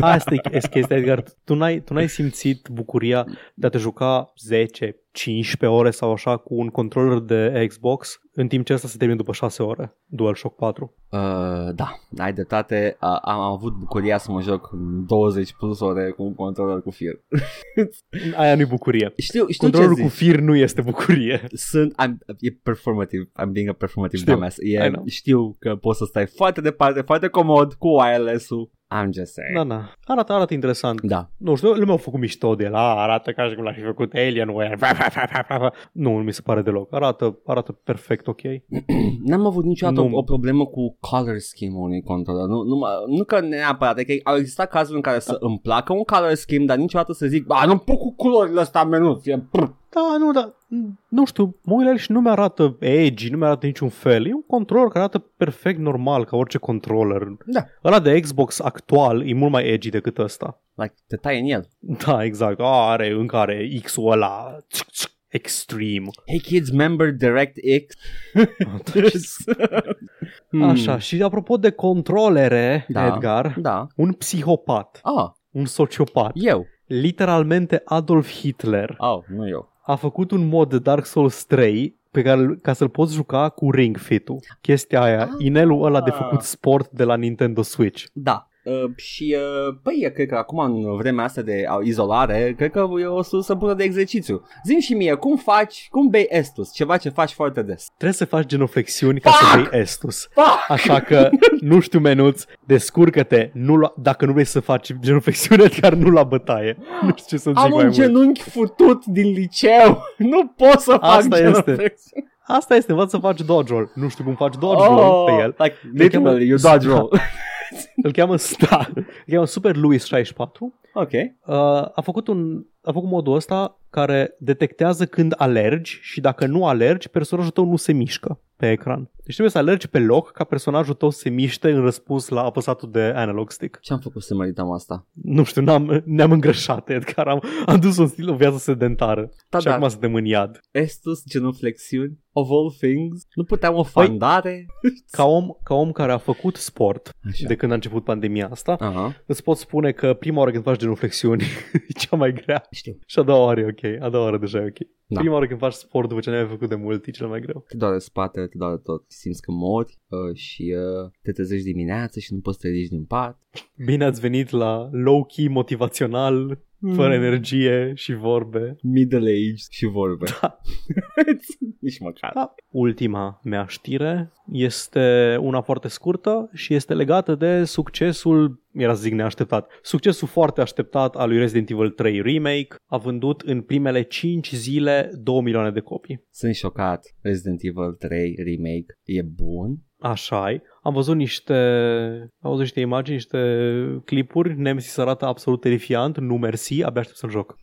Asta 0.00 0.34
e 0.34 0.40
e 0.50 0.68
chestia, 0.68 0.96
Edgar. 0.96 1.24
Tu 1.44 1.54
n-ai, 1.54 1.80
tu 1.80 1.92
n-ai 1.92 2.08
simțit 2.08 2.68
bucuria 2.72 3.26
de 3.54 3.66
a 3.66 3.70
te 3.70 3.78
juca 3.78 4.32
10, 4.38 4.96
15 5.12 5.78
ore 5.78 5.90
sau 5.90 6.12
așa 6.12 6.36
cu 6.36 6.54
un 6.54 6.68
controller 6.68 7.18
de 7.18 7.64
Xbox 7.68 8.20
în 8.34 8.48
timp 8.48 8.66
ce 8.66 8.72
asta 8.72 8.88
se 8.88 8.96
termină 8.96 9.18
după 9.18 9.32
6 9.32 9.62
ore, 9.62 9.96
DualShock 10.06 10.56
4. 10.56 10.94
Uh, 11.10 11.18
da, 11.74 12.00
ai 12.18 12.32
dreptate. 12.32 12.81
Uh, 13.00 13.18
am 13.22 13.40
avut 13.40 13.72
bucuria 13.74 14.18
să 14.18 14.30
mă 14.32 14.40
joc 14.40 14.70
20 15.06 15.52
plus 15.52 15.80
ore 15.80 16.10
cu 16.10 16.22
un 16.22 16.34
controller 16.34 16.80
cu 16.82 16.90
fir. 16.90 17.20
Aia 18.36 18.54
nu-i 18.54 18.64
bucurie. 18.64 19.12
Știu, 19.16 19.40
știu 19.40 19.46
ce 19.48 19.56
Controllerul 19.58 19.94
zici. 19.96 20.04
cu 20.04 20.10
fir 20.10 20.38
nu 20.40 20.56
este 20.56 20.80
bucurie. 20.82 21.46
Sunt, 21.52 21.94
I'm, 22.02 22.36
e 22.38 22.50
performative, 22.62 23.24
I'm 23.42 23.48
being 23.52 23.68
a 23.68 23.72
performative 23.72 24.20
Știu, 24.20 24.32
dumbass. 24.32 24.56
I 24.56 24.72
E, 24.72 24.88
know. 24.88 25.04
știu 25.06 25.56
că 25.58 25.76
poți 25.76 25.98
să 25.98 26.04
stai 26.04 26.26
foarte 26.26 26.60
departe, 26.60 27.00
foarte 27.00 27.28
comod 27.28 27.72
cu 27.74 27.88
wireless-ul. 27.88 28.70
I'm 29.00 29.10
just 29.12 29.32
saying. 29.32 29.56
Da, 29.56 29.64
da. 29.74 29.92
Arată, 30.04 30.32
arată 30.32 30.54
interesant. 30.54 31.00
Da. 31.00 31.28
Nu 31.36 31.54
știu, 31.54 31.72
lumea 31.72 31.90
au 31.90 31.96
făcut 31.96 32.20
mișto 32.20 32.54
de 32.54 32.64
el. 32.64 32.74
A, 32.74 33.00
arată 33.02 33.32
ca 33.32 33.48
și 33.48 33.54
cum 33.54 33.64
l-ar 33.64 33.74
fi 33.74 33.80
făcut 33.80 34.12
Alienware. 34.14 34.78
Nu, 35.92 36.16
nu 36.16 36.22
mi 36.22 36.32
se 36.32 36.40
pare 36.44 36.62
deloc. 36.62 36.94
Arată, 36.94 37.38
arată 37.46 37.72
perfect 37.72 38.26
ok. 38.26 38.40
N-am 39.26 39.46
avut 39.46 39.64
niciodată 39.64 40.00
Nu. 40.00 40.14
o, 40.14 40.18
o 40.18 40.22
problemă 40.22 40.66
cu 40.66 40.96
color 41.00 41.38
scheme-ul 41.38 41.82
unui 41.84 42.02
controller. 42.02 42.46
Nu, 42.46 42.62
nu, 42.62 42.76
mă- 42.76 43.04
nu 43.06 43.24
că 43.24 43.40
neapărat, 43.40 43.92
adică 43.98 44.30
au 44.30 44.36
existat 44.36 44.68
cazuri 44.70 44.96
în 44.96 45.02
care 45.02 45.18
să 45.18 45.36
îmi 45.40 45.58
placă 45.62 45.92
un 45.92 46.02
color 46.02 46.34
scheme, 46.34 46.64
dar 46.64 46.76
niciodată 46.76 47.12
să 47.12 47.26
zic, 47.26 47.46
ba, 47.46 47.64
nu 47.66 47.76
pot 47.76 47.98
cu 47.98 48.14
culorile 48.14 48.60
astea 48.60 48.84
menuț, 48.84 49.26
e 49.26 49.38
prr. 49.50 49.80
Da, 49.94 50.16
nu, 50.18 50.32
da, 50.32 50.54
nu 51.08 51.24
știu, 51.26 51.56
mă 51.64 51.74
uit 51.74 51.84
la 51.84 51.90
el 51.90 51.96
și 51.96 52.12
nu 52.12 52.20
mi-arată 52.20 52.76
edgy, 52.80 53.30
nu 53.30 53.36
mi-arată 53.38 53.66
niciun 53.66 53.88
fel. 53.88 54.26
E 54.26 54.32
un 54.34 54.42
controller 54.46 54.88
care 54.88 54.98
arată 54.98 55.18
perfect 55.18 55.78
normal, 55.78 56.24
ca 56.24 56.36
orice 56.36 56.58
controller. 56.58 57.22
Da. 57.46 57.64
Ăla 57.84 58.00
de 58.00 58.20
Xbox 58.20 58.60
actual 58.60 59.28
e 59.28 59.34
mult 59.34 59.52
mai 59.52 59.66
edgy 59.68 59.88
decât 59.90 60.18
ăsta. 60.18 60.60
Like, 60.74 60.94
te 61.06 61.16
tai 61.16 61.40
în 61.40 61.46
el. 61.46 61.68
Da, 61.78 62.24
exact. 62.24 62.60
A, 62.60 62.90
are, 62.90 63.10
încă 63.10 63.36
are 63.36 63.68
X-ul 63.82 64.10
ăla. 64.12 64.56
Extreme. 65.28 66.06
Hey 66.26 66.38
kids, 66.38 66.70
member 66.70 67.10
DirectX. 67.10 67.94
Hmm. 70.48 70.62
Așa, 70.62 70.98
și 70.98 71.22
apropo 71.22 71.56
de 71.56 71.70
controlere, 71.70 72.86
Da. 72.88 73.06
Edgar, 73.06 73.54
Da. 73.58 73.86
un 73.96 74.12
psihopat, 74.12 75.00
Ah, 75.02 75.30
un 75.50 75.64
sociopat, 75.64 76.30
eu. 76.34 76.66
literalmente 76.86 77.82
Adolf 77.84 78.30
Hitler, 78.30 78.94
Oh, 78.98 79.22
nu 79.28 79.48
eu. 79.48 79.71
A 79.82 79.94
făcut 79.94 80.30
un 80.30 80.48
mod 80.48 80.68
de 80.68 80.78
Dark 80.78 81.04
Souls 81.06 81.44
3 81.44 82.00
pe 82.10 82.22
care, 82.22 82.56
ca 82.62 82.72
să-l 82.72 82.88
poți 82.88 83.14
juca 83.14 83.48
cu 83.48 83.70
Ring 83.70 83.96
Fit-ul. 83.96 84.38
Chestia 84.60 85.02
aia, 85.02 85.22
Ah. 85.22 85.28
inelul 85.38 85.84
ăla 85.84 86.00
de 86.00 86.10
făcut 86.10 86.40
sport 86.42 86.90
de 86.90 87.04
la 87.04 87.16
Nintendo 87.16 87.62
Switch. 87.62 88.04
Da. 88.12 88.46
Uh, 88.64 88.84
și, 88.96 89.36
uh, 89.38 89.74
păi, 89.82 89.98
eu 90.00 90.10
cred 90.10 90.28
că 90.28 90.34
acum, 90.34 90.58
în 90.58 90.96
vremea 90.96 91.24
asta 91.24 91.40
de 91.42 91.64
uh, 91.78 91.86
izolare, 91.86 92.54
cred 92.56 92.70
că 92.70 92.88
e 93.00 93.04
o 93.06 93.22
sursă 93.22 93.54
bună 93.54 93.74
de 93.74 93.84
exercițiu. 93.84 94.42
Zim 94.64 94.78
și 94.78 94.94
mie, 94.94 95.14
cum 95.14 95.36
faci, 95.36 95.86
cum 95.90 96.08
bei 96.08 96.26
Estus? 96.28 96.72
Ceva 96.72 96.96
ce 96.96 97.08
faci 97.08 97.32
foarte 97.32 97.62
des. 97.62 97.86
Trebuie 97.96 98.12
să 98.12 98.24
faci 98.24 98.46
genoflexiuni 98.46 99.20
ca 99.20 99.30
să 99.30 99.56
bei 99.58 99.80
Estus. 99.80 100.28
Fuck! 100.34 100.48
Așa 100.68 101.00
că, 101.00 101.30
nu 101.60 101.80
știu 101.80 101.98
menuț, 101.98 102.44
descurcă-te. 102.66 103.50
Nu 103.52 103.74
lua, 103.74 103.92
dacă 103.96 104.24
nu 104.24 104.32
vrei 104.32 104.44
să 104.44 104.60
faci 104.60 104.92
genoflexiune, 105.00 105.66
chiar 105.80 105.92
nu 105.94 106.10
la 106.10 106.22
bătaie. 106.22 106.76
Nu 107.02 107.12
știu 107.16 107.36
ce 107.36 107.42
să 107.42 107.50
zic 107.50 107.58
Am 107.58 107.68
mai 107.70 107.78
un 107.78 107.84
mult. 107.84 107.94
genunchi 107.94 108.40
futut 108.50 109.04
din 109.06 109.32
liceu. 109.32 110.02
Nu 110.32 110.46
pot 110.46 110.80
să 110.80 110.90
fac 110.90 111.02
Asta 111.02 111.38
este. 111.38 111.42
genuflexiune. 111.42 112.26
Asta 112.46 112.74
este, 112.74 112.90
învață 112.92 113.16
să 113.16 113.18
faci 113.18 113.40
dodge 113.40 113.72
roll. 113.72 113.92
Nu 113.94 114.08
știu 114.08 114.24
cum 114.24 114.34
faci 114.34 114.54
dodge 114.60 114.84
roll 114.86 115.24
pe 115.26 115.42
el. 115.42 115.54
Like, 115.58 115.76
literally, 115.92 116.46
you 116.46 116.58
dodge 116.58 116.88
roll. 116.88 117.08
Îl 118.02 118.12
cheamă, 118.12 118.34
da, 118.58 118.88
îl 118.94 119.06
cheamă 119.26 119.46
Super 119.46 119.76
Louis 119.76 120.04
64. 120.04 120.74
ok. 120.94 121.10
Uh, 121.12 121.54
a 121.94 122.00
făcut 122.02 122.28
un 122.28 122.64
a 122.82 122.92
făcut 122.92 123.08
modul 123.08 123.34
ăsta 123.34 123.78
care 123.90 124.36
detectează 124.38 125.06
când 125.06 125.34
alergi 125.36 125.98
și 126.02 126.20
dacă 126.20 126.46
nu 126.46 126.66
alergi, 126.66 127.08
personajul 127.08 127.52
tău 127.52 127.64
nu 127.64 127.76
se 127.76 127.92
mișcă 127.92 128.40
pe 128.56 128.70
ecran. 128.70 129.10
Deci 129.24 129.32
trebuie 129.34 129.50
să 129.50 129.58
alergi 129.58 129.88
pe 129.88 129.98
loc 129.98 130.30
ca 130.30 130.44
personajul 130.44 130.94
tău 130.94 131.10
să 131.10 131.18
se 131.18 131.28
miște 131.28 131.70
în 131.70 131.80
răspuns 131.80 132.28
la 132.28 132.42
apăsatul 132.42 132.90
de 132.90 133.00
analog 133.00 133.50
stick. 133.50 133.80
Ce 133.80 133.92
am 133.92 133.98
făcut 133.98 134.22
să 134.22 134.34
meritam 134.34 134.72
asta? 134.72 135.06
Nu 135.12 135.44
știu, 135.44 135.62
n-am, 135.62 136.02
ne-am 136.04 136.32
îngrășat, 136.32 136.88
Edgar, 136.88 137.28
am, 137.28 137.42
am 137.66 137.80
dus 137.80 137.96
un 137.96 138.06
stil 138.06 138.30
o 138.30 138.34
viață 138.34 138.58
sedentară. 138.58 139.30
Da, 139.48 139.58
și 139.58 139.64
da. 139.64 139.74
acum 139.74 139.88
suntem 139.88 140.14
în 140.14 140.24
iad. 140.24 140.60
Estus, 140.70 141.22
genuflexiuni, 141.28 142.18
of 142.32 142.48
all 142.50 142.70
things. 142.78 143.22
Nu 143.34 143.44
puteam 143.44 143.74
o 143.74 143.82
fandare. 143.82 144.66
Ca 145.16 145.24
om, 145.24 145.48
ca 145.62 145.74
om 145.74 145.92
care 145.92 146.12
a 146.12 146.18
făcut 146.18 146.56
sport 146.56 147.10
Așa. 147.28 147.46
de 147.46 147.54
când 147.54 147.72
a 147.72 147.74
început 147.74 148.04
pandemia 148.04 148.48
asta, 148.50 148.76
Aha, 148.80 149.22
îți 149.26 149.42
pot 149.42 149.56
spune 149.56 149.92
că 149.92 150.14
prima 150.14 150.38
oară 150.38 150.50
când 150.50 150.64
faci 150.64 150.78
genuflexiuni 150.78 151.42
e 151.88 151.92
cea 151.98 152.16
mai 152.16 152.32
grea. 152.32 152.66
Știu. 152.74 152.98
Și 153.06 153.18
a 153.18 153.22
doua 153.22 153.44
oară 153.44 153.60
e 153.60 153.66
ok, 153.66 154.02
a 154.02 154.08
doua 154.08 154.24
oară 154.24 154.38
deja 154.38 154.58
e 154.58 154.66
ok. 154.66 154.88
Da. 155.06 155.20
Prima 155.20 155.34
oară 155.34 155.46
când 155.46 155.58
faci 155.58 155.72
sport 155.72 156.08
după 156.08 156.20
ce 156.20 156.30
n-ai 156.30 156.46
făcut 156.46 156.68
de 156.68 156.74
mult 156.74 157.06
e 157.06 157.10
cel 157.10 157.26
mai 157.26 157.40
greu. 157.40 157.64
Te 157.68 157.76
doare 157.76 157.98
spatele, 157.98 158.46
te 158.46 158.58
doare 158.58 158.76
tot. 158.76 159.04
Simți 159.08 159.42
că 159.42 159.52
mori 159.52 159.98
uh, 160.08 160.36
și 160.36 160.74
uh, 160.76 161.10
te 161.22 161.32
trezești 161.32 161.64
dimineața 161.64 162.20
și 162.20 162.34
nu 162.34 162.40
poți 162.40 162.60
să 162.60 162.66
te 162.66 162.72
ridici 162.72 162.88
din 162.88 163.04
pat. 163.04 163.38
Bine 163.84 164.04
ați 164.04 164.20
venit 164.20 164.50
la 164.50 164.90
low-key 164.92 165.48
motivațional, 165.48 166.58
fără 166.94 167.14
energie 167.14 167.92
și 167.94 168.14
vorbe. 168.14 168.76
Middle 168.82 169.30
age 169.30 169.62
și 169.70 169.86
vorbe. 169.86 170.26
Da. 170.40 170.58
Nici 171.80 171.98
măcar. 171.98 172.30
Da. 172.34 172.54
Ultima 172.70 173.40
mea 173.44 173.64
știre 173.66 174.32
este 174.52 175.36
una 175.40 175.60
foarte 175.60 175.88
scurtă 175.88 176.50
și 176.52 176.74
este 176.74 176.94
legată 176.94 177.34
de 177.34 177.64
succesul, 177.64 178.62
era 178.72 178.94
să 178.94 179.02
zic 179.02 179.12
neașteptat, 179.12 179.70
succesul 179.82 180.28
foarte 180.28 180.60
așteptat 180.60 181.16
al 181.16 181.28
lui 181.28 181.38
Resident 181.38 181.70
Evil 181.70 181.90
3 181.90 182.20
Remake. 182.20 182.74
A 182.86 182.96
vândut 182.96 183.40
în 183.40 183.62
primele 183.62 184.02
5 184.02 184.52
zile 184.52 185.10
2 185.22 185.40
milioane 185.40 185.70
de 185.70 185.80
copii. 185.80 186.26
Sunt 186.30 186.54
șocat. 186.54 187.14
Resident 187.20 187.58
Evil 187.62 187.92
3 187.98 188.34
Remake 188.36 188.98
e 189.04 189.22
bun. 189.22 189.78
Așa 190.02 190.50
e. 190.50 190.62
Am 190.82 190.92
văzut 190.92 191.16
niște, 191.16 191.54
am 192.40 192.50
văzut 192.50 192.60
niște 192.60 192.80
imagini, 192.80 193.16
niște 193.16 193.38
clipuri, 194.04 194.60
Nemesis 194.60 194.96
arată 194.96 195.26
absolut 195.26 195.60
terifiant, 195.60 196.18
nu 196.18 196.36
mersi, 196.36 196.82
abia 196.82 197.00
aștept 197.00 197.18
să-l 197.18 197.30
joc. 197.30 197.56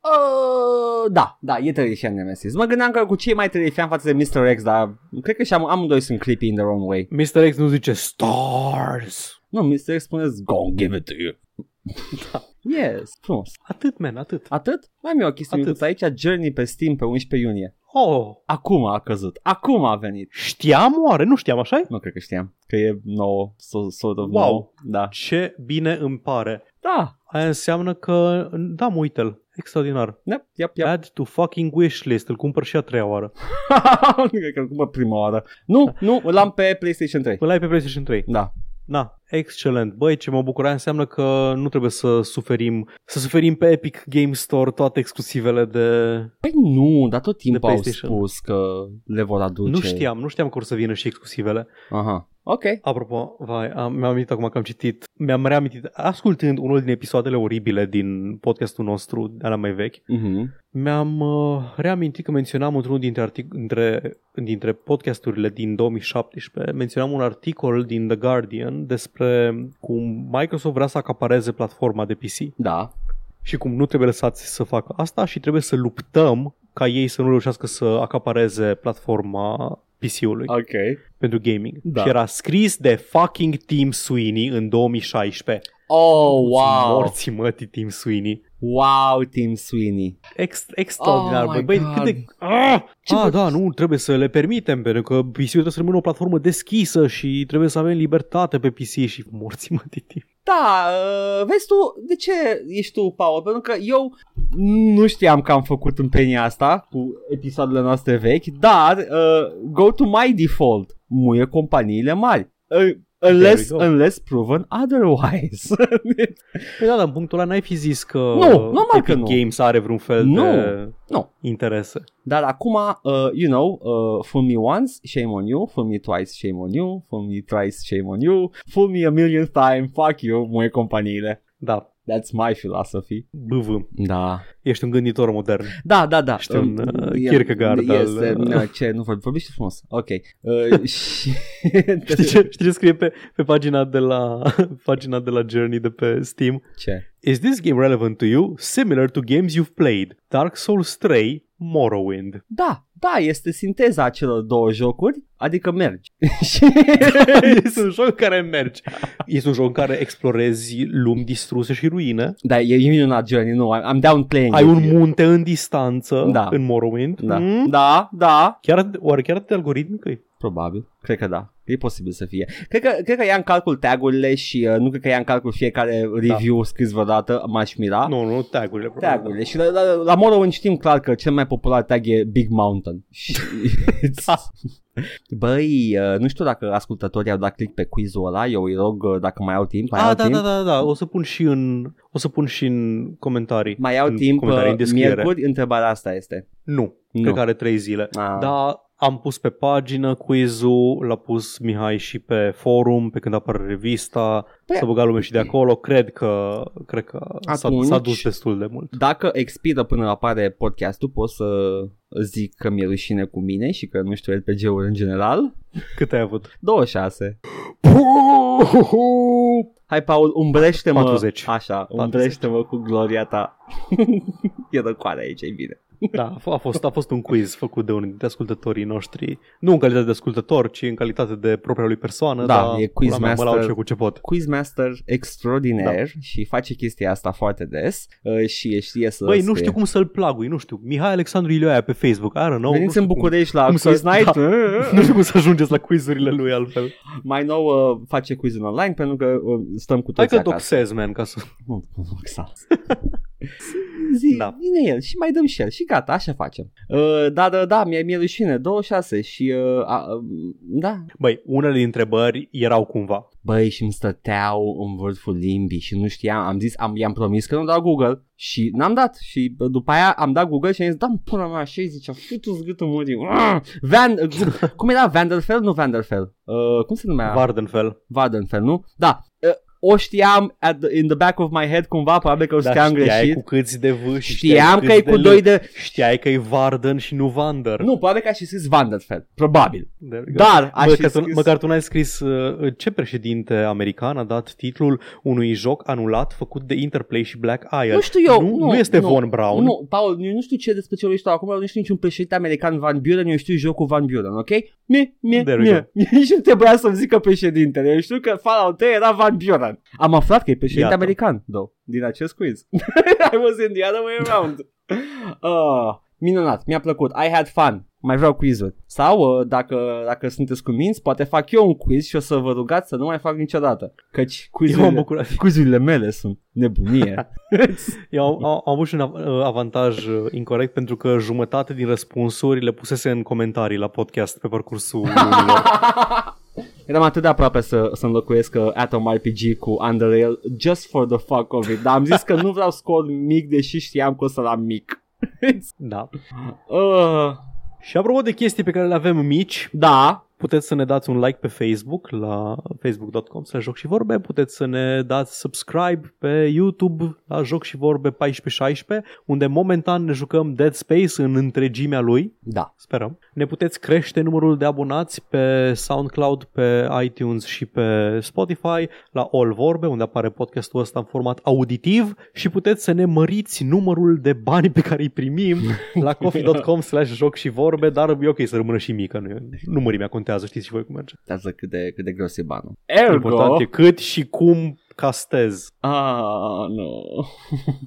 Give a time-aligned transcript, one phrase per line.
[0.00, 2.54] Uh, da, da, e terifiant Nemesis.
[2.54, 4.54] Mă gândeam că cu ce e mai terifiant față de Mr.
[4.54, 7.08] X, dar cred că și am, amândoi sunt creepy in their own way.
[7.10, 7.48] Mr.
[7.48, 9.40] X nu zice stars.
[9.48, 9.96] Nu, Mr.
[9.96, 11.32] X spune gonna give it to you.
[12.32, 12.42] Da.
[12.68, 13.50] Yes, frumos.
[13.62, 14.46] Atât, man, atât.
[14.48, 14.90] Atât?
[15.02, 15.66] Mai am eu o chestie Atât.
[15.80, 17.76] micuță aici, Journey pe Steam pe 11 iunie.
[17.92, 20.30] Oh, Acum a căzut, acum a venit.
[20.32, 21.24] știam oare?
[21.24, 24.42] Nu știam, așa Nu cred că știam, că e nouă, so, sort of Wow.
[24.50, 24.74] nou.
[24.84, 25.06] Da.
[25.10, 26.62] Ce bine îmi pare.
[26.80, 30.20] Da, Aia înseamnă că, da, mă uite Extraordinar.
[30.24, 30.86] yep, yep, yep.
[30.86, 32.28] Add to fucking wishlist.
[32.28, 33.32] Îl cumpăr și a treia oară.
[34.16, 35.44] nu cred că îl cumpăr prima oară.
[35.66, 37.36] Nu, nu, îl am pe PlayStation 3.
[37.40, 38.24] Îl ai pe PlayStation 3.
[38.26, 38.52] Da.
[38.84, 39.92] Na, excelent.
[39.92, 44.32] Băi, ce mă bucura înseamnă că nu trebuie să suferim, să suferim pe Epic Game
[44.32, 45.78] Store toate exclusivele de...
[46.40, 48.10] Păi nu, dar tot timpul au PlayStation.
[48.16, 49.70] spus că le vor aduce.
[49.70, 51.66] Nu știam, nu știam că or să vină și exclusivele.
[51.90, 52.62] Aha, ok.
[52.82, 57.36] Apropo, vai, am, mi-am amintit acum că am citit, mi-am reamintit, ascultând unul din episoadele
[57.36, 60.54] oribile din podcastul nostru, de la mai vechi, Mhm.
[60.70, 67.20] mi-am uh, reamintit că menționam într-unul dintre, artic- dintre, dintre podcasturile din 2017, menționam un
[67.20, 69.15] articol din The Guardian despre
[69.80, 72.92] cum Microsoft vrea să acapareze platforma de PC Da.
[73.42, 77.22] și cum nu trebuie lăsați să facă asta și trebuie să luptăm ca ei să
[77.22, 81.00] nu reușească să acapareze platforma PC-ului Ok.
[81.18, 81.76] pentru gaming.
[81.82, 82.02] Da.
[82.02, 85.70] Și era scris de fucking Tim Sweeney în 2016.
[85.86, 86.92] Oh, wow.
[86.98, 88.42] Morții mătii Tim Sweeney.
[88.58, 90.18] Wow, Tim Sweeney.
[90.36, 91.94] Ex- extraordinar, Oh băi, my băi, God.
[91.94, 92.24] cât de...
[92.38, 95.78] Ah, Ce ah bă- da, nu, trebuie să le permitem, pentru că PC-ul trebuie să
[95.78, 100.24] rămână o platformă deschisă și trebuie să avem libertate pe PC și morții mă, Titi.
[100.42, 100.86] Da,
[101.40, 101.74] uh, vezi tu,
[102.08, 102.32] de ce
[102.68, 103.42] ești tu, Paul?
[103.42, 104.12] Pentru că eu
[104.94, 109.90] nu știam că am făcut în penia asta cu episoadele noastre vechi, dar uh, go
[109.90, 112.48] to my default, muie companiile mari.
[112.66, 113.90] Uh, unless, There we go.
[113.92, 115.74] unless proven otherwise.
[116.78, 119.24] Păi da, dar în punctul ăla n-ai fi zis că Nu, normal Epic că nu.
[119.24, 120.42] Games are vreun fel Nu.
[120.42, 121.32] de nu.
[121.40, 122.04] interese.
[122.22, 126.30] Dar acum, uh, you know, uh, fool me once, shame on you, fool me twice,
[126.32, 130.20] shame on you, fool me thrice, shame on you, fool me a million time, fuck
[130.20, 131.42] you, muie companiile.
[131.58, 133.26] Da, That's my philosophy.
[133.30, 133.86] BV.
[133.90, 134.40] Da.
[134.62, 135.64] Ești un gânditor modern.
[135.84, 136.34] Da, da, da.
[136.38, 139.80] Ești un, Um, uh, e- Kierkegaard al- Este, uh, ce, nu vorbi, vorbește frumos.
[139.88, 140.06] Ok.
[140.40, 141.30] Uh, și...
[142.04, 144.42] Știi ce, știi ce scrie pe, pe pagina de la
[144.84, 146.62] pagina de la Journey de pe Steam?
[146.76, 147.12] ce?
[147.20, 148.54] Is this game relevant to you?
[148.56, 150.16] Similar to games you've played.
[150.28, 152.44] Dark Souls 3, Morrowind.
[152.46, 156.10] Da, da, este sinteza acelor două jocuri, adică mergi.
[156.50, 156.64] Și-
[157.64, 158.82] este un joc în care mergi.
[159.26, 162.34] Este un joc în care explorezi lumi distruse și ruine.
[162.42, 164.68] da, e minunat Journey, nu, I'm I'm down playing Ai it.
[164.68, 166.48] un munte în distanță Da.
[166.50, 167.20] în Morrowind.
[167.20, 167.66] Da, Mm?
[167.70, 170.20] da, da, Chiar, atât- oare chiar atât de algoritmic e?
[170.38, 171.50] probabil, cred că da.
[171.66, 172.48] E posibil să fie.
[172.68, 175.24] Cred că, cred că ia în calcul tagurile și uh, nu cred că ia în
[175.24, 178.06] calcul fiecare review scris vreodată, m-aș mira.
[178.08, 178.88] Nu, nu, tagurile.
[178.88, 179.16] probabil.
[179.18, 182.50] Tagurile și la, la, la Morrowind știm clar că cel mai popular tag e Big
[182.50, 183.04] Mountain.
[183.10, 183.36] Și...
[184.26, 184.34] Da.
[185.38, 189.02] Băi, uh, nu știu dacă ascultătorii au dat click pe quizul ăla, eu îi rog
[189.02, 190.34] uh, dacă mai au timp, mai Ah, au da, timp.
[190.34, 193.76] da, da, da, o să pun și în o să pun și în comentarii.
[193.78, 195.12] Mai au în timp, comentarii, în uh, descriere.
[195.14, 196.48] miercuri, întrebarea asta este.
[196.62, 197.22] Nu, Nu.
[197.22, 198.08] cred că are trei zile.
[198.12, 198.36] Ah.
[198.40, 203.66] Dar Am pus pe pagină quiz-ul, l-a pus Mihai și pe forum, pe când apare
[203.66, 205.76] revista, Păi- să băga lume și de acolo.
[205.76, 208.96] Cred că, cred că s-a, Atunci- s-a dus destul de mult.
[208.96, 211.46] Dacă expiră până apare podcastul, pot să
[212.22, 215.54] zic că mi-e rușine cu mine și că nu știu LPG-uri în general.
[215.96, 216.56] Cât ai avut?
[216.60, 217.40] 26.
[219.86, 221.44] Hai, Paul, umbrește-mă 40.
[221.48, 223.56] Așa, umbrește-mă cu gloria ta
[224.70, 225.80] E răcoare aici, e bine
[226.12, 229.38] Da, a f- a fost, a fost un quiz făcut de unul dintre ascultătorii noștri.
[229.60, 232.46] Nu în calitate de ascultător, ci în calitate de propria lui persoană.
[232.46, 233.44] Da, dar e pula mea, Mă quizmaster.
[233.46, 234.18] laud și eu cu ce pot.
[234.18, 236.02] Quizmaster extraordinar da.
[236.20, 239.56] și face chestia asta foarte des uh, și știe să Băi, nu scrie.
[239.56, 240.80] știu cum să-l plagui, nu știu.
[240.84, 242.58] Mihai Alexandru Ilioaia pe Facebook, I don't know.
[242.58, 244.40] nu Veniți știu în cum- București la cum să- Quiz Night da.
[244.96, 246.92] Nu știu cum să ajungeți la quizurile lui altfel.
[247.22, 250.74] Mai nou uh, face quiz online pentru că uh, stăm cu Hai toți că acasă
[250.74, 251.40] doxez, man, ca să...
[251.66, 252.52] Nu, nu, exact.
[254.14, 254.44] Zi, da.
[254.44, 254.56] Da.
[254.60, 256.72] vine el și mai dăm și el și gata, așa facem.
[256.88, 261.04] Uh, da, da, da, mi-e, mi-e rușine, 26 și uh, a, uh, da.
[261.18, 263.28] Băi, unele dintre întrebări erau cumva.
[263.40, 267.46] Băi, și îmi stăteau în vârful limbii și nu știam, am zis, am, i-am promis
[267.46, 270.82] că nu dau Google și n-am dat și bă, după aia am dat Google și
[270.82, 273.16] am zis, da, până mea, și zicea, futu-ți gâtul murii.
[273.80, 275.60] Van, uh, cum era, Vanderfell?
[275.60, 276.34] Nu Vanderfell.
[276.44, 277.32] Uh, cum se numea?
[277.34, 278.04] Vardenfell.
[278.06, 278.84] Vardenfell, nu?
[278.96, 279.50] Da, uh,
[279.92, 282.72] o știam at the, in the back of my head cumva, probabil că o Dar
[282.72, 283.34] știam știai greșit.
[283.34, 285.20] cu câți de V și Știam că câți e cu L.
[285.22, 285.70] doi de...
[285.82, 287.80] Știai că e Varden și nu Vander.
[287.80, 289.88] Nu, probabil că aș fi scris Vanderfell, probabil.
[290.08, 290.42] There we go.
[290.44, 291.34] Dar aș Bă, fi că tu, scris...
[291.34, 296.62] măcar tu n-ai scris uh, ce președinte american a dat titlul unui joc anulat făcut
[296.62, 297.94] de Interplay și Black Isle.
[297.94, 298.40] Nu știu eu.
[298.42, 299.62] Nu, Nu, nu este nu, Von Braun.
[299.64, 301.96] Nu, Paul, eu nu știu ce despre ce vorbești tu acum, eu nu știu niciun
[301.96, 304.48] președinte american Van Buren, eu știu jocul Van Buren, ok?
[304.84, 305.90] Mie, mie, There we mie.
[306.18, 309.75] Nici nu trebuia să-mi zică președintele, eu știu că Fallout 3 era Van Buren.
[309.96, 311.02] Am aflat că e președinte Iată.
[311.02, 312.66] american, though, din acest quiz.
[313.32, 314.58] I was in the other way around.
[315.42, 317.86] Uh, minunat, mi-a plăcut, I had fun.
[318.00, 318.74] Mai vreau quizuri.
[318.86, 322.52] Sau, uh, dacă, dacă sunteți cuminți, poate fac eu un quiz și o să vă
[322.52, 323.94] rugați să nu mai fac niciodată.
[324.10, 325.34] Căci Eu m-am quizurile, bucurat.
[325.42, 327.28] quizurile mele sunt nebunie.
[328.10, 331.74] Eu am, am, am avut și un av- uh, avantaj uh, incorrect pentru că jumătate
[331.74, 335.62] din răspunsuri le pusese în comentarii la podcast pe parcursul lunilor.
[336.86, 341.16] Eram atât de aproape să, să înlocuiesc uh, Atom RPG cu Underrail just for the
[341.16, 344.28] fuck of it, dar am zis că nu vreau scor mic, deși știam că o
[344.28, 345.04] să-l am mic.
[345.76, 346.08] Da.
[346.68, 347.32] uh,
[347.80, 351.18] Și apropo de chestii pe care le avem mici, da, puteți să ne dați un
[351.18, 356.50] like pe Facebook la facebook.com slash joc și vorbe, puteți să ne dați subscribe pe
[356.52, 358.14] YouTube la joc și vorbe 14-16,
[359.24, 362.32] unde momentan ne jucăm Dead Space în întregimea lui.
[362.38, 362.74] da.
[362.76, 363.18] Sperăm.
[363.32, 369.52] Ne puteți crește numărul de abonați pe SoundCloud, pe iTunes și pe Spotify, la All
[369.52, 374.32] Vorbe, unde apare podcastul ăsta în format auditiv și puteți să ne măriți numărul de
[374.32, 375.56] bani pe care îi primim
[375.94, 379.48] la coffee.com slash joc și vorbe, dar e ok să rămână și mică, nu, e-
[379.64, 381.14] nu mărimea contează, știți și voi cum merge.
[381.18, 382.78] Uitează cât de, cât de gros e banul.
[383.12, 383.62] Important Ergo...
[383.62, 385.68] e cât și cum castez.
[385.80, 387.02] Ah, nu.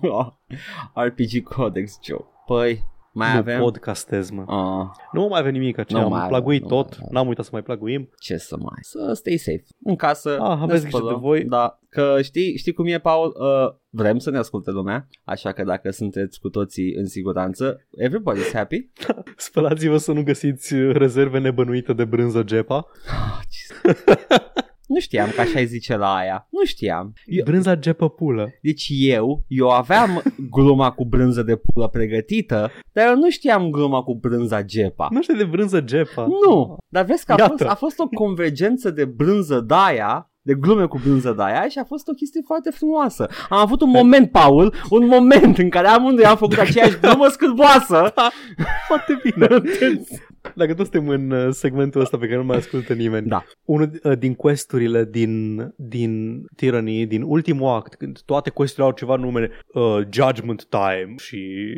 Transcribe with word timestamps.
RPG 1.06 1.44
Codex 1.44 2.00
joke. 2.04 2.30
Păi, 2.46 2.84
mai 3.14 3.32
nu 3.34 3.38
avem... 3.38 3.60
podcastez, 3.60 4.30
mă. 4.30 4.42
Ah, 4.48 4.86
Nu 5.12 5.28
mai 5.28 5.40
avem 5.40 5.52
nimic, 5.52 5.76
ce 5.76 5.94
Nu 5.94 6.00
am 6.00 6.10
mai 6.10 6.18
avem, 6.20 6.30
plaguit 6.30 6.62
nu 6.62 6.68
tot, 6.68 6.88
mai 6.90 6.98
avem. 7.02 7.10
n-am 7.12 7.28
uitat 7.28 7.44
să 7.46 7.50
mai 7.54 7.62
plaguim. 7.62 8.10
ce 8.20 8.38
să 8.38 8.56
mai... 8.58 8.78
Să 8.82 9.12
stay 9.14 9.38
safe. 9.38 9.64
În 9.84 9.96
casă. 9.96 10.30
Ah, 10.42 10.58
ne 10.58 10.64
aveți 10.64 10.82
grijă 10.82 10.98
spălăm. 10.98 11.14
de 11.14 11.20
voi. 11.22 11.44
Da, 11.44 11.80
că 11.90 12.18
știi, 12.22 12.58
știi 12.58 12.74
cum 12.74 12.86
e, 12.86 13.00
Paul? 13.00 13.36
Uh, 13.40 13.76
vrem 13.90 14.18
să 14.18 14.30
ne 14.30 14.38
asculte 14.38 14.72
lumea, 14.72 15.08
așa 15.24 15.52
că 15.52 15.64
dacă 15.64 15.90
sunteți 15.92 16.40
cu 16.40 16.50
toții 16.50 16.94
în 16.94 17.06
siguranță, 17.06 17.88
everybody's 18.08 18.54
happy. 18.54 18.90
Spălați-vă 19.38 19.98
să 19.98 20.12
nu 20.12 20.24
găsiți 20.24 20.74
uh, 20.74 20.96
rezerve 20.96 21.40
nebănuite 21.40 21.94
de 21.94 22.06
brânză 22.06 22.44
Gepa. 22.44 22.88
Ah, 23.08 23.40
Jesus. 23.52 24.04
nu 24.90 25.00
știam 25.00 25.30
că 25.36 25.42
așa 25.42 25.60
îi 25.60 25.66
zice 25.66 25.96
la 25.96 26.16
aia. 26.16 26.48
Nu 26.52 26.66
știam. 26.66 27.14
Eu, 27.26 27.44
Brânza 27.44 27.76
Gepă 27.76 28.10
pulă. 28.10 28.50
deci 28.62 28.88
eu, 28.90 29.44
eu 29.48 29.70
aveam 29.70 30.22
gluma 30.50 30.92
cu 30.92 31.06
brânză 31.06 31.44
de 31.44 31.56
pulă 31.56 31.88
pregătită, 31.88 32.72
dar 32.92 33.08
eu 33.08 33.16
nu 33.16 33.30
știam 33.30 33.70
gluma 33.70 34.02
cu 34.04 34.16
brânza 34.16 34.64
gepa. 34.64 35.08
Nu 35.12 35.22
știu 35.22 35.36
de 35.36 35.44
brânză 35.44 35.82
Gepa. 35.82 36.28
Nu, 36.48 36.78
dar 36.88 37.06
vezi 37.06 37.26
că 37.26 37.32
a 37.32 37.36
Iată. 37.40 37.52
fost, 37.58 37.70
a 37.70 37.76
fost 37.76 38.00
o 38.00 38.08
convergență 38.08 38.92
de 38.92 39.06
brânză 39.06 39.60
daia 39.60 40.29
de 40.42 40.54
glume 40.54 40.86
cu 40.86 41.00
brânză 41.04 41.32
daia 41.32 41.68
și 41.68 41.80
a 41.80 41.84
fost 41.84 42.08
o 42.08 42.14
chestie 42.14 42.42
foarte 42.46 42.70
frumoasă. 42.70 43.28
Am 43.50 43.58
avut 43.58 43.82
un 43.82 43.90
moment, 43.90 44.32
Paul, 44.32 44.74
un 44.90 45.06
moment 45.06 45.58
în 45.58 45.70
care 45.70 45.88
amândoi 45.88 46.26
am 46.26 46.38
făcut 46.38 46.58
aceeași 46.58 47.00
glumă 47.00 47.28
scârboasă. 47.28 48.14
Foarte 48.88 49.20
bine. 49.24 49.48
Dacă 50.56 50.74
tot 50.74 50.88
suntem 50.88 51.08
în 51.08 51.32
uh, 51.32 51.48
segmentul 51.52 52.02
ăsta 52.02 52.18
pe 52.18 52.26
care 52.26 52.38
nu 52.38 52.44
mai 52.44 52.58
ascultă 52.58 52.94
nimeni. 52.94 53.28
Da. 53.28 53.44
Unul 53.64 54.00
uh, 54.04 54.18
din 54.18 54.36
questurile 54.36 55.08
din, 55.12 55.58
din 55.76 56.44
Tyranny, 56.56 57.06
din 57.06 57.22
ultimul 57.22 57.68
act, 57.68 57.96
când 57.96 58.20
toate 58.22 58.50
questurile 58.50 58.86
au 58.86 58.98
ceva 58.98 59.16
nume, 59.16 59.50
uh, 59.74 60.00
Judgment 60.10 60.68
Time 60.70 61.14
și 61.18 61.72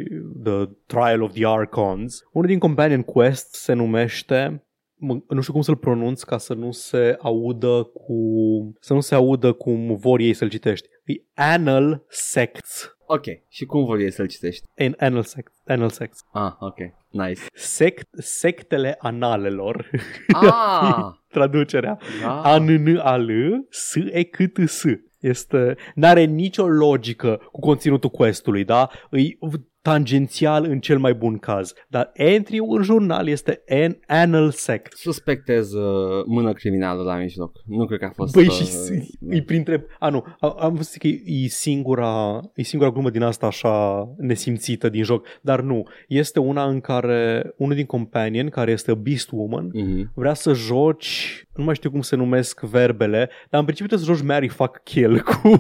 The 0.44 0.66
Trial 0.86 1.22
of 1.22 1.32
the 1.32 1.48
Archons, 1.48 2.24
unul 2.32 2.48
din 2.48 2.60
companion 2.60 3.02
quest 3.02 3.54
se 3.54 3.74
numește 3.74 4.64
mă, 5.02 5.18
nu 5.30 5.42
știu 5.42 5.54
cum 5.54 5.62
să-l 5.62 5.76
pronunț 5.76 6.22
ca 6.24 6.38
să 6.38 6.54
nu 6.54 6.72
se 6.72 7.18
audă 7.22 7.84
cu 7.94 8.16
să 8.80 8.94
nu 8.94 9.00
se 9.00 9.16
audă 9.16 9.52
cum 9.54 9.96
vor 9.96 10.20
ei 10.20 10.34
să-l 10.34 10.50
citești. 10.50 10.88
E 11.04 11.14
Anal 11.34 12.06
Sects. 12.10 12.96
Ok, 13.06 13.24
și 13.50 13.66
cum 13.66 13.86
vor 13.86 14.00
ei 14.00 14.12
să-l 14.12 14.28
citești? 14.28 14.68
An- 14.76 14.96
Anal 14.98 15.24
Sects. 15.24 15.58
Anal 15.66 15.90
Sects. 15.90 16.20
Ah, 16.32 16.52
ok, 16.60 16.78
nice. 17.10 17.42
Sect, 17.54 18.08
sectele 18.18 18.96
analelor. 19.00 19.90
Ah, 20.34 21.04
Traducerea. 21.34 21.98
da. 22.22 22.42
A 22.42 22.58
n 22.58 22.66
n 22.84 22.98
a 22.98 23.16
l 23.18 23.30
s 23.70 23.96
e 24.12 24.24
c 24.24 24.38
t 24.54 24.68
s. 24.70 24.84
Este, 25.20 25.76
n-are 25.96 26.24
nicio 26.24 26.68
logică 26.68 27.42
cu 27.52 27.60
conținutul 27.60 28.10
questului, 28.10 28.64
da? 28.64 28.90
Îi 29.10 29.38
tangențial 29.82 30.66
în 30.66 30.80
cel 30.80 30.98
mai 31.00 31.14
bun 31.14 31.38
caz. 31.38 31.74
Dar 31.88 32.10
entry 32.14 32.58
în 32.68 32.84
jurnal 32.84 33.28
este 33.28 33.62
an 33.68 33.96
anal 34.08 34.52
sect. 34.52 34.94
Suspectez 34.98 35.74
uh, 35.74 36.24
mână 36.26 36.54
criminală 36.54 37.02
la 37.04 37.16
mijloc. 37.18 37.52
Nu 37.66 37.86
cred 37.86 38.00
că 38.00 38.06
a 38.06 38.12
fost... 38.16 38.34
Băi, 38.34 38.46
uh, 38.48 38.52
și 38.54 38.64
e 39.30 39.42
printre... 39.44 39.86
A, 40.00 40.10
nu, 40.10 40.24
a- 40.40 40.56
am 40.60 40.74
văzut 40.74 41.00
că 41.02 41.08
e 41.08 41.22
e 41.26 41.48
singura, 41.48 42.40
e 42.56 42.64
singura 42.64 42.92
glumă 42.92 43.10
din 43.10 43.22
asta 43.22 43.46
așa 43.46 44.06
nesimțită 44.18 44.90
din 44.90 45.04
joc, 45.04 45.26
dar 45.42 45.62
nu. 45.62 45.84
Este 46.08 46.40
una 46.40 46.64
în 46.64 46.80
care 46.80 47.54
unul 47.58 47.76
din 47.76 47.86
companion, 47.86 48.50
care 48.50 48.72
este 48.72 48.92
a 48.92 48.96
Beast 48.96 49.30
Woman, 49.32 49.70
Mhm. 49.74 50.12
vrea 50.16 50.34
să 50.34 50.54
joci, 50.54 51.44
nu 51.56 51.64
mai 51.64 51.76
știu 51.76 51.92
cum 51.92 52.02
se 52.02 52.16
numesc 52.16 52.62
verbele, 52.62 53.30
dar 53.50 53.60
în 53.60 53.66
principiu 53.66 53.96
trebuie 53.96 54.08
să 54.08 54.14
joci 54.14 54.28
Marry, 54.28 54.48
Fuck, 54.48 54.84
Kill 54.84 55.22
cu 55.32 55.60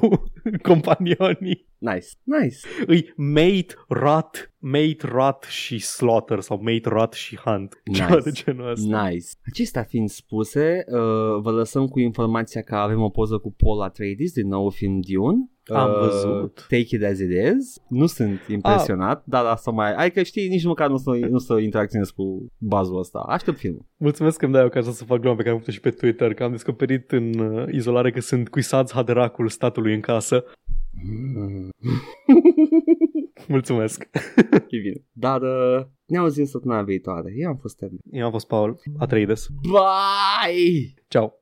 companionii. 0.61 1.69
Nice, 1.77 2.07
nice. 2.23 2.57
Îi 2.85 3.13
mate, 3.15 3.73
rot, 3.87 4.53
mate, 4.57 5.07
rot 5.07 5.43
și 5.43 5.79
slaughter 5.79 6.39
sau 6.39 6.61
mate, 6.61 6.89
rot 6.89 7.13
și 7.13 7.35
hunt. 7.35 7.81
Nice. 7.83 7.99
Ceva 7.99 8.19
de 8.19 8.31
genul 8.31 8.69
ăsta. 8.69 9.07
Nice. 9.07 9.27
Acestea 9.45 9.83
fiind 9.83 10.09
spuse, 10.09 10.83
uh, 10.87 11.41
vă 11.41 11.51
lăsăm 11.51 11.87
cu 11.87 11.99
informația 11.99 12.61
că 12.61 12.75
avem 12.75 13.01
o 13.01 13.09
poză 13.09 13.37
cu 13.37 13.53
Paul 13.53 13.81
Atreides 13.81 14.31
din 14.31 14.47
nou 14.47 14.69
film 14.69 14.99
Dune. 14.99 15.49
Am 15.73 15.89
Uh, 15.89 15.99
văzut. 15.99 16.65
Take 16.69 16.95
it 16.95 17.03
as 17.03 17.19
it 17.19 17.29
is. 17.29 17.81
Nu 17.87 18.05
sunt 18.05 18.39
impresionat, 18.49 19.23
dar 19.25 19.45
asta 19.45 19.71
mai... 19.71 19.93
Adică 19.93 20.23
știi, 20.23 20.47
nici 20.47 20.63
măcar 20.63 20.89
nu 20.89 20.97
să, 20.97 21.09
nu 21.29 21.37
să 21.37 21.57
interacționez 21.57 22.09
cu 22.09 22.45
bazul 22.57 22.99
ăsta. 22.99 23.19
Aștept 23.19 23.57
filmul. 23.57 23.85
Mulțumesc 23.97 24.37
că 24.37 24.45
îmi 24.45 24.53
dai 24.53 24.63
ocazia 24.65 24.91
să 24.91 25.03
fac 25.03 25.19
gluma 25.19 25.35
pe 25.35 25.41
care 25.41 25.53
am 25.53 25.59
făcut 25.59 25.73
și 25.73 25.79
pe 25.79 25.89
Twitter, 25.89 26.33
că 26.33 26.43
am 26.43 26.51
descoperit 26.51 27.11
în 27.11 27.39
uh, 27.39 27.67
izolare 27.71 28.11
că 28.11 28.19
sunt 28.19 28.49
cuisați 28.49 28.93
haderacul 28.93 29.49
statului 29.49 29.93
în 29.93 29.99
casă. 29.99 30.43
Mulțumesc! 33.47 34.09
E 34.67 34.77
bine. 34.81 35.05
Dar 35.11 35.41
uh, 35.41 35.85
ne 36.05 36.17
auzim 36.17 36.45
săptămâna 36.45 36.81
viitoare. 36.81 37.33
Eu 37.35 37.49
am 37.49 37.57
fost 37.57 37.77
Termin. 37.77 37.99
Eu 38.11 38.25
am 38.25 38.31
fost 38.31 38.47
Paul 38.47 38.79
Atreides. 38.97 39.47
Bye! 39.61 40.93
Ciao! 41.07 41.40